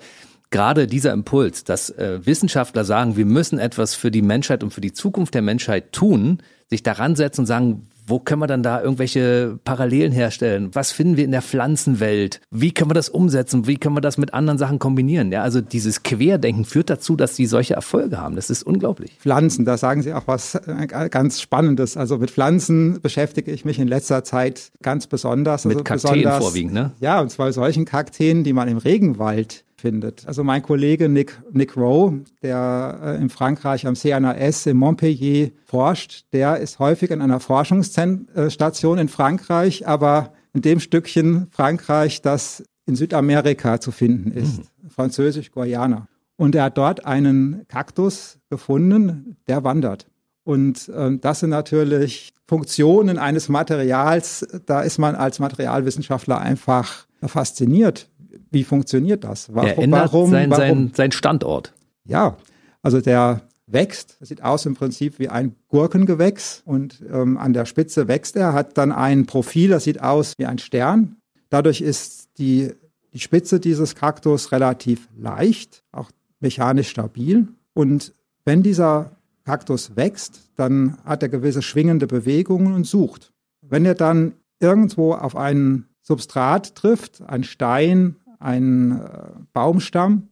gerade 0.52 0.86
dieser 0.86 1.12
Impuls, 1.12 1.64
dass 1.64 1.90
äh, 1.90 2.20
Wissenschaftler 2.24 2.84
sagen, 2.84 3.16
wir 3.16 3.26
müssen 3.26 3.58
etwas 3.58 3.96
für 3.96 4.12
die 4.12 4.22
Menschheit 4.22 4.62
und 4.62 4.72
für 4.72 4.80
die 4.80 4.92
Zukunft 4.92 5.34
der 5.34 5.42
Menschheit 5.42 5.92
tun, 5.92 6.38
sich 6.70 6.84
daran 6.84 7.16
setzen 7.16 7.40
und 7.40 7.46
sagen, 7.46 7.88
wo 8.06 8.18
können 8.18 8.40
wir 8.40 8.46
dann 8.46 8.62
da 8.62 8.82
irgendwelche 8.82 9.58
Parallelen 9.64 10.12
herstellen? 10.12 10.70
Was 10.72 10.92
finden 10.92 11.16
wir 11.16 11.24
in 11.24 11.30
der 11.30 11.42
Pflanzenwelt? 11.42 12.40
Wie 12.50 12.72
können 12.72 12.90
wir 12.90 12.94
das 12.94 13.08
umsetzen? 13.08 13.66
Wie 13.66 13.76
können 13.76 13.96
wir 13.96 14.00
das 14.00 14.18
mit 14.18 14.34
anderen 14.34 14.58
Sachen 14.58 14.78
kombinieren? 14.78 15.30
Ja, 15.30 15.42
also 15.42 15.60
dieses 15.60 16.02
Querdenken 16.02 16.64
führt 16.64 16.90
dazu, 16.90 17.16
dass 17.16 17.36
sie 17.36 17.46
solche 17.46 17.74
Erfolge 17.74 18.18
haben. 18.18 18.36
Das 18.36 18.50
ist 18.50 18.62
unglaublich. 18.62 19.12
Pflanzen, 19.20 19.64
da 19.64 19.76
sagen 19.76 20.02
Sie 20.02 20.12
auch 20.12 20.26
was 20.26 20.54
äh, 20.54 21.08
ganz 21.10 21.40
Spannendes. 21.40 21.96
Also 21.96 22.18
mit 22.18 22.30
Pflanzen 22.30 23.00
beschäftige 23.00 23.52
ich 23.52 23.64
mich 23.64 23.78
in 23.78 23.88
letzter 23.88 24.24
Zeit 24.24 24.72
ganz 24.82 25.06
besonders. 25.06 25.64
Mit 25.64 25.76
also 25.90 26.08
Kakteen 26.08 26.30
vorwiegend, 26.30 26.74
ne? 26.74 26.92
Ja, 27.00 27.20
und 27.20 27.30
zwar 27.30 27.52
solchen 27.52 27.84
Kakteen, 27.84 28.44
die 28.44 28.52
man 28.52 28.68
im 28.68 28.78
Regenwald 28.78 29.64
findet. 29.82 30.26
Also 30.26 30.44
mein 30.44 30.62
Kollege 30.62 31.08
Nick, 31.08 31.42
Nick 31.50 31.76
Rowe, 31.76 32.22
der 32.40 33.00
äh, 33.02 33.16
in 33.20 33.28
Frankreich 33.28 33.86
am 33.86 33.96
CNRS 33.96 34.66
in 34.66 34.76
Montpellier 34.76 35.50
forscht, 35.64 36.24
der 36.32 36.58
ist 36.58 36.78
häufig 36.78 37.10
in 37.10 37.20
einer 37.20 37.40
Forschungsstation 37.40 38.98
in 38.98 39.08
Frankreich, 39.08 39.86
aber 39.86 40.32
in 40.54 40.62
dem 40.62 40.78
Stückchen 40.78 41.48
Frankreich, 41.50 42.22
das 42.22 42.62
in 42.86 42.94
Südamerika 42.94 43.80
zu 43.80 43.90
finden 43.90 44.30
ist, 44.30 44.58
mhm. 44.58 44.90
französisch 44.90 45.50
Guayana. 45.50 46.06
Und 46.36 46.54
er 46.54 46.64
hat 46.64 46.78
dort 46.78 47.04
einen 47.04 47.66
Kaktus 47.68 48.38
gefunden, 48.50 49.36
der 49.48 49.64
wandert. 49.64 50.06
Und 50.44 50.88
äh, 50.88 51.18
das 51.18 51.40
sind 51.40 51.50
natürlich 51.50 52.32
Funktionen 52.46 53.18
eines 53.18 53.48
Materials, 53.48 54.46
da 54.66 54.82
ist 54.82 54.98
man 54.98 55.14
als 55.16 55.38
Materialwissenschaftler 55.38 56.40
einfach 56.40 57.06
fasziniert, 57.28 58.10
wie 58.52 58.64
funktioniert 58.64 59.24
das? 59.24 59.54
Warum, 59.54 59.68
er 59.68 59.78
ändert 59.78 60.12
warum, 60.12 60.30
sein, 60.30 60.50
warum? 60.50 60.60
Sein, 60.60 60.92
sein 60.94 61.12
Standort. 61.12 61.72
Ja, 62.04 62.36
also 62.82 63.00
der 63.00 63.42
wächst. 63.66 64.16
Das 64.20 64.28
sieht 64.28 64.42
aus 64.42 64.66
im 64.66 64.74
Prinzip 64.74 65.18
wie 65.18 65.28
ein 65.28 65.54
Gurkengewächs 65.68 66.62
und 66.64 67.02
ähm, 67.10 67.38
an 67.38 67.52
der 67.52 67.64
Spitze 67.64 68.08
wächst 68.08 68.36
er, 68.36 68.52
hat 68.52 68.76
dann 68.76 68.92
ein 68.92 69.26
Profil, 69.26 69.70
das 69.70 69.84
sieht 69.84 70.00
aus 70.02 70.34
wie 70.38 70.46
ein 70.46 70.58
Stern. 70.58 71.16
Dadurch 71.48 71.80
ist 71.80 72.28
die, 72.38 72.72
die 73.12 73.20
Spitze 73.20 73.60
dieses 73.60 73.94
Kaktus 73.94 74.52
relativ 74.52 75.08
leicht, 75.16 75.82
auch 75.92 76.10
mechanisch 76.40 76.88
stabil. 76.88 77.48
Und 77.74 78.12
wenn 78.44 78.62
dieser 78.62 79.12
Kaktus 79.44 79.96
wächst, 79.96 80.50
dann 80.56 80.98
hat 81.04 81.22
er 81.22 81.28
gewisse 81.28 81.62
schwingende 81.62 82.06
Bewegungen 82.06 82.74
und 82.74 82.86
sucht. 82.86 83.32
Wenn 83.60 83.84
er 83.84 83.94
dann 83.94 84.34
irgendwo 84.60 85.14
auf 85.14 85.36
einen 85.36 85.86
Substrat 86.02 86.74
trifft, 86.74 87.22
ein 87.22 87.44
Stein, 87.44 88.16
einen 88.42 89.00
äh, 89.00 89.06
Baumstamm. 89.52 90.28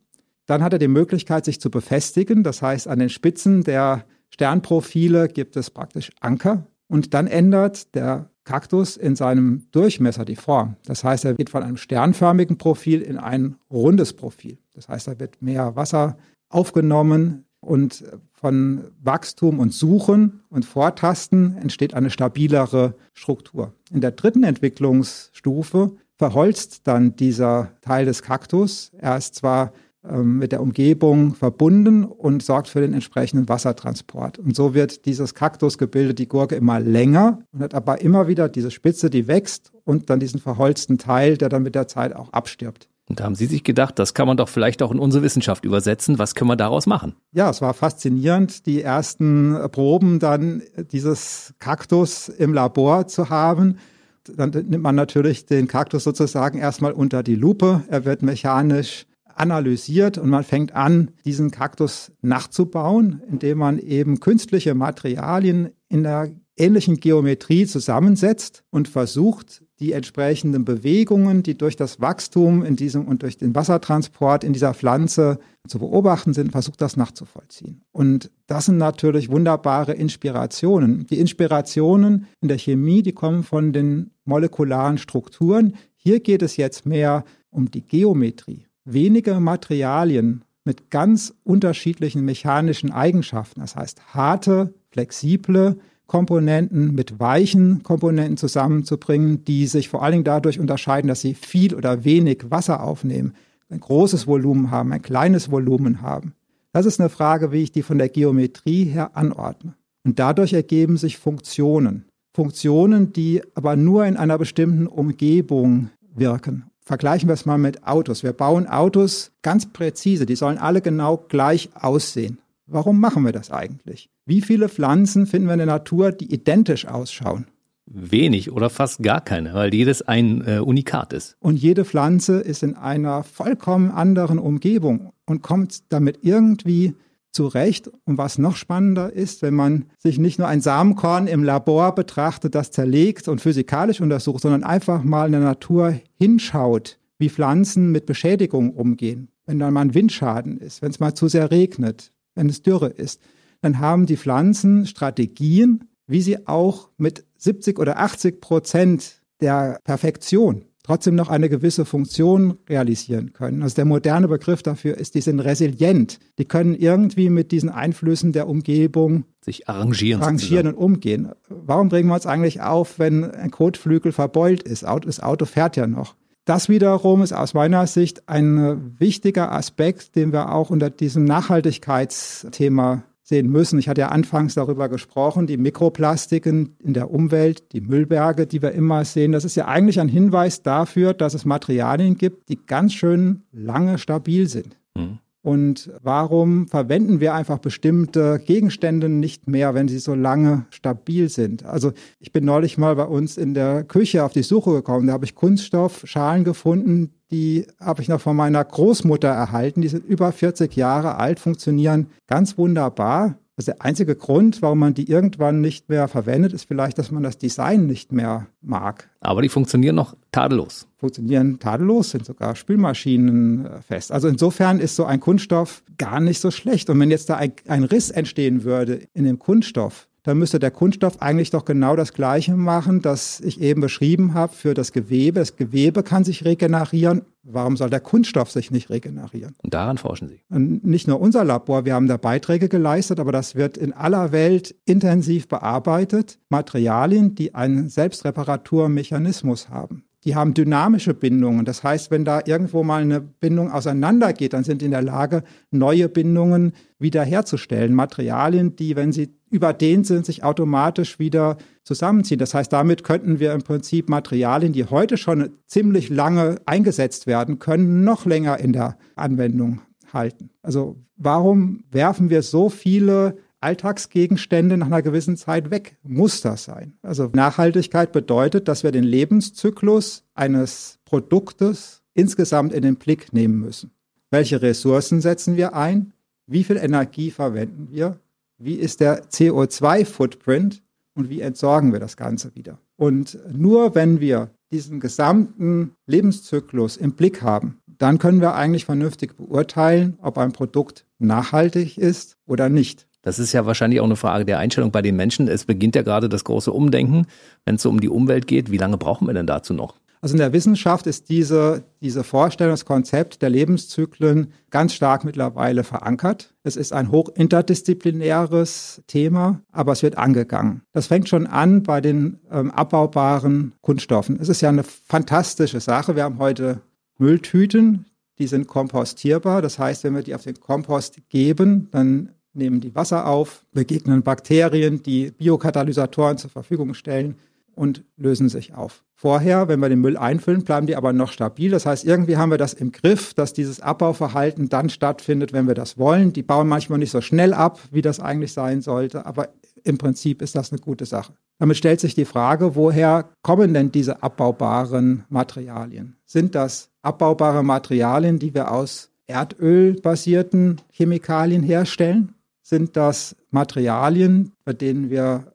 Dann 0.47 0.63
hat 0.63 0.73
er 0.73 0.79
die 0.79 0.89
Möglichkeit, 0.89 1.45
sich 1.45 1.61
zu 1.61 1.71
befestigen. 1.71 2.43
Das 2.43 2.63
heißt, 2.63 2.89
an 2.89 2.99
den 2.99 3.09
Spitzen 3.09 3.63
der 3.63 4.05
Sternprofile 4.31 5.29
gibt 5.29 5.57
es 5.57 5.71
praktisch 5.71 6.11
Anker. 6.21 6.67
Und 6.89 7.15
dann 7.15 7.27
ändert 7.27 7.95
der 7.95 8.31
Kaktus 8.45 8.97
in 8.97 9.15
seinem 9.15 9.67
Durchmesser 9.71 10.25
die 10.25 10.37
Form. 10.37 10.77
Das 10.85 11.05
heißt, 11.05 11.25
er 11.25 11.35
geht 11.35 11.51
von 11.51 11.63
einem 11.63 11.77
sternförmigen 11.77 12.59
Profil 12.59 13.01
in 13.01 13.17
ein 13.17 13.57
rundes 13.71 14.13
Profil. 14.13 14.59
Das 14.75 14.89
heißt, 14.89 15.07
da 15.07 15.21
wird 15.21 15.41
mehr 15.41 15.77
Wasser 15.77 16.17
aufgenommen 16.49 17.45
und 17.61 18.05
von 18.33 18.85
Wachstum 19.03 19.59
und 19.59 19.73
Suchen 19.73 20.41
und 20.49 20.65
Vortasten 20.65 21.57
entsteht 21.59 21.95
eine 21.95 22.11
stabilere 22.11 22.95
Struktur. 23.13 23.75
In 23.93 24.01
der 24.01 24.13
dritten 24.13 24.43
Entwicklungsstufe 24.43 25.93
verholzt 26.21 26.83
dann 26.87 27.17
dieser 27.17 27.71
Teil 27.81 28.05
des 28.05 28.21
Kaktus. 28.21 28.93
Er 28.99 29.17
ist 29.17 29.37
zwar 29.37 29.73
ähm, 30.07 30.37
mit 30.37 30.53
der 30.53 30.61
Umgebung 30.61 31.35
verbunden 31.35 32.05
und 32.05 32.43
sorgt 32.43 32.69
für 32.69 32.83
den 32.83 32.93
entsprechenden 32.93 33.49
Wassertransport. 33.49 34.39
Und 34.39 34.55
so 34.55 34.75
wird 34.75 35.07
dieses 35.07 35.35
Kaktusgebilde, 35.35 36.13
die 36.13 36.29
Gurke, 36.29 36.57
immer 36.57 36.79
länger 36.79 37.39
und 37.53 37.63
hat 37.63 37.75
aber 37.75 38.03
immer 38.03 38.29
wieder 38.29 38.51
diese 38.51 38.71
Spitze, 38.71 39.09
die 39.09 39.29
wächst 39.29 39.73
und 39.87 40.11
dann 40.11 40.21
diesen 40.21 40.41
verholzten 40.41 40.99
Teil, 40.99 41.39
der 41.39 41.49
dann 41.49 41.63
mit 41.63 41.75
der 41.75 41.89
Zeit 41.89 42.15
auch 42.15 42.31
abstirbt. 42.35 42.87
Und 43.09 43.21
da 43.21 43.25
haben 43.25 43.35
Sie 43.35 43.47
sich 43.47 43.65
gedacht, 43.65 43.99
das 43.99 44.13
kann 44.13 44.27
man 44.27 44.37
doch 44.37 44.51
vielleicht 44.51 44.83
auch 44.83 44.93
in 44.93 44.99
unsere 44.99 45.25
Wissenschaft 45.25 45.65
übersetzen. 45.65 46.19
Was 46.19 46.35
können 46.35 46.51
wir 46.51 46.57
daraus 46.57 46.85
machen? 46.85 47.15
Ja, 47.33 47.49
es 47.49 47.63
war 47.63 47.73
faszinierend, 47.73 48.67
die 48.67 48.83
ersten 48.83 49.57
Proben 49.73 50.19
dann 50.19 50.61
dieses 50.93 51.55
Kaktus 51.59 52.29
im 52.29 52.53
Labor 52.53 53.07
zu 53.07 53.31
haben 53.31 53.79
dann 54.25 54.51
nimmt 54.51 54.83
man 54.83 54.95
natürlich 54.95 55.47
den 55.47 55.67
Kaktus 55.67 56.05
sozusagen 56.05 56.59
erstmal 56.59 56.93
unter 56.93 57.23
die 57.23 57.35
Lupe. 57.35 57.83
Er 57.89 58.05
wird 58.05 58.23
mechanisch 58.23 59.07
analysiert 59.35 60.19
und 60.19 60.29
man 60.29 60.45
fängt 60.45 60.75
an, 60.75 61.13
diesen 61.25 61.51
Kaktus 61.51 62.13
nachzubauen, 62.21 63.23
indem 63.31 63.59
man 63.59 63.79
eben 63.79 64.21
künstliche 64.21 64.75
Materialien 64.75 65.71
in 65.89 66.03
der 66.03 66.31
ähnlichen 66.61 67.01
Geometrie 67.01 67.67
zusammensetzt 67.67 68.63
und 68.71 68.87
versucht, 68.87 69.63
die 69.81 69.93
entsprechenden 69.93 70.67
Bewegungen, 70.67 71.43
die 71.43 71.57
durch 71.57 71.75
das 71.75 72.01
Wachstum 72.01 72.63
in 72.63 72.77
diesem 72.77 73.09
und 73.09 73.23
durch 73.23 73.39
den 73.39 73.55
Wassertransport 73.55 74.45
in 74.45 74.53
dieser 74.53 74.75
Pflanze 74.75 75.39
zu 75.67 75.79
beobachten 75.79 76.35
sind, 76.35 76.53
versucht 76.53 76.83
das 76.83 76.99
nachzuvollziehen. 76.99 77.83
Und 77.91 78.31
das 78.47 78.67
sind 78.67 78.77
natürlich 78.77 79.31
wunderbare 79.31 79.93
Inspirationen. 79.93 81.07
Die 81.07 81.19
Inspirationen 81.19 82.27
in 82.43 82.49
der 82.49 82.59
Chemie, 82.59 83.03
die 83.03 83.13
kommen 83.13 83.43
von 83.43 83.73
den 83.73 84.11
molekularen 84.25 84.99
Strukturen. 84.99 85.77
Hier 85.97 86.21
geht 86.21 86.43
es 86.43 86.59
jetzt 86.59 86.85
mehr 86.85 87.25
um 87.49 87.71
die 87.71 87.83
Geometrie. 87.83 88.67
Wenige 88.85 89.41
Materialien 89.41 90.45
mit 90.65 90.91
ganz 90.91 91.35
unterschiedlichen 91.43 92.25
mechanischen 92.25 92.93
Eigenschaften, 92.93 93.61
das 93.61 93.77
heißt 93.77 94.15
harte, 94.15 94.75
flexible, 94.91 95.79
Komponenten 96.11 96.93
mit 96.93 97.21
weichen 97.21 97.85
Komponenten 97.85 98.37
zusammenzubringen, 98.37 99.45
die 99.45 99.69
sich 99.69 99.89
vor 99.89 100.03
allen 100.03 100.11
Dingen 100.11 100.25
dadurch 100.25 100.59
unterscheiden, 100.59 101.07
dass 101.07 101.21
sie 101.21 101.35
viel 101.35 101.73
oder 101.73 102.05
wenig 102.05 102.51
Wasser 102.51 102.83
aufnehmen, 102.83 103.35
ein 103.69 103.79
großes 103.79 104.27
Volumen 104.27 104.73
haben, 104.73 104.93
ein 104.93 105.03
kleines 105.03 105.53
Volumen 105.53 106.03
haben. 106.03 106.35
Das 106.73 106.85
ist 106.85 106.99
eine 106.99 107.11
Frage, 107.11 107.53
wie 107.53 107.63
ich 107.63 107.71
die 107.71 107.85
von 107.85 107.97
der 107.97 108.09
Geometrie 108.09 108.87
her 108.87 109.13
anordne. 109.17 109.75
Und 110.03 110.19
dadurch 110.19 110.53
ergeben 110.53 110.97
sich 110.97 111.17
Funktionen. 111.17 112.07
Funktionen, 112.35 113.13
die 113.13 113.43
aber 113.55 113.77
nur 113.77 114.05
in 114.05 114.17
einer 114.17 114.37
bestimmten 114.37 114.89
Umgebung 114.89 115.91
wirken. 116.13 116.65
Vergleichen 116.81 117.29
wir 117.29 117.35
es 117.35 117.47
mal 117.47 117.57
mit 117.57 117.87
Autos. 117.87 118.25
Wir 118.25 118.33
bauen 118.33 118.67
Autos 118.67 119.31
ganz 119.43 119.67
präzise. 119.67 120.27
Die 120.27 120.35
sollen 120.35 120.59
alle 120.59 120.81
genau 120.81 121.19
gleich 121.29 121.71
aussehen. 121.75 122.41
Warum 122.67 122.99
machen 122.99 123.25
wir 123.25 123.33
das 123.33 123.53
eigentlich? 123.53 124.11
Wie 124.31 124.43
viele 124.43 124.69
Pflanzen 124.69 125.27
finden 125.27 125.49
wir 125.49 125.55
in 125.55 125.59
der 125.59 125.67
Natur, 125.67 126.13
die 126.13 126.33
identisch 126.33 126.87
ausschauen? 126.87 127.47
Wenig 127.87 128.53
oder 128.53 128.71
fast 128.71 129.03
gar 129.03 129.21
keine, 129.21 129.55
weil 129.55 129.75
jedes 129.75 130.03
ein 130.03 130.47
äh, 130.47 130.61
Unikat 130.61 131.13
ist. 131.13 131.37
Und 131.41 131.57
jede 131.57 131.85
Pflanze 131.85 132.39
ist 132.39 132.63
in 132.63 132.77
einer 132.77 133.25
vollkommen 133.25 133.91
anderen 133.91 134.39
Umgebung 134.39 135.11
und 135.27 135.43
kommt 135.43 135.93
damit 135.93 136.21
irgendwie 136.23 136.95
zurecht. 137.33 137.91
Und 138.05 138.19
was 138.19 138.39
noch 138.39 138.55
spannender 138.55 139.13
ist, 139.13 139.43
wenn 139.43 139.55
man 139.55 139.87
sich 139.99 140.21
nicht 140.21 140.39
nur 140.39 140.47
ein 140.47 140.61
Samenkorn 140.61 141.27
im 141.27 141.43
Labor 141.43 141.93
betrachtet, 141.97 142.55
das 142.55 142.71
zerlegt 142.71 143.27
und 143.27 143.41
physikalisch 143.41 144.01
untersucht, 144.01 144.43
sondern 144.43 144.63
einfach 144.63 145.03
mal 145.03 145.27
in 145.27 145.33
der 145.33 145.41
Natur 145.41 145.99
hinschaut, 146.21 147.01
wie 147.19 147.31
Pflanzen 147.31 147.91
mit 147.91 148.07
Beschädigung 148.07 148.75
umgehen. 148.75 149.27
Wenn 149.47 149.59
dann 149.59 149.75
mal 149.75 149.81
ein 149.81 149.95
Windschaden 149.95 150.57
ist, 150.57 150.83
wenn 150.83 150.91
es 150.93 151.01
mal 151.01 151.15
zu 151.15 151.27
sehr 151.27 151.51
regnet, 151.51 152.13
wenn 152.37 152.49
es 152.49 152.63
Dürre 152.63 152.91
ist, 152.91 153.21
dann 153.61 153.79
haben 153.79 154.07
die 154.07 154.17
Pflanzen 154.17 154.87
Strategien, 154.87 155.85
wie 156.07 156.23
sie 156.23 156.47
auch 156.47 156.91
mit 156.97 157.25
70 157.37 157.79
oder 157.79 157.99
80 157.99 158.41
Prozent 158.41 159.23
der 159.41 159.79
Perfektion 159.85 160.65
trotzdem 160.91 161.15
noch 161.15 161.29
eine 161.29 161.49
gewisse 161.49 161.85
Funktion 161.85 162.59
realisieren 162.69 163.33
können. 163.33 163.63
Also 163.63 163.77
der 163.77 163.85
moderne 163.85 164.27
Begriff 164.27 164.63
dafür 164.63 164.97
ist, 164.97 165.15
die 165.15 165.21
sind 165.21 165.39
resilient. 165.39 166.19
Die 166.39 166.47
können 166.47 166.75
irgendwie 166.75 167.31
mit 167.31 167.53
diesen 167.53 167.69
Einflüssen 167.69 168.33
der 168.33 168.49
Umgebung 168.49 169.25
sich 169.41 169.69
arrangieren, 169.69 170.21
arrangieren 170.21 170.67
und 170.67 170.75
umgehen. 170.75 171.31
Warum 171.49 171.91
bringen 171.91 172.09
wir 172.09 172.15
uns 172.15 172.27
eigentlich 172.27 172.61
auf, 172.61 172.99
wenn 172.99 173.25
ein 173.25 173.53
Kotflügel 173.53 174.11
verbeult 174.11 174.65
ist? 174.65 174.83
Das 174.83 175.21
Auto 175.21 175.45
fährt 175.45 175.77
ja 175.77 175.87
noch. 175.87 176.17
Das 176.45 176.69
wiederum 176.69 177.23
ist 177.23 177.33
aus 177.33 177.55
meiner 177.55 177.87
Sicht 177.87 178.29
ein 178.29 178.99
wichtiger 178.99 179.53
Aspekt, 179.53 180.17
den 180.17 180.33
wir 180.33 180.53
auch 180.53 180.71
unter 180.71 180.91
diesem 180.91 181.25
Nachhaltigkeitsthema 181.25 183.05
sehen 183.31 183.49
müssen. 183.49 183.79
Ich 183.79 183.89
hatte 183.89 184.03
ja 184.03 184.09
anfangs 184.09 184.55
darüber 184.55 184.91
gesprochen, 184.91 185.47
die 185.47 185.57
Mikroplastiken 185.57 186.77
in 186.83 186.93
der 186.93 187.11
Umwelt, 187.11 187.73
die 187.73 187.81
Müllberge, 187.81 188.47
die 188.47 188.61
wir 188.61 188.73
immer 188.73 189.07
sehen. 189.07 189.33
Das 189.33 189.47
ist 189.47 189.55
ja 189.55 189.67
eigentlich 189.67 190.01
ein 190.01 190.09
Hinweis 190.09 190.63
dafür, 190.63 191.15
dass 191.15 191.33
es 191.33 191.47
Materialien 191.47 192.19
gibt, 192.19 192.51
die 192.51 192.59
ganz 192.67 192.93
schön 192.93 193.45
lange 193.53 193.99
stabil 193.99 194.49
sind. 194.49 194.77
Mhm. 194.95 195.19
Und 195.43 195.91
warum 196.03 196.69
verwenden 196.69 197.21
wir 197.21 197.33
einfach 197.33 197.59
bestimmte 197.59 198.41
Gegenstände 198.45 199.09
nicht 199.09 199.49
mehr, 199.49 199.75
wenn 199.75 199.89
sie 199.89 199.99
so 199.99 200.15
lange 200.15 200.67
stabil 200.69 201.31
sind? 201.31 201.65
Also 201.65 201.93
ich 202.19 202.33
bin 202.33 202.45
neulich 202.45 202.77
mal 202.77 202.95
bei 202.97 203.07
uns 203.07 203.39
in 203.39 203.55
der 203.55 203.85
Küche 203.85 204.25
auf 204.25 204.33
die 204.33 204.43
Suche 204.43 204.73
gekommen. 204.73 205.07
Da 205.07 205.15
habe 205.15 205.25
ich 205.25 205.35
Kunststoffschalen 205.35 206.45
gefunden, 206.45 207.15
die 207.31 207.67
habe 207.79 208.03
ich 208.03 208.09
noch 208.09 208.21
von 208.21 208.37
meiner 208.37 208.65
Großmutter 208.65 209.29
erhalten. 209.29 209.83
Die 209.83 209.89
sind 209.89 210.05
über 210.05 210.33
40 210.33 210.75
Jahre 210.77 211.17
alt, 211.17 211.39
funktionieren 211.39 212.09
ganz 212.27 212.59
wunderbar. 212.59 213.37
Also 213.57 213.73
der 213.73 213.83
einzige 213.83 214.17
Grund, 214.17 214.63
warum 214.63 214.79
man 214.79 214.95
die 214.95 215.11
irgendwann 215.11 215.61
nicht 215.61 215.91
mehr 215.91 216.09
verwendet, 216.09 216.55
ist 216.55 216.65
vielleicht, 216.65 216.97
dass 216.97 217.11
man 217.11 217.23
das 217.23 217.37
Design 217.37 217.87
nicht 217.87 218.11
mehr 218.11 218.47
mag. 218.63 219.11
Aber 219.21 219.43
die 219.43 219.51
funktionieren 219.51 219.97
noch 219.97 220.17
tadellos. 220.33 220.87
Funktionieren 220.97 221.59
tadellos, 221.59 222.11
sind 222.11 222.25
sogar 222.25 222.57
Spülmaschinen 222.57 223.67
äh, 223.67 223.83
fest. 223.83 224.13
Also 224.13 224.29
insofern 224.29 224.81
ist 224.81 224.97
so 224.97 225.05
ein 225.05 225.21
Kunststoff 225.21 225.83
gar 225.99 226.21
nicht 226.21 226.41
so 226.41 226.51
schlecht. 226.51 226.89
Und 226.89 226.99
wenn 227.01 227.11
jetzt 227.11 227.29
da 227.29 227.37
ein, 227.37 227.53
ein 227.69 227.85
Riss 227.85 228.11
entstehen 228.11 228.65
würde 228.65 229.03
in 229.13 229.25
dem 229.25 229.39
Kunststoff, 229.39 230.09
dann 230.23 230.39
müsste 230.39 230.59
der 230.59 230.71
Kunststoff 230.71 231.21
eigentlich 231.23 231.51
doch 231.51 231.65
genau 231.65 231.97
das 231.97 232.13
Gleiche 232.13 232.55
machen, 232.55 233.01
das 233.01 233.41
ich 233.41 233.61
eben 233.61 233.81
beschrieben 233.81 234.35
habe 234.35 234.55
für 234.55 234.75
das 234.75 234.93
Gewebe. 234.93 235.41
Das 235.41 235.57
Gewebe 235.57 236.03
kann 236.03 236.25
sich 236.25 236.45
regenerieren. 236.45 237.23
Warum 237.43 237.77
soll 237.77 237.89
der 237.89 238.01
Kunststoff 238.01 238.51
sich 238.51 238.71
nicht 238.71 238.91
regenerieren? 238.91 239.55
Und 239.63 239.73
daran 239.73 239.97
forschen 239.97 240.29
Sie. 240.29 240.41
Und 240.51 240.85
nicht 240.85 241.09
nur 241.09 241.21
unser 241.21 241.43
Labor, 241.43 241.87
wir 241.87 241.95
haben 241.95 242.07
da 242.07 242.19
Beiträge 242.19 242.69
geleistet, 242.69 243.19
aber 243.19 243.33
das 243.33 243.55
wird 243.55 243.79
in 243.79 243.95
aller 243.95 244.31
Welt 244.31 244.75
intensiv 244.85 245.49
bearbeitet. 245.49 246.39
Materialien, 246.51 247.35
die 247.35 247.55
einen 247.55 247.89
Selbstreparaturmechanismus 247.89 249.71
haben. 249.71 250.05
Die 250.25 250.35
haben 250.35 250.53
dynamische 250.53 251.15
Bindungen. 251.15 251.65
Das 251.65 251.83
heißt, 251.83 252.11
wenn 252.11 252.27
da 252.27 252.43
irgendwo 252.45 252.83
mal 252.83 253.01
eine 253.01 253.21
Bindung 253.21 253.73
auseinandergeht, 253.73 254.53
dann 254.53 254.65
sind 254.65 254.83
die 254.83 254.85
in 254.87 254.91
der 254.91 255.03
Lage, 255.03 255.43
neue 255.71 256.11
Bindungen 256.11 256.73
wiederherzustellen. 256.99 257.95
Materialien, 257.95 258.77
die, 258.77 258.97
wenn 258.97 259.13
sie 259.13 259.31
überdehnt 259.51 260.07
sind, 260.07 260.27
sich 260.27 260.45
automatisch 260.45 261.19
wieder 261.19 261.57
zusammenziehen. 261.85 262.39
Das 262.39 262.55
heißt, 262.55 262.73
damit 262.73 263.03
könnten 263.03 263.41
wir 263.41 263.53
im 263.55 263.63
Prinzip 263.63 264.11
Materialien, 264.11 264.75
die 264.75 264.85
heute 264.85 265.17
schon 265.17 265.51
ziemlich 265.67 266.11
lange 266.11 266.57
eingesetzt 266.67 267.27
werden 267.27 267.59
können, 267.59 268.05
noch 268.05 268.27
länger 268.27 268.59
in 268.59 268.75
der 268.75 268.99
Anwendung 269.17 269.81
halten. 270.13 270.51
Also 270.63 270.97
warum 271.17 271.85
werfen 271.91 272.31
wir 272.31 272.43
so 272.43 272.69
viele 272.69 273.37
Alltagsgegenstände 273.61 274.77
nach 274.77 274.87
einer 274.87 275.03
gewissen 275.03 275.37
Zeit 275.37 275.71
weg? 275.71 275.97
Muss 276.03 276.41
das 276.41 276.65
sein? 276.65 276.95
Also 277.03 277.31
Nachhaltigkeit 277.33 278.13
bedeutet, 278.13 278.69
dass 278.69 278.83
wir 278.83 278.93
den 278.93 279.05
Lebenszyklus 279.05 280.25
eines 280.35 280.99
Produktes 281.05 282.03
insgesamt 282.15 282.73
in 282.73 282.83
den 282.83 282.97
Blick 282.97 283.33
nehmen 283.33 283.61
müssen. 283.61 283.91
Welche 284.31 284.63
Ressourcen 284.63 285.21
setzen 285.21 285.57
wir 285.57 285.75
ein? 285.75 286.13
Wie 286.47 286.65
viel 286.65 286.77
Energie 286.77 287.31
verwenden 287.31 287.89
wir? 287.91 288.19
wie 288.61 288.75
ist 288.75 289.01
der 289.01 289.25
CO2-Footprint 289.25 290.83
und 291.15 291.31
wie 291.31 291.41
entsorgen 291.41 291.93
wir 291.93 291.99
das 291.99 292.17
Ganze 292.17 292.55
wieder. 292.55 292.79
Und 292.97 293.39
nur 293.51 293.95
wenn 293.95 294.21
wir 294.21 294.51
diesen 294.71 295.01
gesamten 295.01 295.93
Lebenszyklus 296.07 296.97
im 296.97 297.13
Blick 297.13 297.43
haben, 297.43 297.79
dann 297.87 298.19
können 298.19 298.41
wir 298.41 298.55
eigentlich 298.55 298.85
vernünftig 298.85 299.37
beurteilen, 299.37 300.19
ob 300.23 300.39
ein 300.39 300.53
Produkt 300.53 301.07
nachhaltig 301.19 301.99
ist 301.99 302.37
oder 302.47 302.69
nicht. 302.69 303.09
Das 303.23 303.39
ist 303.39 303.53
ja 303.53 303.67
wahrscheinlich 303.67 304.01
auch 304.01 304.05
eine 304.05 304.17
Frage 304.17 304.45
der 304.45 304.59
Einstellung 304.59 304.91
bei 304.91 305.03
den 305.03 305.17
Menschen. 305.17 305.49
Es 305.49 305.65
beginnt 305.65 305.95
ja 305.95 306.03
gerade 306.03 306.29
das 306.29 306.45
große 306.45 306.73
Umdenken, 306.73 307.27
wenn 307.65 307.77
es 307.77 307.83
so 307.83 307.91
um 307.91 308.01
die 308.01 308.09
Umwelt 308.09 308.47
geht. 308.47 308.71
Wie 308.71 308.79
lange 308.79 308.97
brauchen 308.97 309.27
wir 309.27 309.35
denn 309.35 309.47
dazu 309.47 309.75
noch? 309.75 309.97
Also 310.23 310.35
in 310.35 310.39
der 310.39 310.53
Wissenschaft 310.53 311.07
ist 311.07 311.31
diese, 311.31 311.83
diese 312.03 312.25
Vorstellung, 312.25 312.73
das 312.73 312.85
Konzept 312.85 313.41
der 313.41 313.49
Lebenszyklen 313.49 314.53
ganz 314.69 314.93
stark 314.93 315.25
mittlerweile 315.25 315.83
verankert. 315.83 316.55
Es 316.63 316.77
ist 316.77 316.93
ein 316.93 317.11
hoch 317.11 317.31
interdisziplinäres 317.35 319.03
Thema, 319.07 319.63
aber 319.73 319.93
es 319.93 320.03
wird 320.03 320.19
angegangen. 320.19 320.83
Das 320.93 321.07
fängt 321.07 321.31
schon 321.31 321.47
an 321.47 321.83
bei 321.83 322.03
den 322.03 322.39
ähm, 322.51 322.71
abbaubaren 322.71 323.73
Kunststoffen. 323.81 324.39
Es 324.39 324.51
ist 324.51 324.61
ja 324.61 324.69
eine 324.69 324.85
fantastische 324.85 325.81
Sache. 325.81 326.17
Wir 326.17 326.25
haben 326.25 326.39
heute 326.39 326.83
Mülltüten, 327.17 328.05
die 328.39 328.47
sind 328.47 328.67
kompostierbar. 328.67 329.63
Das 329.63 329.79
heißt, 329.79 330.05
wenn 330.05 330.15
wir 330.15 330.23
die 330.23 330.35
auf 330.35 330.43
den 330.43 330.61
Kompost 330.61 331.17
geben, 331.31 331.89
dann 331.93 332.33
nehmen 332.53 332.81
die 332.81 332.95
Wasser 332.95 333.27
auf, 333.27 333.65
begegnen 333.73 334.23
Bakterien, 334.23 335.03
die 335.03 335.31
Biokatalysatoren 335.31 336.39
zur 336.39 336.51
Verfügung 336.51 336.95
stellen 336.95 337.37
und 337.75 338.05
lösen 338.17 338.49
sich 338.49 338.75
auf. 338.75 339.05
Vorher, 339.15 339.69
wenn 339.69 339.81
wir 339.81 339.89
den 339.89 340.01
Müll 340.01 340.17
einfüllen, 340.17 340.65
bleiben 340.65 340.87
die 340.87 340.97
aber 340.97 341.13
noch 341.13 341.31
stabil. 341.31 341.71
Das 341.71 341.87
heißt, 341.87 342.05
irgendwie 342.05 342.37
haben 342.37 342.51
wir 342.51 342.59
das 342.59 342.73
im 342.73 342.91
Griff, 342.91 343.35
dass 343.35 343.53
dieses 343.53 343.81
Abbauverhalten 343.81 344.69
dann 344.69 344.89
stattfindet, 344.89 345.53
wenn 345.53 345.67
wir 345.67 345.75
das 345.75 345.99
wollen. 345.99 346.33
Die 346.33 346.43
bauen 346.43 346.69
manchmal 346.69 346.99
nicht 346.99 347.11
so 347.11 347.21
schnell 347.21 347.53
ab, 347.53 347.79
wie 347.91 348.03
das 348.03 348.21
eigentlich 348.21 348.53
sein 348.53 348.81
sollte, 348.81 349.27
aber 349.27 349.51
im 349.85 349.99
Prinzip 349.99 350.43
ist 350.43 350.55
das 350.55 350.73
eine 350.73 350.81
gute 350.81 351.07
Sache. 351.07 351.35
Damit 351.59 351.77
stellt 351.77 352.01
sich 352.01 352.15
die 352.15 352.25
Frage, 352.25 352.75
woher 352.75 353.29
kommen 353.43 353.75
denn 353.75 353.93
diese 353.93 354.23
abbaubaren 354.23 355.25
Materialien? 355.29 356.17
Sind 356.25 356.55
das 356.55 356.91
abbaubare 357.03 357.63
Materialien, 357.63 358.39
die 358.39 358.55
wir 358.55 358.71
aus 358.71 359.11
erdölbasierten 359.27 360.81
Chemikalien 360.91 361.63
herstellen? 361.63 362.35
Sind 362.71 362.97
das 362.97 363.35
Materialien, 363.51 364.53
bei 364.65 364.73
denen 364.73 365.11
wir 365.11 365.53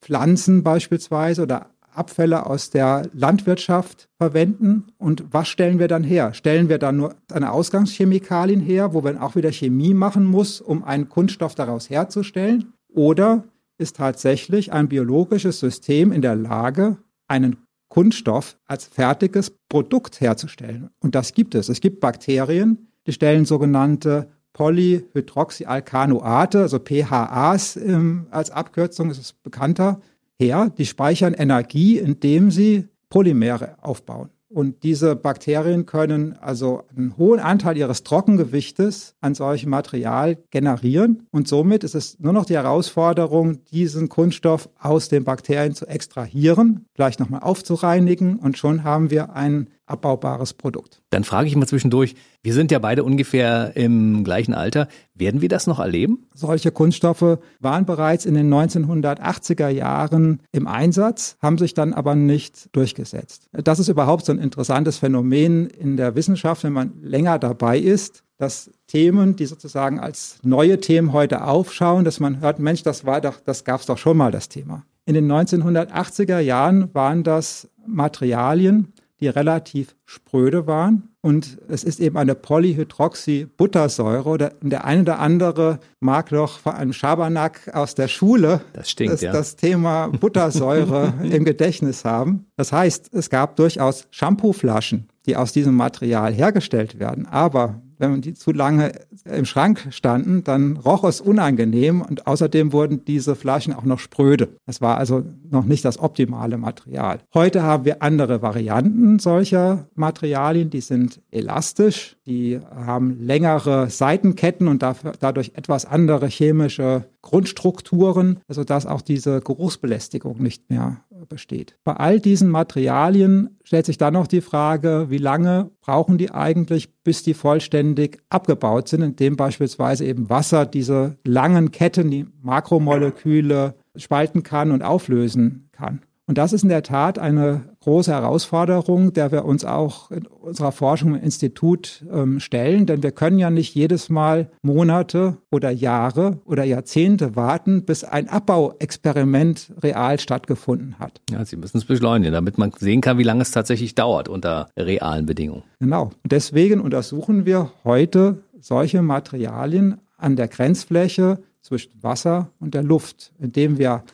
Pflanzen 0.00 0.62
beispielsweise 0.62 1.42
oder 1.42 1.66
Abfälle 1.92 2.46
aus 2.46 2.70
der 2.70 3.10
Landwirtschaft 3.12 4.08
verwenden. 4.16 4.86
Und 4.96 5.24
was 5.30 5.48
stellen 5.48 5.78
wir 5.78 5.88
dann 5.88 6.04
her? 6.04 6.32
Stellen 6.32 6.70
wir 6.70 6.78
dann 6.78 6.96
nur 6.96 7.16
eine 7.30 7.52
Ausgangschemikalien 7.52 8.60
her, 8.60 8.94
wo 8.94 9.02
man 9.02 9.18
auch 9.18 9.36
wieder 9.36 9.52
Chemie 9.52 9.92
machen 9.92 10.24
muss, 10.24 10.62
um 10.62 10.82
einen 10.84 11.10
Kunststoff 11.10 11.54
daraus 11.54 11.90
herzustellen? 11.90 12.72
Oder 12.88 13.44
ist 13.76 13.96
tatsächlich 13.96 14.72
ein 14.72 14.88
biologisches 14.88 15.60
System 15.60 16.12
in 16.12 16.22
der 16.22 16.34
Lage, 16.34 16.96
einen 17.28 17.58
Kunststoff 17.88 18.56
als 18.64 18.86
fertiges 18.86 19.50
Produkt 19.68 20.18
herzustellen? 20.22 20.88
Und 20.98 21.14
das 21.14 21.34
gibt 21.34 21.54
es. 21.54 21.68
Es 21.68 21.82
gibt 21.82 22.00
Bakterien, 22.00 22.88
die 23.06 23.12
stellen 23.12 23.44
sogenannte 23.44 24.30
Polyhydroxyalkanoate, 24.54 26.60
also 26.60 26.78
PHAs 26.78 27.76
ähm, 27.76 28.26
als 28.30 28.50
Abkürzung, 28.50 29.10
ist 29.10 29.18
es 29.18 29.34
bekannter, 29.34 30.00
her. 30.38 30.72
Die 30.78 30.86
speichern 30.86 31.34
Energie, 31.34 31.98
indem 31.98 32.50
sie 32.50 32.88
Polymere 33.10 33.76
aufbauen. 33.82 34.30
Und 34.48 34.84
diese 34.84 35.16
Bakterien 35.16 35.84
können 35.84 36.36
also 36.40 36.84
einen 36.96 37.16
hohen 37.16 37.40
Anteil 37.40 37.76
ihres 37.76 38.04
Trockengewichtes 38.04 39.16
an 39.20 39.34
solchem 39.34 39.70
Material 39.70 40.38
generieren. 40.50 41.26
Und 41.32 41.48
somit 41.48 41.82
ist 41.82 41.96
es 41.96 42.20
nur 42.20 42.32
noch 42.32 42.44
die 42.44 42.54
Herausforderung, 42.54 43.64
diesen 43.64 44.08
Kunststoff 44.08 44.68
aus 44.78 45.08
den 45.08 45.24
Bakterien 45.24 45.74
zu 45.74 45.86
extrahieren, 45.86 46.86
vielleicht 46.94 47.18
nochmal 47.18 47.40
aufzureinigen. 47.40 48.36
Und 48.36 48.56
schon 48.56 48.84
haben 48.84 49.10
wir 49.10 49.34
ein 49.34 49.70
abbaubares 49.86 50.54
Produkt. 50.54 51.02
Dann 51.10 51.24
frage 51.24 51.48
ich 51.48 51.56
mal 51.56 51.66
zwischendurch, 51.66 52.14
wir 52.42 52.54
sind 52.54 52.70
ja 52.70 52.78
beide 52.78 53.04
ungefähr 53.04 53.76
im 53.76 54.24
gleichen 54.24 54.54
Alter. 54.54 54.88
Werden 55.14 55.40
wir 55.40 55.48
das 55.48 55.66
noch 55.66 55.78
erleben? 55.78 56.26
Solche 56.34 56.70
Kunststoffe 56.70 57.38
waren 57.60 57.84
bereits 57.86 58.26
in 58.26 58.34
den 58.34 58.52
1980er 58.52 59.68
Jahren 59.68 60.40
im 60.52 60.66
Einsatz, 60.66 61.36
haben 61.40 61.58
sich 61.58 61.74
dann 61.74 61.92
aber 61.92 62.14
nicht 62.14 62.74
durchgesetzt. 62.74 63.48
Das 63.52 63.78
ist 63.78 63.88
überhaupt 63.88 64.24
so 64.24 64.32
ein 64.32 64.38
interessantes 64.38 64.98
Phänomen 64.98 65.66
in 65.66 65.96
der 65.96 66.14
Wissenschaft, 66.14 66.64
wenn 66.64 66.72
man 66.72 66.92
länger 67.02 67.38
dabei 67.38 67.78
ist, 67.78 68.24
dass 68.38 68.70
Themen, 68.88 69.36
die 69.36 69.46
sozusagen 69.46 70.00
als 70.00 70.38
neue 70.42 70.80
Themen 70.80 71.12
heute 71.12 71.44
aufschauen, 71.44 72.04
dass 72.04 72.20
man 72.20 72.40
hört, 72.40 72.58
Mensch, 72.58 72.82
das 72.82 73.04
war 73.04 73.20
doch, 73.20 73.40
das 73.40 73.64
gab 73.64 73.80
es 73.80 73.86
doch 73.86 73.98
schon 73.98 74.16
mal 74.16 74.32
das 74.32 74.48
Thema. 74.48 74.84
In 75.06 75.14
den 75.14 75.30
1980er 75.30 76.38
Jahren 76.40 76.92
waren 76.94 77.22
das 77.22 77.68
Materialien, 77.86 78.92
die 79.24 79.28
relativ 79.28 79.96
spröde 80.04 80.66
waren. 80.66 81.08
Und 81.22 81.56
es 81.68 81.82
ist 81.82 81.98
eben 81.98 82.18
eine 82.18 82.34
Polyhydroxybuttersäure. 82.34 84.28
Oder 84.28 84.52
der 84.60 84.84
eine 84.84 85.00
oder 85.00 85.18
andere 85.18 85.80
mag 85.98 86.30
noch 86.30 86.58
von 86.58 86.74
einem 86.74 86.92
Schabernack 86.92 87.70
aus 87.72 87.94
der 87.94 88.08
Schule 88.08 88.60
das, 88.74 88.90
stinkt, 88.90 89.14
das, 89.14 89.20
ja. 89.22 89.32
das 89.32 89.56
Thema 89.56 90.08
Buttersäure 90.08 91.14
im 91.22 91.46
Gedächtnis 91.46 92.04
haben. 92.04 92.44
Das 92.56 92.70
heißt, 92.70 93.14
es 93.14 93.30
gab 93.30 93.56
durchaus 93.56 94.06
Shampooflaschen, 94.10 95.08
die 95.24 95.36
aus 95.36 95.52
diesem 95.52 95.74
Material 95.74 96.34
hergestellt 96.34 96.98
werden. 96.98 97.24
Aber 97.24 97.80
wenn 97.98 98.20
die 98.20 98.34
zu 98.34 98.52
lange 98.52 98.92
im 99.24 99.44
Schrank 99.44 99.88
standen, 99.90 100.44
dann 100.44 100.76
roch 100.76 101.04
es 101.04 101.20
unangenehm 101.20 102.02
und 102.02 102.26
außerdem 102.26 102.72
wurden 102.72 103.04
diese 103.04 103.36
Flaschen 103.36 103.72
auch 103.72 103.84
noch 103.84 103.98
spröde. 103.98 104.56
Das 104.66 104.80
war 104.80 104.98
also 104.98 105.24
noch 105.50 105.64
nicht 105.64 105.84
das 105.84 105.98
optimale 105.98 106.58
Material. 106.58 107.20
Heute 107.32 107.62
haben 107.62 107.84
wir 107.84 108.02
andere 108.02 108.42
Varianten 108.42 109.18
solcher 109.18 109.86
Materialien, 109.94 110.70
die 110.70 110.80
sind 110.80 111.20
elastisch, 111.30 112.16
die 112.26 112.60
haben 112.74 113.20
längere 113.20 113.90
Seitenketten 113.90 114.68
und 114.68 114.82
dafür, 114.82 115.12
dadurch 115.18 115.52
etwas 115.54 115.84
andere 115.84 116.26
chemische 116.26 117.04
Grundstrukturen, 117.22 118.40
sodass 118.48 118.86
auch 118.86 119.00
diese 119.00 119.40
Geruchsbelästigung 119.40 120.42
nicht 120.42 120.68
mehr 120.70 120.98
besteht. 121.26 121.76
Bei 121.84 121.94
all 121.94 122.20
diesen 122.20 122.50
Materialien 122.50 123.58
stellt 123.64 123.86
sich 123.86 123.98
dann 123.98 124.14
noch 124.14 124.26
die 124.26 124.40
Frage, 124.40 125.06
wie 125.08 125.18
lange 125.18 125.70
brauchen 125.80 126.18
die 126.18 126.30
eigentlich, 126.30 126.94
bis 127.02 127.22
die 127.22 127.34
vollständig 127.34 128.22
abgebaut 128.28 128.88
sind, 128.88 129.02
indem 129.02 129.36
beispielsweise 129.36 130.04
eben 130.04 130.30
Wasser 130.30 130.66
diese 130.66 131.16
langen 131.24 131.70
Ketten, 131.70 132.10
die 132.10 132.26
Makromoleküle 132.42 133.74
spalten 133.96 134.42
kann 134.42 134.70
und 134.70 134.82
auflösen 134.82 135.68
kann. 135.72 136.02
Und 136.26 136.38
das 136.38 136.52
ist 136.52 136.62
in 136.62 136.70
der 136.70 136.82
Tat 136.82 137.18
eine 137.18 137.73
große 137.84 138.10
Herausforderung, 138.10 139.12
der 139.12 139.30
wir 139.30 139.44
uns 139.44 139.64
auch 139.64 140.10
in 140.10 140.26
unserer 140.26 140.72
Forschung 140.72 141.14
im 141.14 141.22
Institut 141.22 142.04
ähm, 142.10 142.40
stellen, 142.40 142.86
denn 142.86 143.02
wir 143.02 143.12
können 143.12 143.38
ja 143.38 143.50
nicht 143.50 143.74
jedes 143.74 144.08
Mal 144.08 144.50
Monate 144.62 145.36
oder 145.50 145.70
Jahre 145.70 146.40
oder 146.46 146.64
Jahrzehnte 146.64 147.36
warten, 147.36 147.84
bis 147.84 148.02
ein 148.02 148.28
Abbauexperiment 148.28 149.72
real 149.82 150.18
stattgefunden 150.18 150.98
hat. 150.98 151.20
Ja, 151.30 151.44
Sie 151.44 151.56
müssen 151.56 151.76
es 151.76 151.84
beschleunigen, 151.84 152.32
damit 152.32 152.56
man 152.56 152.72
sehen 152.78 153.02
kann, 153.02 153.18
wie 153.18 153.22
lange 153.22 153.42
es 153.42 153.50
tatsächlich 153.50 153.94
dauert 153.94 154.28
unter 154.28 154.70
realen 154.78 155.26
Bedingungen. 155.26 155.62
Genau. 155.78 156.10
Deswegen 156.24 156.80
untersuchen 156.80 157.44
wir 157.44 157.70
heute 157.84 158.42
solche 158.60 159.02
Materialien 159.02 160.00
an 160.16 160.36
der 160.36 160.48
Grenzfläche 160.48 161.38
zwischen 161.60 161.92
Wasser 162.02 162.48
und 162.60 162.72
der 162.72 162.82
Luft, 162.82 163.32
indem 163.38 163.78
wir 163.78 164.04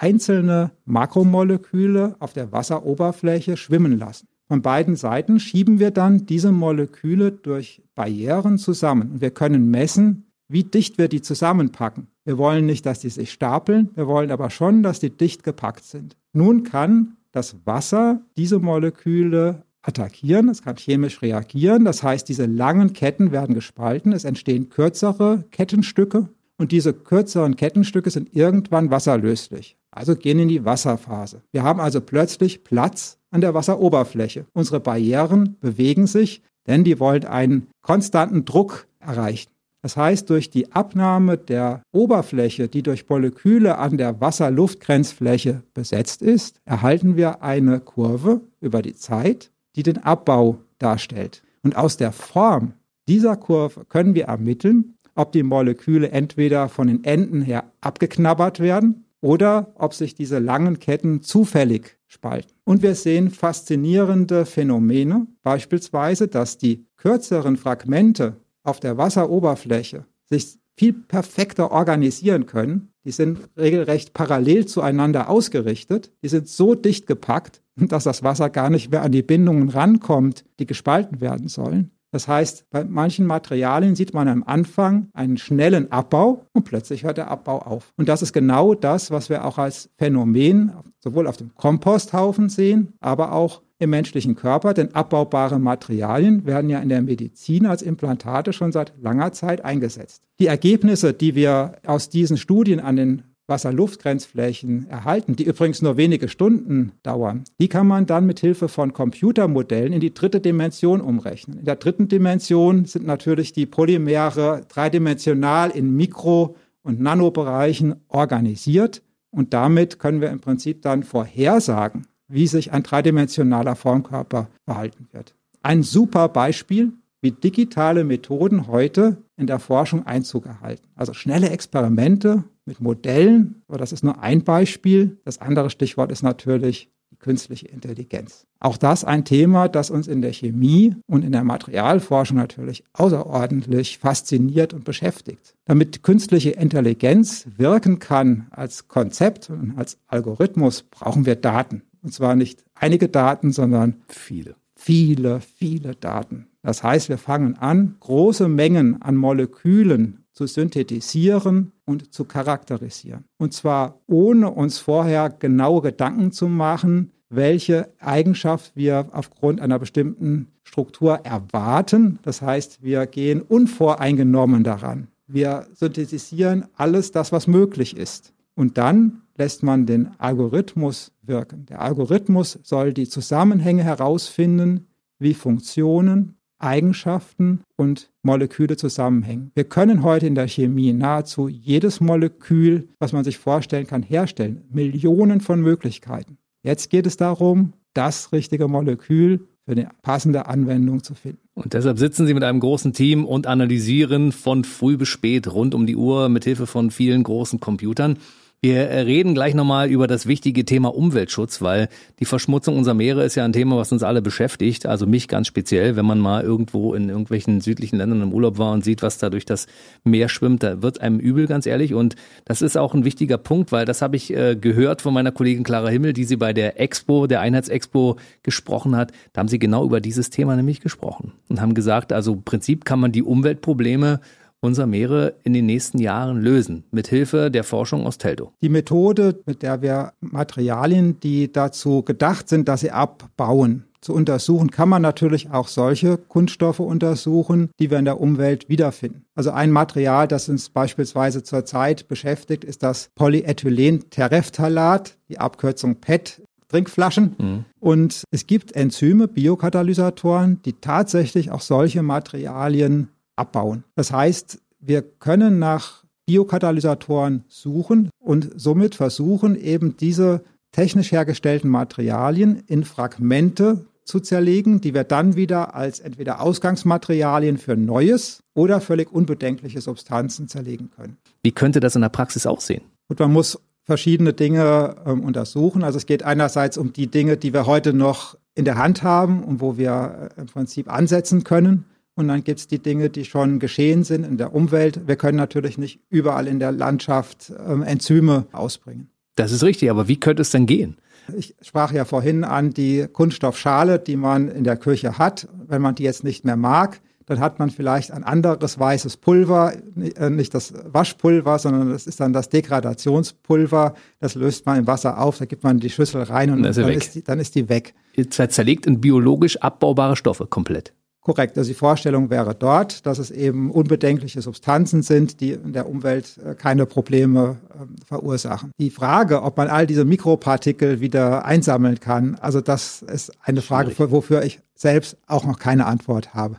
einzelne 0.00 0.72
Makromoleküle 0.86 2.16
auf 2.20 2.32
der 2.32 2.52
Wasseroberfläche 2.52 3.56
schwimmen 3.56 3.98
lassen. 3.98 4.28
Von 4.48 4.62
beiden 4.62 4.96
Seiten 4.96 5.38
schieben 5.38 5.78
wir 5.78 5.90
dann 5.90 6.26
diese 6.26 6.52
Moleküle 6.52 7.30
durch 7.32 7.82
Barrieren 7.94 8.58
zusammen 8.58 9.12
und 9.12 9.20
wir 9.20 9.30
können 9.30 9.70
messen, 9.70 10.24
wie 10.48 10.64
dicht 10.64 10.98
wir 10.98 11.08
die 11.08 11.20
zusammenpacken. 11.20 12.08
Wir 12.24 12.38
wollen 12.38 12.66
nicht, 12.66 12.86
dass 12.86 13.00
die 13.00 13.10
sich 13.10 13.30
stapeln, 13.30 13.90
wir 13.94 14.06
wollen 14.06 14.30
aber 14.30 14.50
schon, 14.50 14.82
dass 14.82 14.98
die 14.98 15.10
dicht 15.10 15.44
gepackt 15.44 15.84
sind. 15.84 16.16
Nun 16.32 16.64
kann 16.64 17.16
das 17.30 17.54
Wasser 17.64 18.22
diese 18.36 18.58
Moleküle 18.58 19.62
attackieren, 19.82 20.48
es 20.48 20.62
kann 20.62 20.76
chemisch 20.76 21.22
reagieren, 21.22 21.84
das 21.84 22.02
heißt, 22.02 22.28
diese 22.28 22.46
langen 22.46 22.92
Ketten 22.92 23.32
werden 23.32 23.54
gespalten, 23.54 24.12
es 24.12 24.24
entstehen 24.24 24.68
kürzere 24.68 25.44
Kettenstücke 25.50 26.28
und 26.60 26.70
diese 26.70 26.92
kürzeren 26.92 27.56
Kettenstücke 27.56 28.10
sind 28.10 28.36
irgendwann 28.36 28.90
wasserlöslich 28.90 29.76
also 29.90 30.16
gehen 30.16 30.38
in 30.38 30.48
die 30.48 30.64
Wasserphase. 30.64 31.42
Wir 31.52 31.62
haben 31.62 31.80
also 31.80 32.00
plötzlich 32.00 32.64
Platz 32.64 33.18
an 33.30 33.40
der 33.40 33.54
Wasseroberfläche. 33.54 34.46
Unsere 34.52 34.80
Barrieren 34.80 35.56
bewegen 35.60 36.06
sich, 36.06 36.42
denn 36.66 36.84
die 36.84 37.00
wollen 37.00 37.24
einen 37.24 37.68
konstanten 37.82 38.44
Druck 38.44 38.86
erreichen. 38.98 39.50
Das 39.82 39.96
heißt, 39.96 40.28
durch 40.28 40.50
die 40.50 40.72
Abnahme 40.72 41.38
der 41.38 41.82
Oberfläche, 41.92 42.68
die 42.68 42.82
durch 42.82 43.08
Moleküle 43.08 43.78
an 43.78 43.96
der 43.96 44.20
Wasser-Luft-Grenzfläche 44.20 45.62
besetzt 45.72 46.20
ist, 46.20 46.60
erhalten 46.66 47.16
wir 47.16 47.42
eine 47.42 47.80
Kurve 47.80 48.42
über 48.60 48.82
die 48.82 48.94
Zeit, 48.94 49.50
die 49.76 49.82
den 49.82 49.98
Abbau 49.98 50.58
darstellt. 50.78 51.42
Und 51.62 51.76
aus 51.76 51.96
der 51.96 52.12
Form 52.12 52.74
dieser 53.08 53.36
Kurve 53.36 53.86
können 53.86 54.14
wir 54.14 54.26
ermitteln, 54.26 54.96
ob 55.20 55.32
die 55.32 55.42
Moleküle 55.42 56.10
entweder 56.10 56.70
von 56.70 56.86
den 56.86 57.04
Enden 57.04 57.42
her 57.42 57.64
abgeknabbert 57.82 58.58
werden 58.58 59.04
oder 59.20 59.74
ob 59.74 59.92
sich 59.92 60.14
diese 60.14 60.38
langen 60.38 60.78
Ketten 60.78 61.22
zufällig 61.22 61.98
spalten. 62.06 62.52
Und 62.64 62.82
wir 62.82 62.94
sehen 62.94 63.30
faszinierende 63.30 64.46
Phänomene, 64.46 65.26
beispielsweise, 65.42 66.28
dass 66.28 66.56
die 66.56 66.86
kürzeren 66.96 67.58
Fragmente 67.58 68.36
auf 68.62 68.80
der 68.80 68.96
Wasseroberfläche 68.96 70.06
sich 70.24 70.58
viel 70.74 70.94
perfekter 70.94 71.70
organisieren 71.70 72.46
können. 72.46 72.88
Die 73.04 73.10
sind 73.10 73.40
regelrecht 73.58 74.14
parallel 74.14 74.64
zueinander 74.64 75.28
ausgerichtet. 75.28 76.12
Die 76.22 76.28
sind 76.28 76.48
so 76.48 76.74
dicht 76.74 77.06
gepackt, 77.06 77.62
dass 77.76 78.04
das 78.04 78.22
Wasser 78.22 78.48
gar 78.48 78.70
nicht 78.70 78.90
mehr 78.90 79.02
an 79.02 79.12
die 79.12 79.22
Bindungen 79.22 79.68
rankommt, 79.68 80.44
die 80.58 80.66
gespalten 80.66 81.20
werden 81.20 81.48
sollen. 81.48 81.90
Das 82.12 82.26
heißt, 82.26 82.70
bei 82.70 82.84
manchen 82.84 83.26
Materialien 83.26 83.94
sieht 83.94 84.14
man 84.14 84.28
am 84.28 84.42
Anfang 84.42 85.08
einen 85.12 85.36
schnellen 85.36 85.92
Abbau 85.92 86.46
und 86.52 86.64
plötzlich 86.64 87.04
hört 87.04 87.18
der 87.18 87.30
Abbau 87.30 87.58
auf. 87.58 87.92
Und 87.96 88.08
das 88.08 88.22
ist 88.22 88.32
genau 88.32 88.74
das, 88.74 89.10
was 89.10 89.28
wir 89.30 89.44
auch 89.44 89.58
als 89.58 89.90
Phänomen 89.96 90.72
sowohl 90.98 91.26
auf 91.26 91.36
dem 91.36 91.54
Komposthaufen 91.54 92.48
sehen, 92.48 92.94
aber 93.00 93.32
auch 93.32 93.62
im 93.78 93.90
menschlichen 93.90 94.34
Körper, 94.34 94.74
denn 94.74 94.94
abbaubare 94.94 95.58
Materialien 95.58 96.44
werden 96.44 96.68
ja 96.68 96.80
in 96.80 96.90
der 96.90 97.00
Medizin 97.00 97.64
als 97.64 97.80
Implantate 97.80 98.52
schon 98.52 98.72
seit 98.72 98.92
langer 99.00 99.32
Zeit 99.32 99.64
eingesetzt. 99.64 100.22
Die 100.38 100.48
Ergebnisse, 100.48 101.14
die 101.14 101.34
wir 101.34 101.76
aus 101.86 102.10
diesen 102.10 102.36
Studien 102.36 102.78
an 102.80 102.96
den 102.96 103.22
Wasser-Luft-Grenzflächen 103.50 104.88
erhalten, 104.88 105.36
die 105.36 105.44
übrigens 105.44 105.82
nur 105.82 105.96
wenige 105.98 106.28
Stunden 106.28 106.92
dauern, 107.02 107.44
die 107.60 107.68
kann 107.68 107.86
man 107.86 108.06
dann 108.06 108.24
mit 108.24 108.40
Hilfe 108.40 108.68
von 108.68 108.94
Computermodellen 108.94 109.92
in 109.92 110.00
die 110.00 110.14
dritte 110.14 110.40
Dimension 110.40 111.02
umrechnen. 111.02 111.58
In 111.58 111.64
der 111.66 111.76
dritten 111.76 112.08
Dimension 112.08 112.86
sind 112.86 113.04
natürlich 113.04 113.52
die 113.52 113.66
Polymere 113.66 114.62
dreidimensional 114.68 115.70
in 115.70 115.94
Mikro- 115.94 116.56
und 116.82 117.00
Nanobereichen 117.00 117.96
organisiert 118.08 119.02
und 119.30 119.52
damit 119.52 119.98
können 119.98 120.20
wir 120.20 120.30
im 120.30 120.40
Prinzip 120.40 120.82
dann 120.82 121.02
vorhersagen, 121.02 122.06
wie 122.28 122.46
sich 122.46 122.72
ein 122.72 122.82
dreidimensionaler 122.82 123.76
Formkörper 123.76 124.48
verhalten 124.64 125.08
wird. 125.12 125.34
Ein 125.62 125.82
super 125.82 126.28
Beispiel, 126.28 126.92
wie 127.20 127.32
digitale 127.32 128.04
Methoden 128.04 128.66
heute 128.66 129.18
in 129.36 129.46
der 129.46 129.58
Forschung 129.58 130.06
Einzug 130.06 130.46
erhalten. 130.46 130.88
Also 130.94 131.12
schnelle 131.12 131.50
Experimente 131.50 132.44
mit 132.70 132.80
Modellen, 132.80 133.62
aber 133.68 133.78
das 133.78 133.92
ist 133.92 134.04
nur 134.04 134.22
ein 134.22 134.44
Beispiel. 134.44 135.18
Das 135.24 135.38
andere 135.38 135.70
Stichwort 135.70 136.10
ist 136.12 136.22
natürlich 136.22 136.88
die 137.10 137.16
künstliche 137.16 137.66
Intelligenz. 137.66 138.46
Auch 138.60 138.76
das 138.76 139.04
ein 139.04 139.24
Thema, 139.24 139.68
das 139.68 139.90
uns 139.90 140.06
in 140.06 140.22
der 140.22 140.32
Chemie 140.32 140.94
und 141.06 141.24
in 141.24 141.32
der 141.32 141.42
Materialforschung 141.42 142.36
natürlich 142.36 142.84
außerordentlich 142.92 143.98
fasziniert 143.98 144.72
und 144.72 144.84
beschäftigt. 144.84 145.54
Damit 145.64 146.02
künstliche 146.04 146.50
Intelligenz 146.50 147.46
wirken 147.56 147.98
kann 147.98 148.46
als 148.50 148.86
Konzept 148.86 149.50
und 149.50 149.76
als 149.76 149.98
Algorithmus, 150.06 150.84
brauchen 150.84 151.26
wir 151.26 151.34
Daten. 151.34 151.82
Und 152.02 152.14
zwar 152.14 152.36
nicht 152.36 152.64
einige 152.74 153.08
Daten, 153.08 153.50
sondern 153.52 153.96
viele. 154.06 154.54
Viele, 154.76 155.40
viele 155.40 155.94
Daten. 155.94 156.46
Das 156.62 156.82
heißt, 156.82 157.08
wir 157.08 157.18
fangen 157.18 157.56
an, 157.56 157.96
große 158.00 158.48
Mengen 158.48 159.02
an 159.02 159.16
Molekülen 159.16 160.19
zu 160.32 160.46
synthetisieren 160.46 161.72
und 161.84 162.12
zu 162.12 162.24
charakterisieren. 162.24 163.24
Und 163.38 163.52
zwar 163.52 164.00
ohne 164.06 164.50
uns 164.50 164.78
vorher 164.78 165.30
genaue 165.30 165.82
Gedanken 165.82 166.32
zu 166.32 166.48
machen, 166.48 167.12
welche 167.28 167.88
Eigenschaft 168.00 168.72
wir 168.74 169.08
aufgrund 169.12 169.60
einer 169.60 169.78
bestimmten 169.78 170.48
Struktur 170.64 171.20
erwarten. 171.24 172.18
Das 172.22 172.42
heißt, 172.42 172.82
wir 172.82 173.06
gehen 173.06 173.40
unvoreingenommen 173.40 174.64
daran. 174.64 175.08
Wir 175.26 175.66
synthetisieren 175.74 176.66
alles 176.76 177.12
das, 177.12 177.30
was 177.32 177.46
möglich 177.46 177.96
ist. 177.96 178.32
Und 178.54 178.78
dann 178.78 179.22
lässt 179.36 179.62
man 179.62 179.86
den 179.86 180.10
Algorithmus 180.18 181.12
wirken. 181.22 181.66
Der 181.66 181.80
Algorithmus 181.80 182.58
soll 182.62 182.92
die 182.92 183.08
Zusammenhänge 183.08 183.84
herausfinden, 183.84 184.86
wie 185.18 185.34
Funktionen, 185.34 186.36
Eigenschaften 186.60 187.60
und 187.76 188.10
Moleküle 188.22 188.76
zusammenhängen. 188.76 189.50
Wir 189.54 189.64
können 189.64 190.02
heute 190.02 190.26
in 190.26 190.34
der 190.34 190.46
Chemie 190.48 190.92
nahezu 190.92 191.48
jedes 191.48 192.00
Molekül, 192.00 192.88
was 192.98 193.12
man 193.12 193.24
sich 193.24 193.38
vorstellen 193.38 193.86
kann, 193.86 194.02
herstellen. 194.02 194.62
Millionen 194.70 195.40
von 195.40 195.60
Möglichkeiten. 195.60 196.38
Jetzt 196.62 196.90
geht 196.90 197.06
es 197.06 197.16
darum, 197.16 197.72
das 197.94 198.32
richtige 198.32 198.68
Molekül 198.68 199.48
für 199.64 199.72
eine 199.72 199.88
passende 200.02 200.46
Anwendung 200.46 201.02
zu 201.02 201.14
finden. 201.14 201.40
Und 201.54 201.74
deshalb 201.74 201.98
sitzen 201.98 202.26
Sie 202.26 202.34
mit 202.34 202.42
einem 202.42 202.60
großen 202.60 202.92
Team 202.92 203.24
und 203.24 203.46
analysieren 203.46 204.32
von 204.32 204.64
früh 204.64 204.96
bis 204.96 205.08
spät 205.08 205.52
rund 205.52 205.74
um 205.74 205.86
die 205.86 205.96
Uhr 205.96 206.28
mit 206.28 206.44
Hilfe 206.44 206.66
von 206.66 206.90
vielen 206.90 207.22
großen 207.22 207.60
Computern. 207.60 208.18
Wir 208.62 208.90
reden 208.90 209.32
gleich 209.32 209.54
nochmal 209.54 209.88
über 209.88 210.06
das 210.06 210.26
wichtige 210.26 210.66
Thema 210.66 210.94
Umweltschutz, 210.94 211.62
weil 211.62 211.88
die 212.18 212.26
Verschmutzung 212.26 212.76
unserer 212.76 212.92
Meere 212.92 213.24
ist 213.24 213.34
ja 213.34 213.46
ein 213.46 213.54
Thema, 213.54 213.78
was 213.78 213.90
uns 213.90 214.02
alle 214.02 214.20
beschäftigt. 214.20 214.84
Also 214.84 215.06
mich 215.06 215.28
ganz 215.28 215.46
speziell, 215.46 215.96
wenn 215.96 216.04
man 216.04 216.18
mal 216.18 216.42
irgendwo 216.42 216.92
in 216.92 217.08
irgendwelchen 217.08 217.62
südlichen 217.62 217.96
Ländern 217.96 218.20
im 218.20 218.34
Urlaub 218.34 218.58
war 218.58 218.72
und 218.72 218.84
sieht, 218.84 219.00
was 219.00 219.16
da 219.16 219.30
durch 219.30 219.46
das 219.46 219.66
Meer 220.04 220.28
schwimmt, 220.28 220.62
da 220.62 220.82
wird 220.82 221.00
einem 221.00 221.18
übel, 221.20 221.46
ganz 221.46 221.64
ehrlich. 221.64 221.94
Und 221.94 222.16
das 222.44 222.60
ist 222.60 222.76
auch 222.76 222.92
ein 222.92 223.06
wichtiger 223.06 223.38
Punkt, 223.38 223.72
weil 223.72 223.86
das 223.86 224.02
habe 224.02 224.16
ich 224.16 224.30
äh, 224.36 224.56
gehört 224.56 225.00
von 225.00 225.14
meiner 225.14 225.32
Kollegin 225.32 225.64
Clara 225.64 225.88
Himmel, 225.88 226.12
die 226.12 226.24
sie 226.24 226.36
bei 226.36 226.52
der 226.52 226.78
Expo, 226.78 227.26
der 227.26 227.40
Einheitsexpo 227.40 228.16
gesprochen 228.42 228.94
hat. 228.94 229.10
Da 229.32 229.38
haben 229.38 229.48
sie 229.48 229.58
genau 229.58 229.86
über 229.86 230.02
dieses 230.02 230.28
Thema 230.28 230.54
nämlich 230.54 230.80
gesprochen 230.80 231.32
und 231.48 231.62
haben 231.62 231.72
gesagt, 231.72 232.12
also 232.12 232.34
im 232.34 232.42
Prinzip 232.42 232.84
kann 232.84 233.00
man 233.00 233.10
die 233.10 233.22
Umweltprobleme 233.22 234.20
unser 234.60 234.86
Meere 234.86 235.34
in 235.42 235.52
den 235.52 235.66
nächsten 235.66 235.98
Jahren 235.98 236.40
lösen, 236.40 236.84
mit 236.90 237.08
Hilfe 237.08 237.50
der 237.50 237.64
Forschung 237.64 238.06
aus 238.06 238.18
Teltow? 238.18 238.52
Die 238.62 238.68
Methode, 238.68 239.40
mit 239.46 239.62
der 239.62 239.82
wir 239.82 240.12
Materialien, 240.20 241.18
die 241.20 241.52
dazu 241.52 242.02
gedacht 242.02 242.48
sind, 242.48 242.68
dass 242.68 242.80
sie 242.80 242.90
abbauen, 242.90 243.84
zu 244.00 244.14
untersuchen, 244.14 244.70
kann 244.70 244.88
man 244.88 245.02
natürlich 245.02 245.50
auch 245.50 245.68
solche 245.68 246.16
Kunststoffe 246.16 246.80
untersuchen, 246.80 247.70
die 247.78 247.90
wir 247.90 247.98
in 247.98 248.06
der 248.06 248.20
Umwelt 248.20 248.68
wiederfinden. 248.68 249.24
Also 249.34 249.50
ein 249.50 249.70
Material, 249.70 250.26
das 250.26 250.48
uns 250.48 250.70
beispielsweise 250.70 251.42
zurzeit 251.42 252.08
beschäftigt, 252.08 252.64
ist 252.64 252.82
das 252.82 253.10
Polyethylentereftalat, 253.14 255.16
die 255.28 255.38
Abkürzung 255.38 255.96
PET, 255.96 256.42
Trinkflaschen. 256.68 257.34
Mhm. 257.36 257.64
Und 257.78 258.24
es 258.30 258.46
gibt 258.46 258.72
Enzyme, 258.72 259.28
Biokatalysatoren, 259.28 260.62
die 260.64 260.74
tatsächlich 260.74 261.50
auch 261.50 261.60
solche 261.60 262.02
Materialien 262.02 263.08
abbauen. 263.40 263.84
Das 263.96 264.12
heißt, 264.12 264.60
wir 264.78 265.02
können 265.02 265.58
nach 265.58 266.04
Biokatalysatoren 266.26 267.44
suchen 267.48 268.10
und 268.20 268.50
somit 268.54 268.94
versuchen, 268.94 269.56
eben 269.56 269.96
diese 269.96 270.42
technisch 270.72 271.10
hergestellten 271.10 271.68
Materialien 271.68 272.62
in 272.66 272.84
Fragmente 272.84 273.84
zu 274.04 274.20
zerlegen, 274.20 274.80
die 274.80 274.94
wir 274.94 275.04
dann 275.04 275.36
wieder 275.36 275.74
als 275.74 276.00
entweder 276.00 276.40
Ausgangsmaterialien 276.40 277.58
für 277.58 277.76
Neues 277.76 278.42
oder 278.54 278.80
völlig 278.80 279.12
unbedenkliche 279.12 279.80
Substanzen 279.80 280.48
zerlegen 280.48 280.90
können. 280.94 281.16
Wie 281.42 281.52
könnte 281.52 281.80
das 281.80 281.94
in 281.94 282.02
der 282.02 282.08
Praxis 282.08 282.46
aussehen? 282.46 282.82
Und 283.08 283.18
man 283.18 283.32
muss 283.32 283.58
verschiedene 283.84 284.32
Dinge 284.32 284.96
ähm, 285.06 285.24
untersuchen. 285.24 285.82
Also 285.82 285.96
es 285.96 286.06
geht 286.06 286.22
einerseits 286.22 286.78
um 286.78 286.92
die 286.92 287.08
Dinge, 287.08 287.36
die 287.36 287.52
wir 287.52 287.66
heute 287.66 287.92
noch 287.92 288.36
in 288.54 288.64
der 288.64 288.78
Hand 288.78 289.02
haben 289.02 289.42
und 289.42 289.60
wo 289.60 289.76
wir 289.76 290.30
äh, 290.36 290.40
im 290.40 290.46
Prinzip 290.46 290.92
ansetzen 290.92 291.44
können. 291.44 291.86
Und 292.20 292.28
dann 292.28 292.44
gibt 292.44 292.60
es 292.60 292.66
die 292.66 292.78
Dinge, 292.78 293.08
die 293.08 293.24
schon 293.24 293.58
geschehen 293.60 294.04
sind 294.04 294.24
in 294.24 294.36
der 294.36 294.54
Umwelt. 294.54 295.08
Wir 295.08 295.16
können 295.16 295.38
natürlich 295.38 295.78
nicht 295.78 296.00
überall 296.10 296.46
in 296.46 296.58
der 296.58 296.70
Landschaft 296.70 297.50
ähm, 297.66 297.82
Enzyme 297.82 298.44
ausbringen. 298.52 299.08
Das 299.36 299.52
ist 299.52 299.64
richtig, 299.64 299.90
aber 299.90 300.06
wie 300.06 300.20
könnte 300.20 300.42
es 300.42 300.50
denn 300.50 300.66
gehen? 300.66 300.98
Ich 301.34 301.56
sprach 301.62 301.92
ja 301.92 302.04
vorhin 302.04 302.44
an 302.44 302.74
die 302.74 303.06
Kunststoffschale, 303.10 303.98
die 303.98 304.16
man 304.16 304.48
in 304.48 304.64
der 304.64 304.76
Küche 304.76 305.16
hat. 305.16 305.48
Wenn 305.66 305.80
man 305.80 305.94
die 305.94 306.02
jetzt 306.02 306.22
nicht 306.22 306.44
mehr 306.44 306.56
mag, 306.56 307.00
dann 307.24 307.40
hat 307.40 307.58
man 307.58 307.70
vielleicht 307.70 308.10
ein 308.10 308.22
anderes 308.22 308.78
weißes 308.78 309.16
Pulver, 309.16 309.72
äh, 309.96 310.28
nicht 310.28 310.52
das 310.52 310.74
Waschpulver, 310.84 311.58
sondern 311.58 311.88
das 311.88 312.06
ist 312.06 312.20
dann 312.20 312.34
das 312.34 312.50
Degradationspulver. 312.50 313.94
Das 314.18 314.34
löst 314.34 314.66
man 314.66 314.80
im 314.80 314.86
Wasser 314.86 315.18
auf, 315.18 315.38
da 315.38 315.46
gibt 315.46 315.64
man 315.64 315.78
die 315.78 315.88
Schüssel 315.88 316.22
rein 316.24 316.50
und 316.50 316.64
dann, 316.64 316.74
dann, 316.74 316.90
ist, 316.90 317.14
die, 317.14 317.24
dann 317.24 317.40
ist 317.40 317.54
die 317.54 317.70
weg. 317.70 317.94
Zerlegt 318.28 318.86
in 318.86 319.00
biologisch 319.00 319.56
abbaubare 319.56 320.16
Stoffe 320.16 320.46
komplett. 320.46 320.92
Korrekt. 321.22 321.58
Also 321.58 321.68
die 321.68 321.74
Vorstellung 321.74 322.30
wäre 322.30 322.54
dort, 322.54 323.04
dass 323.04 323.18
es 323.18 323.30
eben 323.30 323.70
unbedenkliche 323.70 324.40
Substanzen 324.40 325.02
sind, 325.02 325.40
die 325.40 325.52
in 325.52 325.74
der 325.74 325.86
Umwelt 325.86 326.38
äh, 326.38 326.54
keine 326.54 326.86
Probleme 326.86 327.58
ähm, 327.78 327.96
verursachen. 328.06 328.72
Die 328.78 328.90
Frage, 328.90 329.42
ob 329.42 329.58
man 329.58 329.68
all 329.68 329.86
diese 329.86 330.06
Mikropartikel 330.06 331.00
wieder 331.00 331.44
einsammeln 331.44 332.00
kann, 332.00 332.36
also 332.36 332.62
das 332.62 333.02
ist 333.02 333.32
eine 333.42 333.60
Frage, 333.60 333.92
wofür 333.98 334.44
ich 334.44 334.60
selbst 334.74 335.18
auch 335.26 335.44
noch 335.44 335.58
keine 335.58 335.84
Antwort 335.84 336.32
habe. 336.32 336.56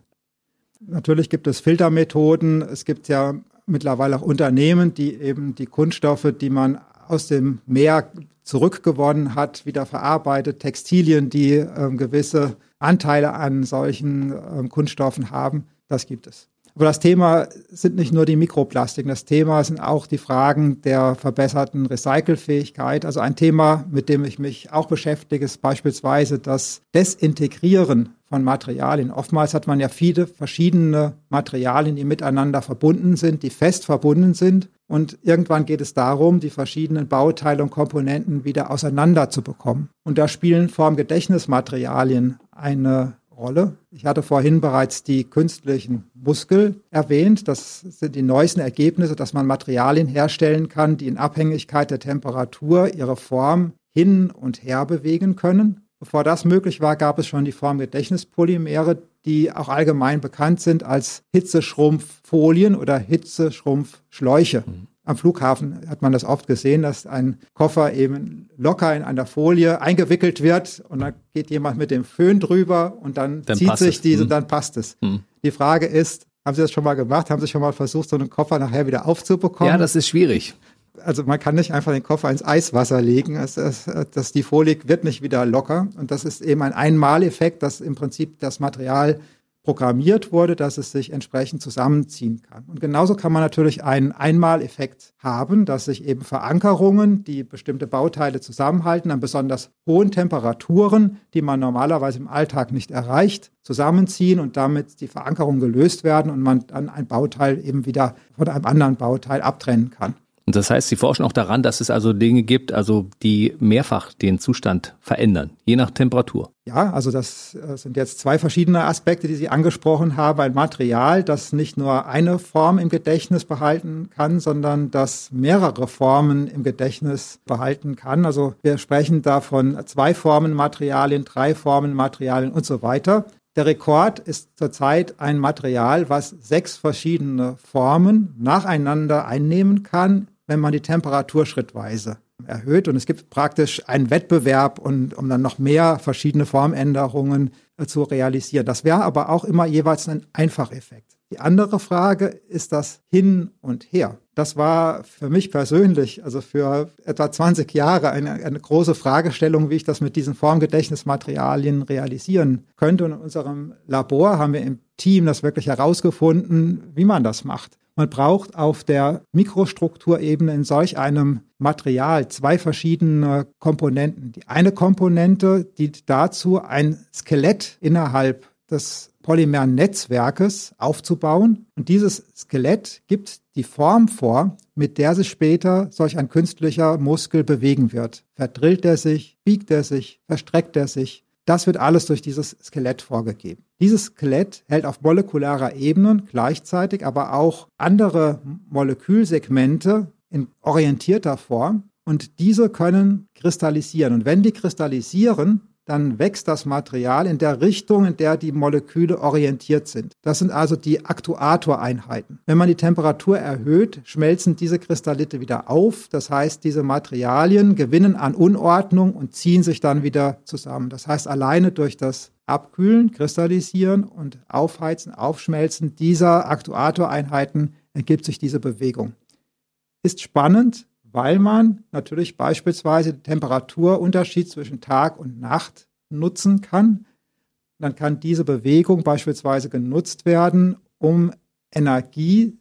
Natürlich 0.80 1.30
gibt 1.30 1.48
es 1.48 1.60
Filtermethoden. 1.60 2.62
Es 2.62 2.86
gibt 2.86 3.08
ja 3.08 3.36
mittlerweile 3.66 4.16
auch 4.16 4.22
Unternehmen, 4.22 4.94
die 4.94 5.16
eben 5.16 5.56
die 5.56 5.66
Kunststoffe, 5.66 6.34
die 6.40 6.50
man 6.52 6.80
aus 7.08 7.28
dem 7.28 7.60
Meer 7.66 8.12
zurückgewonnen 8.52 9.34
hat, 9.34 9.66
wieder 9.66 9.86
verarbeitet. 9.86 10.60
Textilien, 10.60 11.30
die 11.30 11.54
ähm, 11.54 11.96
gewisse 11.96 12.58
Anteile 12.80 13.34
an 13.34 13.64
solchen 13.64 14.34
ähm, 14.34 14.68
Kunststoffen 14.68 15.32
haben. 15.32 15.68
Das 15.88 16.06
gibt 16.06 16.28
es. 16.28 16.50
Aber 16.76 16.84
das 16.84 17.00
Thema 17.00 17.48
sind 17.70 17.96
nicht 17.96 18.14
nur 18.14 18.26
die 18.26 18.36
Mikroplastiken, 18.36 19.08
das 19.08 19.24
Thema 19.24 19.64
sind 19.64 19.80
auch 19.80 20.06
die 20.06 20.18
Fragen 20.18 20.82
der 20.82 21.16
verbesserten 21.16 21.86
Recycelfähigkeit. 21.86 23.06
Also 23.06 23.22
ein 23.22 23.38
Thema, 23.38 23.86
mit 23.90 24.10
dem 24.10 24.26
ich 24.26 24.38
mich 24.38 24.72
auch 24.74 24.88
beschäftige, 24.88 25.46
ist 25.46 25.62
beispielsweise 25.62 26.38
das 26.38 26.82
Desintegrieren 26.94 28.16
von 28.32 28.46
Materialien. 28.46 29.12
Oftmals 29.12 29.54
hat 29.54 29.68
man 29.68 29.82
ja 29.82 29.90
viele 29.90 30.26
verschiedene 30.26 31.14
Materialien, 31.28 31.98
die 31.98 32.06
miteinander 32.06 32.62
verbunden 32.62 33.18
sind, 33.18 33.44
die 33.44 33.50
fest 33.50 33.84
verbunden 33.84 34.34
sind. 34.34 34.70
Und 34.88 35.20
irgendwann 35.22 35.66
geht 35.66 35.82
es 35.82 35.94
darum, 35.94 36.40
die 36.40 36.50
verschiedenen 36.50 37.10
Bauteile 37.10 37.62
und 37.62 37.72
Komponenten 37.72 38.46
wieder 38.46 38.72
auseinander 38.72 39.30
zu 39.30 39.42
bekommen. 39.42 39.90
Und 40.06 40.18
da 40.18 40.30
spielen 40.30 40.70
Formgedächtnismaterialien 40.70 42.40
eine 42.52 43.18
Rolle. 43.36 43.74
Ich 43.90 44.06
hatte 44.06 44.24
vorhin 44.24 44.62
bereits 44.62 45.04
die 45.04 45.26
künstlichen 45.26 46.06
Muskel 46.14 46.76
erwähnt. 46.90 47.50
Das 47.50 47.82
sind 47.82 48.16
die 48.16 48.22
neuesten 48.22 48.62
Ergebnisse, 48.62 49.18
dass 49.18 49.34
man 49.34 49.46
Materialien 49.46 50.08
herstellen 50.08 50.70
kann, 50.70 50.96
die 50.96 51.08
in 51.08 51.18
Abhängigkeit 51.18 51.92
der 51.92 52.00
Temperatur 52.00 52.94
ihre 52.94 53.18
Form 53.18 53.74
hin 53.90 54.32
und 54.32 54.64
her 54.64 54.86
bewegen 54.86 55.36
können. 55.36 55.82
Bevor 56.02 56.24
das 56.24 56.46
möglich 56.46 56.82
war, 56.82 56.96
gab 56.96 57.20
es 57.20 57.28
schon 57.28 57.46
die 57.46 57.52
Formgedächtnispolymere, 57.52 59.04
die 59.24 59.52
auch 59.52 59.70
allgemein 59.70 60.20
bekannt 60.20 60.60
sind 60.60 60.84
als 60.84 61.22
Hitzeschrumpffolien 61.32 62.76
oder 62.76 62.98
Hitzeschrumpfschläuche. 62.98 64.64
Mhm. 64.66 64.88
Am 65.06 65.16
Flughafen 65.16 65.88
hat 65.88 66.02
man 66.02 66.12
das 66.12 66.24
oft 66.24 66.48
gesehen, 66.48 66.82
dass 66.82 67.06
ein 67.06 67.38
Koffer 67.54 67.94
eben 67.94 68.50
locker 68.58 68.96
in 68.96 69.04
einer 69.04 69.28
Folie 69.28 69.80
eingewickelt 69.80 70.42
wird 70.42 70.84
und 70.90 71.00
dann 71.00 71.14
geht 71.36 71.52
jemand 71.52 71.78
mit 71.78 71.92
dem 71.92 72.04
Föhn 72.04 72.40
drüber 72.40 72.98
und 73.00 73.18
dann, 73.18 73.44
dann 73.44 73.56
zieht 73.56 73.78
sich 73.78 74.02
diese, 74.02 74.24
hm. 74.24 74.30
dann 74.30 74.48
passt 74.48 74.78
es. 74.78 74.98
Hm. 75.04 75.20
Die 75.44 75.52
Frage 75.52 75.86
ist, 75.86 76.26
haben 76.44 76.56
Sie 76.56 76.62
das 76.64 76.72
schon 76.72 76.84
mal 76.84 76.96
gemacht? 76.96 77.30
Haben 77.30 77.42
Sie 77.42 77.48
schon 77.48 77.62
mal 77.62 77.74
versucht, 77.74 78.10
so 78.10 78.16
einen 78.16 78.32
Koffer 78.32 78.58
nachher 78.58 78.88
wieder 78.88 79.06
aufzubekommen? 79.06 79.72
Ja, 79.72 79.78
das 79.78 79.96
ist 79.96 80.08
schwierig. 80.08 80.56
Also 81.04 81.24
man 81.24 81.40
kann 81.40 81.56
nicht 81.56 81.74
einfach 81.74 81.92
den 81.92 82.04
Koffer 82.04 82.30
ins 82.30 82.44
Eiswasser 82.44 83.02
legen. 83.02 83.36
Das, 83.36 83.56
das, 83.56 83.90
das, 84.12 84.32
die 84.32 84.44
Folie 84.44 84.78
wird 84.86 85.04
nicht 85.04 85.22
wieder 85.22 85.46
locker. 85.46 85.88
Und 85.98 86.12
das 86.12 86.24
ist 86.24 86.42
eben 86.42 86.62
ein 86.62 86.74
Einmaleffekt, 86.74 87.64
dass 87.64 87.82
im 87.82 87.96
Prinzip 87.96 88.40
das 88.40 88.60
Material 88.60 89.20
programmiert 89.64 90.32
wurde, 90.32 90.56
dass 90.56 90.78
es 90.78 90.92
sich 90.92 91.14
entsprechend 91.14 91.62
zusammenziehen 91.62 92.42
kann. 92.42 92.64
Und 92.66 92.80
genauso 92.80 93.16
kann 93.16 93.32
man 93.32 93.44
natürlich 93.44 93.84
einen 93.84 94.12
Einmaleffekt 94.12 95.14
haben, 95.20 95.66
dass 95.66 95.86
sich 95.86 96.06
eben 96.06 96.22
Verankerungen, 96.22 97.24
die 97.24 97.44
bestimmte 97.44 97.86
Bauteile 97.86 98.42
zusammenhalten, 98.42 99.12
an 99.12 99.20
besonders 99.20 99.70
hohen 99.86 100.10
Temperaturen, 100.10 101.18
die 101.36 101.44
man 101.44 101.60
normalerweise 101.60 102.18
im 102.18 102.28
Alltag 102.28 102.72
nicht 102.72 102.90
erreicht, 102.90 103.52
zusammenziehen 103.62 104.40
und 104.40 104.58
damit 104.58 105.00
die 105.00 105.08
Verankerungen 105.08 105.60
gelöst 105.60 106.04
werden 106.04 106.32
und 106.32 106.42
man 106.42 106.66
dann 106.66 106.90
ein 106.90 107.06
Bauteil 107.06 107.64
eben 107.64 107.86
wieder 107.86 108.16
von 108.36 108.48
einem 108.48 108.66
anderen 108.66 108.96
Bauteil 108.96 109.42
abtrennen 109.42 109.92
kann. 109.92 110.16
Und 110.52 110.58
das 110.58 110.70
heißt, 110.70 110.90
Sie 110.90 110.98
forschen 110.98 111.24
auch 111.24 111.32
daran, 111.32 111.64
dass 111.64 111.80
es 111.80 111.90
also 111.90 112.12
Dinge 112.12 112.44
gibt, 112.44 112.74
also 112.74 113.08
die 113.24 113.56
mehrfach 113.62 114.12
den 114.12 114.38
Zustand 114.38 114.98
verändern, 115.00 115.52
je 115.64 115.78
nach 115.78 115.92
Temperatur. 115.92 116.52
Ja, 116.66 116.92
also 116.92 117.10
das 117.10 117.56
äh, 117.56 117.78
sind 117.78 117.96
jetzt 117.96 118.20
zwei 118.20 118.38
verschiedene 118.38 118.84
Aspekte, 118.84 119.30
die 119.30 119.36
Sie 119.36 119.48
angesprochen 119.48 120.18
haben. 120.18 120.42
Ein 120.42 120.54
Material, 120.54 121.24
das 121.24 121.54
nicht 121.54 121.78
nur 121.78 122.06
eine 122.06 122.38
Form 122.38 122.80
im 122.80 122.90
Gedächtnis 122.90 123.46
behalten 123.46 124.10
kann, 124.14 124.42
sondern 124.42 124.92
das 124.92 125.30
mehrere 125.32 125.88
Formen 125.88 126.48
im 126.48 126.64
Gedächtnis 126.64 127.40
behalten 127.46 127.96
kann. 127.96 128.26
Also 128.26 128.54
wir 128.62 128.78
sprechen 128.78 129.22
da 129.22 129.40
von 129.40 129.80
zwei 129.86 130.14
Formen 130.14 130.52
Materialien, 130.52 131.24
drei 131.24 131.56
Formen 131.56 131.94
Materialien 131.94 132.52
und 132.52 132.66
so 132.66 132.82
weiter. 132.82 133.24
Der 133.58 133.66
Rekord 133.66 134.20
ist 134.20 134.58
zurzeit 134.58 135.16
ein 135.20 135.38
Material, 135.38 136.10
was 136.10 136.30
sechs 136.30 136.78
verschiedene 136.78 137.58
Formen 137.58 138.34
nacheinander 138.38 139.28
einnehmen 139.28 139.84
kann, 139.84 140.28
wenn 140.52 140.60
man 140.60 140.74
die 140.74 140.82
Temperatur 140.82 141.46
schrittweise 141.46 142.18
erhöht. 142.46 142.90
Und 142.90 142.98
es 142.98 143.06
gibt 143.06 143.30
praktisch 143.30 143.88
einen 143.88 144.10
Wettbewerb, 144.10 144.80
und, 144.80 145.14
um 145.14 145.30
dann 145.30 145.42
noch 145.42 145.60
mehr 145.60 145.98
verschiedene 145.98 146.46
Formänderungen 146.46 147.52
äh, 147.78 147.86
zu 147.86 148.04
realisieren. 148.04 148.66
Das 148.66 148.84
wäre 148.84 149.02
aber 149.02 149.30
auch 149.30 149.46
immer 149.46 149.66
jeweils 149.66 150.10
ein 150.10 150.26
Einfacheffekt. 150.34 151.16
Die 151.32 151.40
andere 151.40 151.80
Frage 151.80 152.26
ist 152.26 152.74
das 152.74 153.00
Hin 153.08 153.52
und 153.62 153.86
Her. 153.86 154.18
Das 154.36 154.58
war 154.58 155.06
für 155.06 155.30
mich 155.30 155.52
persönlich, 155.52 156.26
also 156.26 156.42
für 156.42 156.90
etwa 157.06 157.32
20 157.32 157.74
Jahre, 157.74 158.12
eine, 158.12 158.32
eine 158.32 158.60
große 158.60 158.96
Fragestellung, 158.96 159.70
wie 159.70 159.76
ich 159.76 159.86
das 159.86 160.02
mit 160.02 160.18
diesen 160.18 160.36
Formgedächtnismaterialien 160.36 161.84
realisieren 161.84 162.66
könnte. 162.76 163.06
Und 163.06 163.14
in 163.14 163.20
unserem 163.20 163.74
Labor 163.88 164.38
haben 164.38 164.52
wir 164.52 164.62
im 164.62 164.80
Team 164.98 165.26
das 165.26 165.44
wirklich 165.44 165.68
herausgefunden, 165.68 166.92
wie 166.94 167.06
man 167.06 167.24
das 167.24 167.46
macht. 167.46 167.78
Man 167.96 168.10
braucht 168.10 168.56
auf 168.56 168.84
der 168.84 169.24
Mikrostrukturebene 169.34 170.54
in 170.54 170.64
solch 170.64 170.98
einem 170.98 171.42
Material 171.58 172.28
zwei 172.30 172.58
verschiedene 172.58 173.48
Komponenten. 173.60 174.32
Die 174.32 174.48
eine 174.48 174.72
Komponente 174.72 175.66
dient 175.78 176.10
dazu, 176.10 176.62
ein 176.62 177.06
Skelett 177.14 177.78
innerhalb 177.82 178.48
des 178.70 179.12
polymeren 179.22 179.76
Netzwerkes 179.76 180.74
aufzubauen. 180.78 181.68
Und 181.76 181.90
dieses 181.90 182.24
Skelett 182.36 183.04
gibt 183.08 183.42
die 183.56 183.64
Form 183.64 184.08
vor, 184.08 184.58
mit 184.76 184.98
der 184.98 185.14
sich 185.14 185.30
später 185.30 185.90
solch 185.92 186.18
ein 186.18 186.30
künstlicher 186.30 186.98
Muskel 186.98 187.44
bewegen 187.44 187.92
wird. 187.92 188.24
Verdrillt 188.36 188.86
er 188.86 188.98
sich, 188.98 189.38
biegt 189.44 189.70
er 189.70 189.84
sich, 189.84 190.22
verstreckt 190.28 190.76
er 190.76 190.88
sich. 190.88 191.26
Das 191.52 191.68
wird 191.68 191.76
alles 191.76 192.06
durch 192.06 192.22
dieses 192.22 192.56
Skelett 192.64 193.02
vorgegeben. 193.02 193.66
Dieses 193.82 194.06
Skelett 194.06 194.64
hält 194.70 194.86
auf 194.86 195.02
molekularer 195.02 195.76
Ebene 195.76 196.24
gleichzeitig 196.32 197.06
aber 197.06 197.34
auch 197.34 197.68
andere 197.78 198.42
Molekülsegmente 198.70 200.14
in 200.30 200.48
orientierter 200.62 201.36
Form 201.36 201.90
und 202.06 202.40
diese 202.40 202.70
können 202.70 203.28
kristallisieren. 203.36 204.14
Und 204.14 204.24
wenn 204.24 204.44
die 204.44 204.54
kristallisieren, 204.54 205.71
dann 205.92 206.20
wächst 206.20 206.48
das 206.48 206.66
Material 206.66 207.28
in 207.28 207.38
der 207.38 207.60
Richtung, 207.60 208.06
in 208.06 208.16
der 208.16 208.38
die 208.38 208.54
Moleküle 208.54 209.20
orientiert 209.20 209.90
sind. 209.90 210.14
Das 210.22 210.40
sind 210.40 210.50
also 210.50 210.78
die 210.78 211.06
Aktuatoreinheiten. 211.06 212.40
Wenn 212.46 212.58
man 212.58 212.70
die 212.70 212.76
Temperatur 212.76 213.38
erhöht, 213.38 214.00
schmelzen 214.06 214.56
diese 214.56 214.80
Kristallite 214.80 215.42
wieder 215.42 215.70
auf. 215.70 216.08
Das 216.08 216.30
heißt, 216.30 216.64
diese 216.64 216.82
Materialien 216.82 217.76
gewinnen 217.76 218.16
an 218.16 218.36
Unordnung 218.36 219.14
und 219.14 219.36
ziehen 219.36 219.64
sich 219.64 219.82
dann 219.82 220.02
wieder 220.02 220.38
zusammen. 220.46 220.90
Das 220.90 221.08
heißt, 221.08 221.28
alleine 221.28 221.74
durch 221.74 221.98
das 221.98 222.32
Abkühlen, 222.46 223.12
Kristallisieren 223.12 224.06
und 224.06 224.40
Aufheizen, 224.48 225.14
Aufschmelzen 225.14 225.96
dieser 225.96 226.50
Aktuatoreinheiten 226.50 227.76
ergibt 227.94 228.24
sich 228.24 228.40
diese 228.40 228.62
Bewegung. 228.62 229.12
Ist 230.04 230.22
spannend, 230.22 230.88
weil 231.12 231.40
man 231.40 231.84
natürlich 231.92 232.38
beispielsweise 232.38 233.14
den 233.14 233.24
Temperaturunterschied 233.24 234.50
zwischen 234.50 234.82
Tag 234.82 235.20
und 235.20 235.40
Nacht 235.40 235.88
nutzen 236.10 236.62
kann. 236.62 237.06
Dann 237.80 237.96
kann 237.96 238.20
diese 238.20 238.44
Bewegung 238.44 239.04
beispielsweise 239.04 239.70
genutzt 239.70 240.26
werden, 240.26 240.78
um 241.00 241.32
Energie 241.74 242.58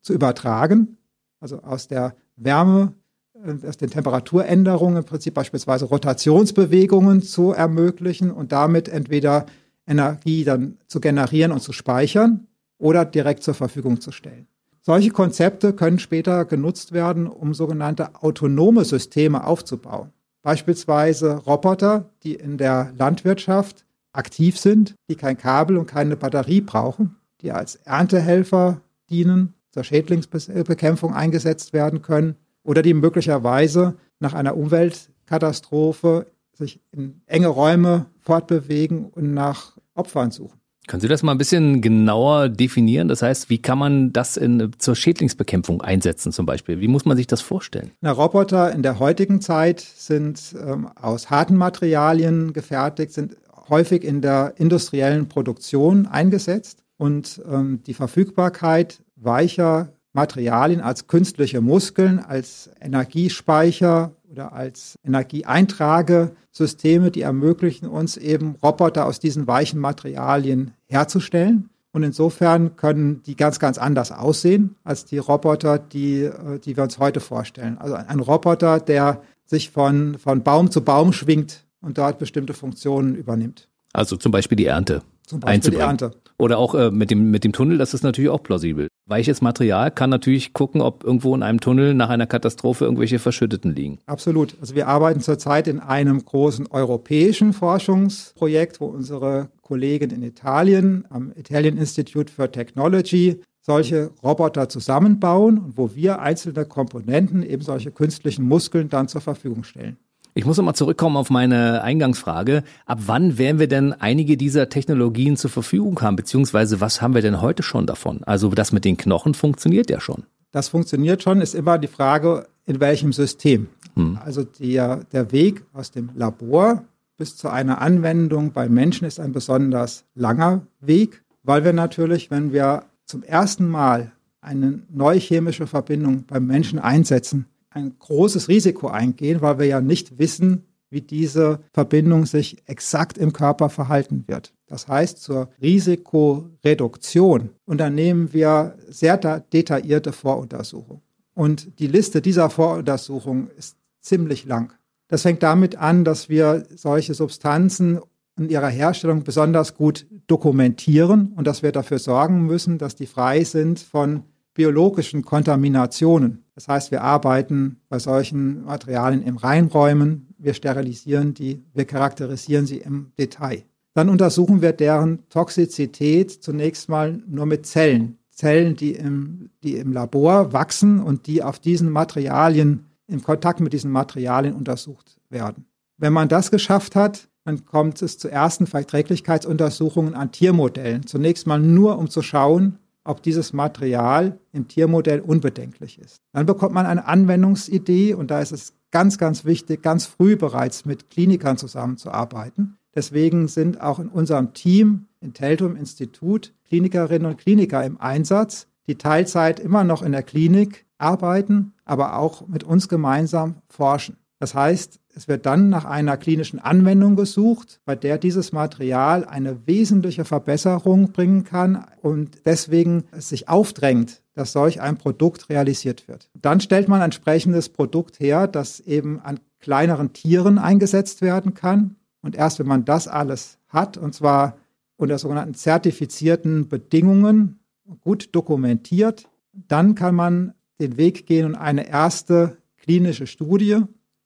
zu 0.00 0.12
übertragen, 0.12 0.96
also 1.40 1.62
aus 1.62 1.88
der 1.88 2.16
Wärme, 2.36 2.94
äh, 3.34 3.66
aus 3.66 3.76
den 3.76 3.90
Temperaturänderungen 3.90 4.98
im 4.98 5.04
Prinzip 5.04 5.34
beispielsweise 5.34 5.86
Rotationsbewegungen 5.86 7.22
zu 7.22 7.52
ermöglichen 7.52 8.30
und 8.30 8.52
damit 8.52 8.88
entweder 8.88 9.46
Energie 9.86 10.44
dann 10.44 10.78
zu 10.86 11.00
generieren 11.00 11.52
und 11.52 11.60
zu 11.60 11.72
speichern 11.72 12.46
oder 12.78 13.04
direkt 13.04 13.42
zur 13.42 13.54
Verfügung 13.54 14.00
zu 14.00 14.12
stellen. 14.12 14.46
Solche 14.86 15.12
Konzepte 15.12 15.72
können 15.72 15.98
später 15.98 16.44
genutzt 16.44 16.92
werden, 16.92 17.26
um 17.26 17.54
sogenannte 17.54 18.22
autonome 18.22 18.84
Systeme 18.84 19.46
aufzubauen. 19.46 20.12
Beispielsweise 20.42 21.36
Roboter, 21.36 22.10
die 22.22 22.34
in 22.34 22.58
der 22.58 22.92
Landwirtschaft 22.98 23.86
aktiv 24.12 24.58
sind, 24.58 24.94
die 25.08 25.14
kein 25.14 25.38
Kabel 25.38 25.78
und 25.78 25.86
keine 25.86 26.16
Batterie 26.16 26.60
brauchen, 26.60 27.16
die 27.40 27.50
als 27.50 27.76
Erntehelfer 27.76 28.82
dienen, 29.08 29.54
zur 29.70 29.84
Schädlingsbekämpfung 29.84 31.14
eingesetzt 31.14 31.72
werden 31.72 32.02
können 32.02 32.36
oder 32.62 32.82
die 32.82 32.92
möglicherweise 32.92 33.96
nach 34.20 34.34
einer 34.34 34.54
Umweltkatastrophe 34.54 36.26
sich 36.52 36.80
in 36.92 37.22
enge 37.24 37.48
Räume 37.48 38.04
fortbewegen 38.20 39.06
und 39.06 39.32
nach 39.32 39.78
Opfern 39.94 40.30
suchen. 40.30 40.60
Können 40.86 41.00
Sie 41.00 41.08
das 41.08 41.22
mal 41.22 41.32
ein 41.32 41.38
bisschen 41.38 41.80
genauer 41.80 42.50
definieren? 42.50 43.08
Das 43.08 43.22
heißt, 43.22 43.48
wie 43.48 43.58
kann 43.58 43.78
man 43.78 44.12
das 44.12 44.36
in, 44.36 44.70
zur 44.78 44.94
Schädlingsbekämpfung 44.94 45.80
einsetzen 45.80 46.30
zum 46.30 46.44
Beispiel? 46.44 46.80
Wie 46.80 46.88
muss 46.88 47.06
man 47.06 47.16
sich 47.16 47.26
das 47.26 47.40
vorstellen? 47.40 47.92
Na, 48.00 48.12
Roboter 48.12 48.72
in 48.72 48.82
der 48.82 48.98
heutigen 48.98 49.40
Zeit 49.40 49.80
sind 49.80 50.54
ähm, 50.60 50.88
aus 51.00 51.30
harten 51.30 51.56
Materialien 51.56 52.52
gefertigt, 52.52 53.12
sind 53.12 53.36
häufig 53.70 54.04
in 54.04 54.20
der 54.20 54.54
industriellen 54.58 55.28
Produktion 55.28 56.06
eingesetzt 56.06 56.84
und 56.98 57.40
ähm, 57.50 57.82
die 57.86 57.94
Verfügbarkeit 57.94 59.02
weicher 59.16 59.88
Materialien 60.12 60.80
als 60.80 61.06
künstliche 61.06 61.60
Muskeln, 61.60 62.18
als 62.18 62.70
Energiespeicher 62.80 64.12
oder 64.34 64.52
als 64.52 64.98
Energieeintragesysteme, 65.04 67.12
die 67.12 67.22
ermöglichen 67.22 67.86
uns 67.86 68.16
eben 68.16 68.56
Roboter 68.62 69.06
aus 69.06 69.20
diesen 69.20 69.46
weichen 69.46 69.78
Materialien 69.78 70.72
herzustellen. 70.86 71.70
Und 71.92 72.02
insofern 72.02 72.74
können 72.74 73.22
die 73.22 73.36
ganz, 73.36 73.60
ganz 73.60 73.78
anders 73.78 74.10
aussehen 74.10 74.74
als 74.82 75.04
die 75.04 75.18
Roboter, 75.18 75.78
die, 75.78 76.24
äh, 76.24 76.58
die 76.58 76.76
wir 76.76 76.82
uns 76.82 76.98
heute 76.98 77.20
vorstellen. 77.20 77.78
Also 77.78 77.94
ein 77.94 78.18
Roboter, 78.18 78.80
der 78.80 79.22
sich 79.46 79.70
von, 79.70 80.18
von 80.18 80.42
Baum 80.42 80.72
zu 80.72 80.82
Baum 80.82 81.12
schwingt 81.12 81.64
und 81.80 81.96
dort 81.96 82.18
bestimmte 82.18 82.54
Funktionen 82.54 83.14
übernimmt. 83.14 83.68
Also 83.92 84.16
zum 84.16 84.32
Beispiel 84.32 84.56
die 84.56 84.66
Ernte. 84.66 85.02
Zum 85.24 85.38
Beispiel 85.38 85.70
die 85.70 85.76
Ernte. 85.76 86.10
Oder 86.38 86.58
auch 86.58 86.74
äh, 86.74 86.90
mit, 86.90 87.12
dem, 87.12 87.30
mit 87.30 87.44
dem 87.44 87.52
Tunnel, 87.52 87.78
das 87.78 87.94
ist 87.94 88.02
natürlich 88.02 88.30
auch 88.30 88.42
plausibel. 88.42 88.88
Weiches 89.06 89.42
Material 89.42 89.90
kann 89.90 90.08
natürlich 90.08 90.54
gucken, 90.54 90.80
ob 90.80 91.04
irgendwo 91.04 91.34
in 91.34 91.42
einem 91.42 91.60
Tunnel 91.60 91.92
nach 91.92 92.08
einer 92.08 92.26
Katastrophe 92.26 92.86
irgendwelche 92.86 93.18
Verschütteten 93.18 93.74
liegen. 93.74 93.98
Absolut. 94.06 94.56
Also 94.62 94.74
wir 94.74 94.88
arbeiten 94.88 95.20
zurzeit 95.20 95.68
in 95.68 95.78
einem 95.78 96.24
großen 96.24 96.68
europäischen 96.68 97.52
Forschungsprojekt, 97.52 98.80
wo 98.80 98.86
unsere 98.86 99.50
Kollegen 99.60 100.10
in 100.10 100.22
Italien 100.22 101.04
am 101.10 101.32
Italian 101.36 101.76
Institute 101.76 102.32
for 102.32 102.50
Technology 102.50 103.42
solche 103.60 104.10
Roboter 104.22 104.68
zusammenbauen 104.68 105.58
und 105.58 105.78
wo 105.78 105.94
wir 105.94 106.20
einzelne 106.20 106.64
Komponenten, 106.64 107.42
eben 107.42 107.62
solche 107.62 107.90
künstlichen 107.90 108.44
Muskeln, 108.44 108.88
dann 108.88 109.08
zur 109.08 109.20
Verfügung 109.20 109.64
stellen. 109.64 109.96
Ich 110.36 110.44
muss 110.44 110.56
nochmal 110.56 110.74
zurückkommen 110.74 111.16
auf 111.16 111.30
meine 111.30 111.82
Eingangsfrage. 111.82 112.64
Ab 112.86 112.98
wann 113.06 113.38
werden 113.38 113.60
wir 113.60 113.68
denn 113.68 113.92
einige 113.92 114.36
dieser 114.36 114.68
Technologien 114.68 115.36
zur 115.36 115.48
Verfügung 115.48 116.00
haben? 116.02 116.16
Beziehungsweise 116.16 116.80
was 116.80 117.00
haben 117.00 117.14
wir 117.14 117.22
denn 117.22 117.40
heute 117.40 117.62
schon 117.62 117.86
davon? 117.86 118.24
Also 118.24 118.48
das 118.50 118.72
mit 118.72 118.84
den 118.84 118.96
Knochen 118.96 119.34
funktioniert 119.34 119.90
ja 119.90 120.00
schon. 120.00 120.24
Das 120.50 120.68
funktioniert 120.68 121.22
schon, 121.22 121.40
ist 121.40 121.54
immer 121.54 121.78
die 121.78 121.86
Frage, 121.86 122.48
in 122.66 122.80
welchem 122.80 123.12
System. 123.12 123.68
Hm. 123.94 124.18
Also 124.24 124.42
der, 124.42 125.04
der 125.12 125.30
Weg 125.30 125.62
aus 125.72 125.92
dem 125.92 126.10
Labor 126.16 126.82
bis 127.16 127.36
zu 127.36 127.48
einer 127.48 127.80
Anwendung 127.80 128.50
bei 128.50 128.68
Menschen 128.68 129.06
ist 129.06 129.20
ein 129.20 129.30
besonders 129.30 130.04
langer 130.16 130.66
Weg, 130.80 131.22
weil 131.44 131.64
wir 131.64 131.72
natürlich, 131.72 132.32
wenn 132.32 132.52
wir 132.52 132.86
zum 133.04 133.22
ersten 133.22 133.68
Mal 133.68 134.10
eine 134.40 134.80
neue 134.90 135.18
chemische 135.18 135.68
Verbindung 135.68 136.24
beim 136.24 136.44
Menschen 136.44 136.80
einsetzen, 136.80 137.46
ein 137.74 137.98
großes 137.98 138.48
Risiko 138.48 138.88
eingehen, 138.88 139.42
weil 139.42 139.58
wir 139.58 139.66
ja 139.66 139.80
nicht 139.80 140.18
wissen, 140.18 140.64
wie 140.90 141.00
diese 141.00 141.60
Verbindung 141.72 142.24
sich 142.24 142.62
exakt 142.66 143.18
im 143.18 143.32
Körper 143.32 143.68
verhalten 143.68 144.24
wird. 144.28 144.54
Das 144.66 144.86
heißt, 144.86 145.20
zur 145.20 145.50
Risikoreduktion 145.60 147.50
unternehmen 147.66 148.32
wir 148.32 148.76
sehr 148.88 149.16
detaillierte 149.16 150.12
Voruntersuchungen. 150.12 151.02
Und 151.34 151.80
die 151.80 151.88
Liste 151.88 152.22
dieser 152.22 152.48
Voruntersuchungen 152.48 153.50
ist 153.58 153.76
ziemlich 154.00 154.44
lang. 154.44 154.72
Das 155.08 155.22
fängt 155.22 155.42
damit 155.42 155.76
an, 155.76 156.04
dass 156.04 156.28
wir 156.28 156.64
solche 156.74 157.14
Substanzen 157.14 157.98
in 158.38 158.48
ihrer 158.48 158.68
Herstellung 158.68 159.24
besonders 159.24 159.74
gut 159.74 160.06
dokumentieren 160.26 161.32
und 161.36 161.46
dass 161.46 161.62
wir 161.62 161.72
dafür 161.72 161.98
sorgen 161.98 162.46
müssen, 162.46 162.78
dass 162.78 162.94
die 162.94 163.06
frei 163.06 163.44
sind 163.44 163.80
von 163.80 164.22
biologischen 164.54 165.22
Kontaminationen. 165.22 166.44
Das 166.54 166.68
heißt, 166.68 166.90
wir 166.90 167.02
arbeiten 167.02 167.80
bei 167.88 167.98
solchen 167.98 168.64
Materialien 168.64 169.22
im 169.22 169.36
Reinräumen, 169.36 170.28
wir 170.38 170.54
sterilisieren 170.54 171.34
die, 171.34 171.64
wir 171.74 171.84
charakterisieren 171.84 172.66
sie 172.66 172.78
im 172.78 173.12
Detail. 173.18 173.64
Dann 173.94 174.08
untersuchen 174.08 174.62
wir 174.62 174.72
deren 174.72 175.28
Toxizität 175.28 176.30
zunächst 176.30 176.88
mal 176.88 177.22
nur 177.26 177.46
mit 177.46 177.66
Zellen. 177.66 178.18
Zellen, 178.30 178.74
die 178.74 178.92
im, 178.92 179.50
die 179.62 179.76
im 179.76 179.92
Labor 179.92 180.52
wachsen 180.52 181.00
und 181.00 181.26
die 181.26 181.42
auf 181.42 181.60
diesen 181.60 181.90
Materialien, 181.90 182.86
im 183.06 183.22
Kontakt 183.22 183.60
mit 183.60 183.72
diesen 183.72 183.92
Materialien 183.92 184.54
untersucht 184.54 185.18
werden. 185.28 185.66
Wenn 185.98 186.12
man 186.12 186.28
das 186.28 186.50
geschafft 186.50 186.96
hat, 186.96 187.28
dann 187.44 187.64
kommt 187.66 188.00
es 188.02 188.18
zu 188.18 188.28
ersten 188.28 188.66
Verträglichkeitsuntersuchungen 188.66 190.14
an 190.14 190.32
Tiermodellen. 190.32 191.06
Zunächst 191.06 191.46
mal 191.46 191.60
nur, 191.60 191.98
um 191.98 192.08
zu 192.08 192.22
schauen, 192.22 192.78
ob 193.04 193.22
dieses 193.22 193.52
Material 193.52 194.38
im 194.52 194.66
Tiermodell 194.66 195.20
unbedenklich 195.20 195.98
ist. 195.98 196.22
Dann 196.32 196.46
bekommt 196.46 196.74
man 196.74 196.86
eine 196.86 197.06
Anwendungsidee 197.06 198.14
und 198.14 198.30
da 198.30 198.40
ist 198.40 198.52
es 198.52 198.74
ganz, 198.90 199.18
ganz 199.18 199.44
wichtig, 199.44 199.82
ganz 199.82 200.06
früh 200.06 200.36
bereits 200.36 200.84
mit 200.84 201.10
Klinikern 201.10 201.58
zusammenzuarbeiten. 201.58 202.78
Deswegen 202.94 203.48
sind 203.48 203.80
auch 203.80 203.98
in 203.98 204.08
unserem 204.08 204.54
Team 204.54 205.06
im 205.20 205.34
Teltum 205.34 205.76
Institut 205.76 206.52
Klinikerinnen 206.68 207.26
und 207.26 207.38
Kliniker 207.38 207.84
im 207.84 208.00
Einsatz, 208.00 208.68
die 208.86 208.96
Teilzeit 208.96 209.60
immer 209.60 209.84
noch 209.84 210.02
in 210.02 210.12
der 210.12 210.22
Klinik 210.22 210.86
arbeiten, 210.98 211.72
aber 211.84 212.18
auch 212.18 212.46
mit 212.46 212.64
uns 212.64 212.88
gemeinsam 212.88 213.56
forschen. 213.68 214.16
Das 214.38 214.54
heißt, 214.54 215.00
es 215.16 215.28
wird 215.28 215.46
dann 215.46 215.68
nach 215.68 215.84
einer 215.84 216.16
klinischen 216.16 216.58
Anwendung 216.58 217.14
gesucht, 217.16 217.80
bei 217.84 217.94
der 217.94 218.18
dieses 218.18 218.52
Material 218.52 219.24
eine 219.24 219.66
wesentliche 219.66 220.24
Verbesserung 220.24 221.12
bringen 221.12 221.44
kann 221.44 221.84
und 222.02 222.46
deswegen 222.46 223.04
es 223.12 223.28
sich 223.28 223.48
aufdrängt, 223.48 224.22
dass 224.34 224.52
solch 224.52 224.80
ein 224.80 224.96
Produkt 224.96 225.48
realisiert 225.48 226.08
wird. 226.08 226.30
Dann 226.34 226.60
stellt 226.60 226.88
man 226.88 227.00
ein 227.00 227.06
entsprechendes 227.06 227.68
Produkt 227.68 228.18
her, 228.18 228.48
das 228.48 228.80
eben 228.80 229.20
an 229.20 229.40
kleineren 229.60 230.12
Tieren 230.12 230.58
eingesetzt 230.58 231.22
werden 231.22 231.54
kann. 231.54 231.96
Und 232.20 232.36
erst 232.36 232.58
wenn 232.58 232.66
man 232.66 232.84
das 232.84 233.06
alles 233.06 233.58
hat, 233.68 233.96
und 233.96 234.14
zwar 234.14 234.56
unter 234.96 235.18
sogenannten 235.18 235.54
zertifizierten 235.54 236.68
Bedingungen, 236.68 237.60
gut 238.00 238.34
dokumentiert, 238.34 239.28
dann 239.52 239.94
kann 239.94 240.14
man 240.14 240.54
den 240.80 240.96
Weg 240.96 241.26
gehen 241.26 241.46
und 241.46 241.54
eine 241.54 241.88
erste 241.88 242.56
klinische 242.78 243.26
Studie 243.26 243.82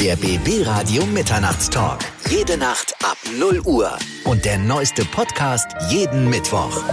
Der 0.00 0.14
BB 0.14 0.64
Radio 0.64 1.04
Mitternachtstalk. 1.06 1.98
Jede 2.30 2.56
Nacht 2.56 2.94
ab 3.02 3.16
0 3.40 3.60
Uhr. 3.66 3.90
Und 4.24 4.44
der 4.44 4.58
neueste 4.58 5.04
Podcast 5.04 5.66
jeden 5.90 6.30
Mittwoch. 6.30 6.84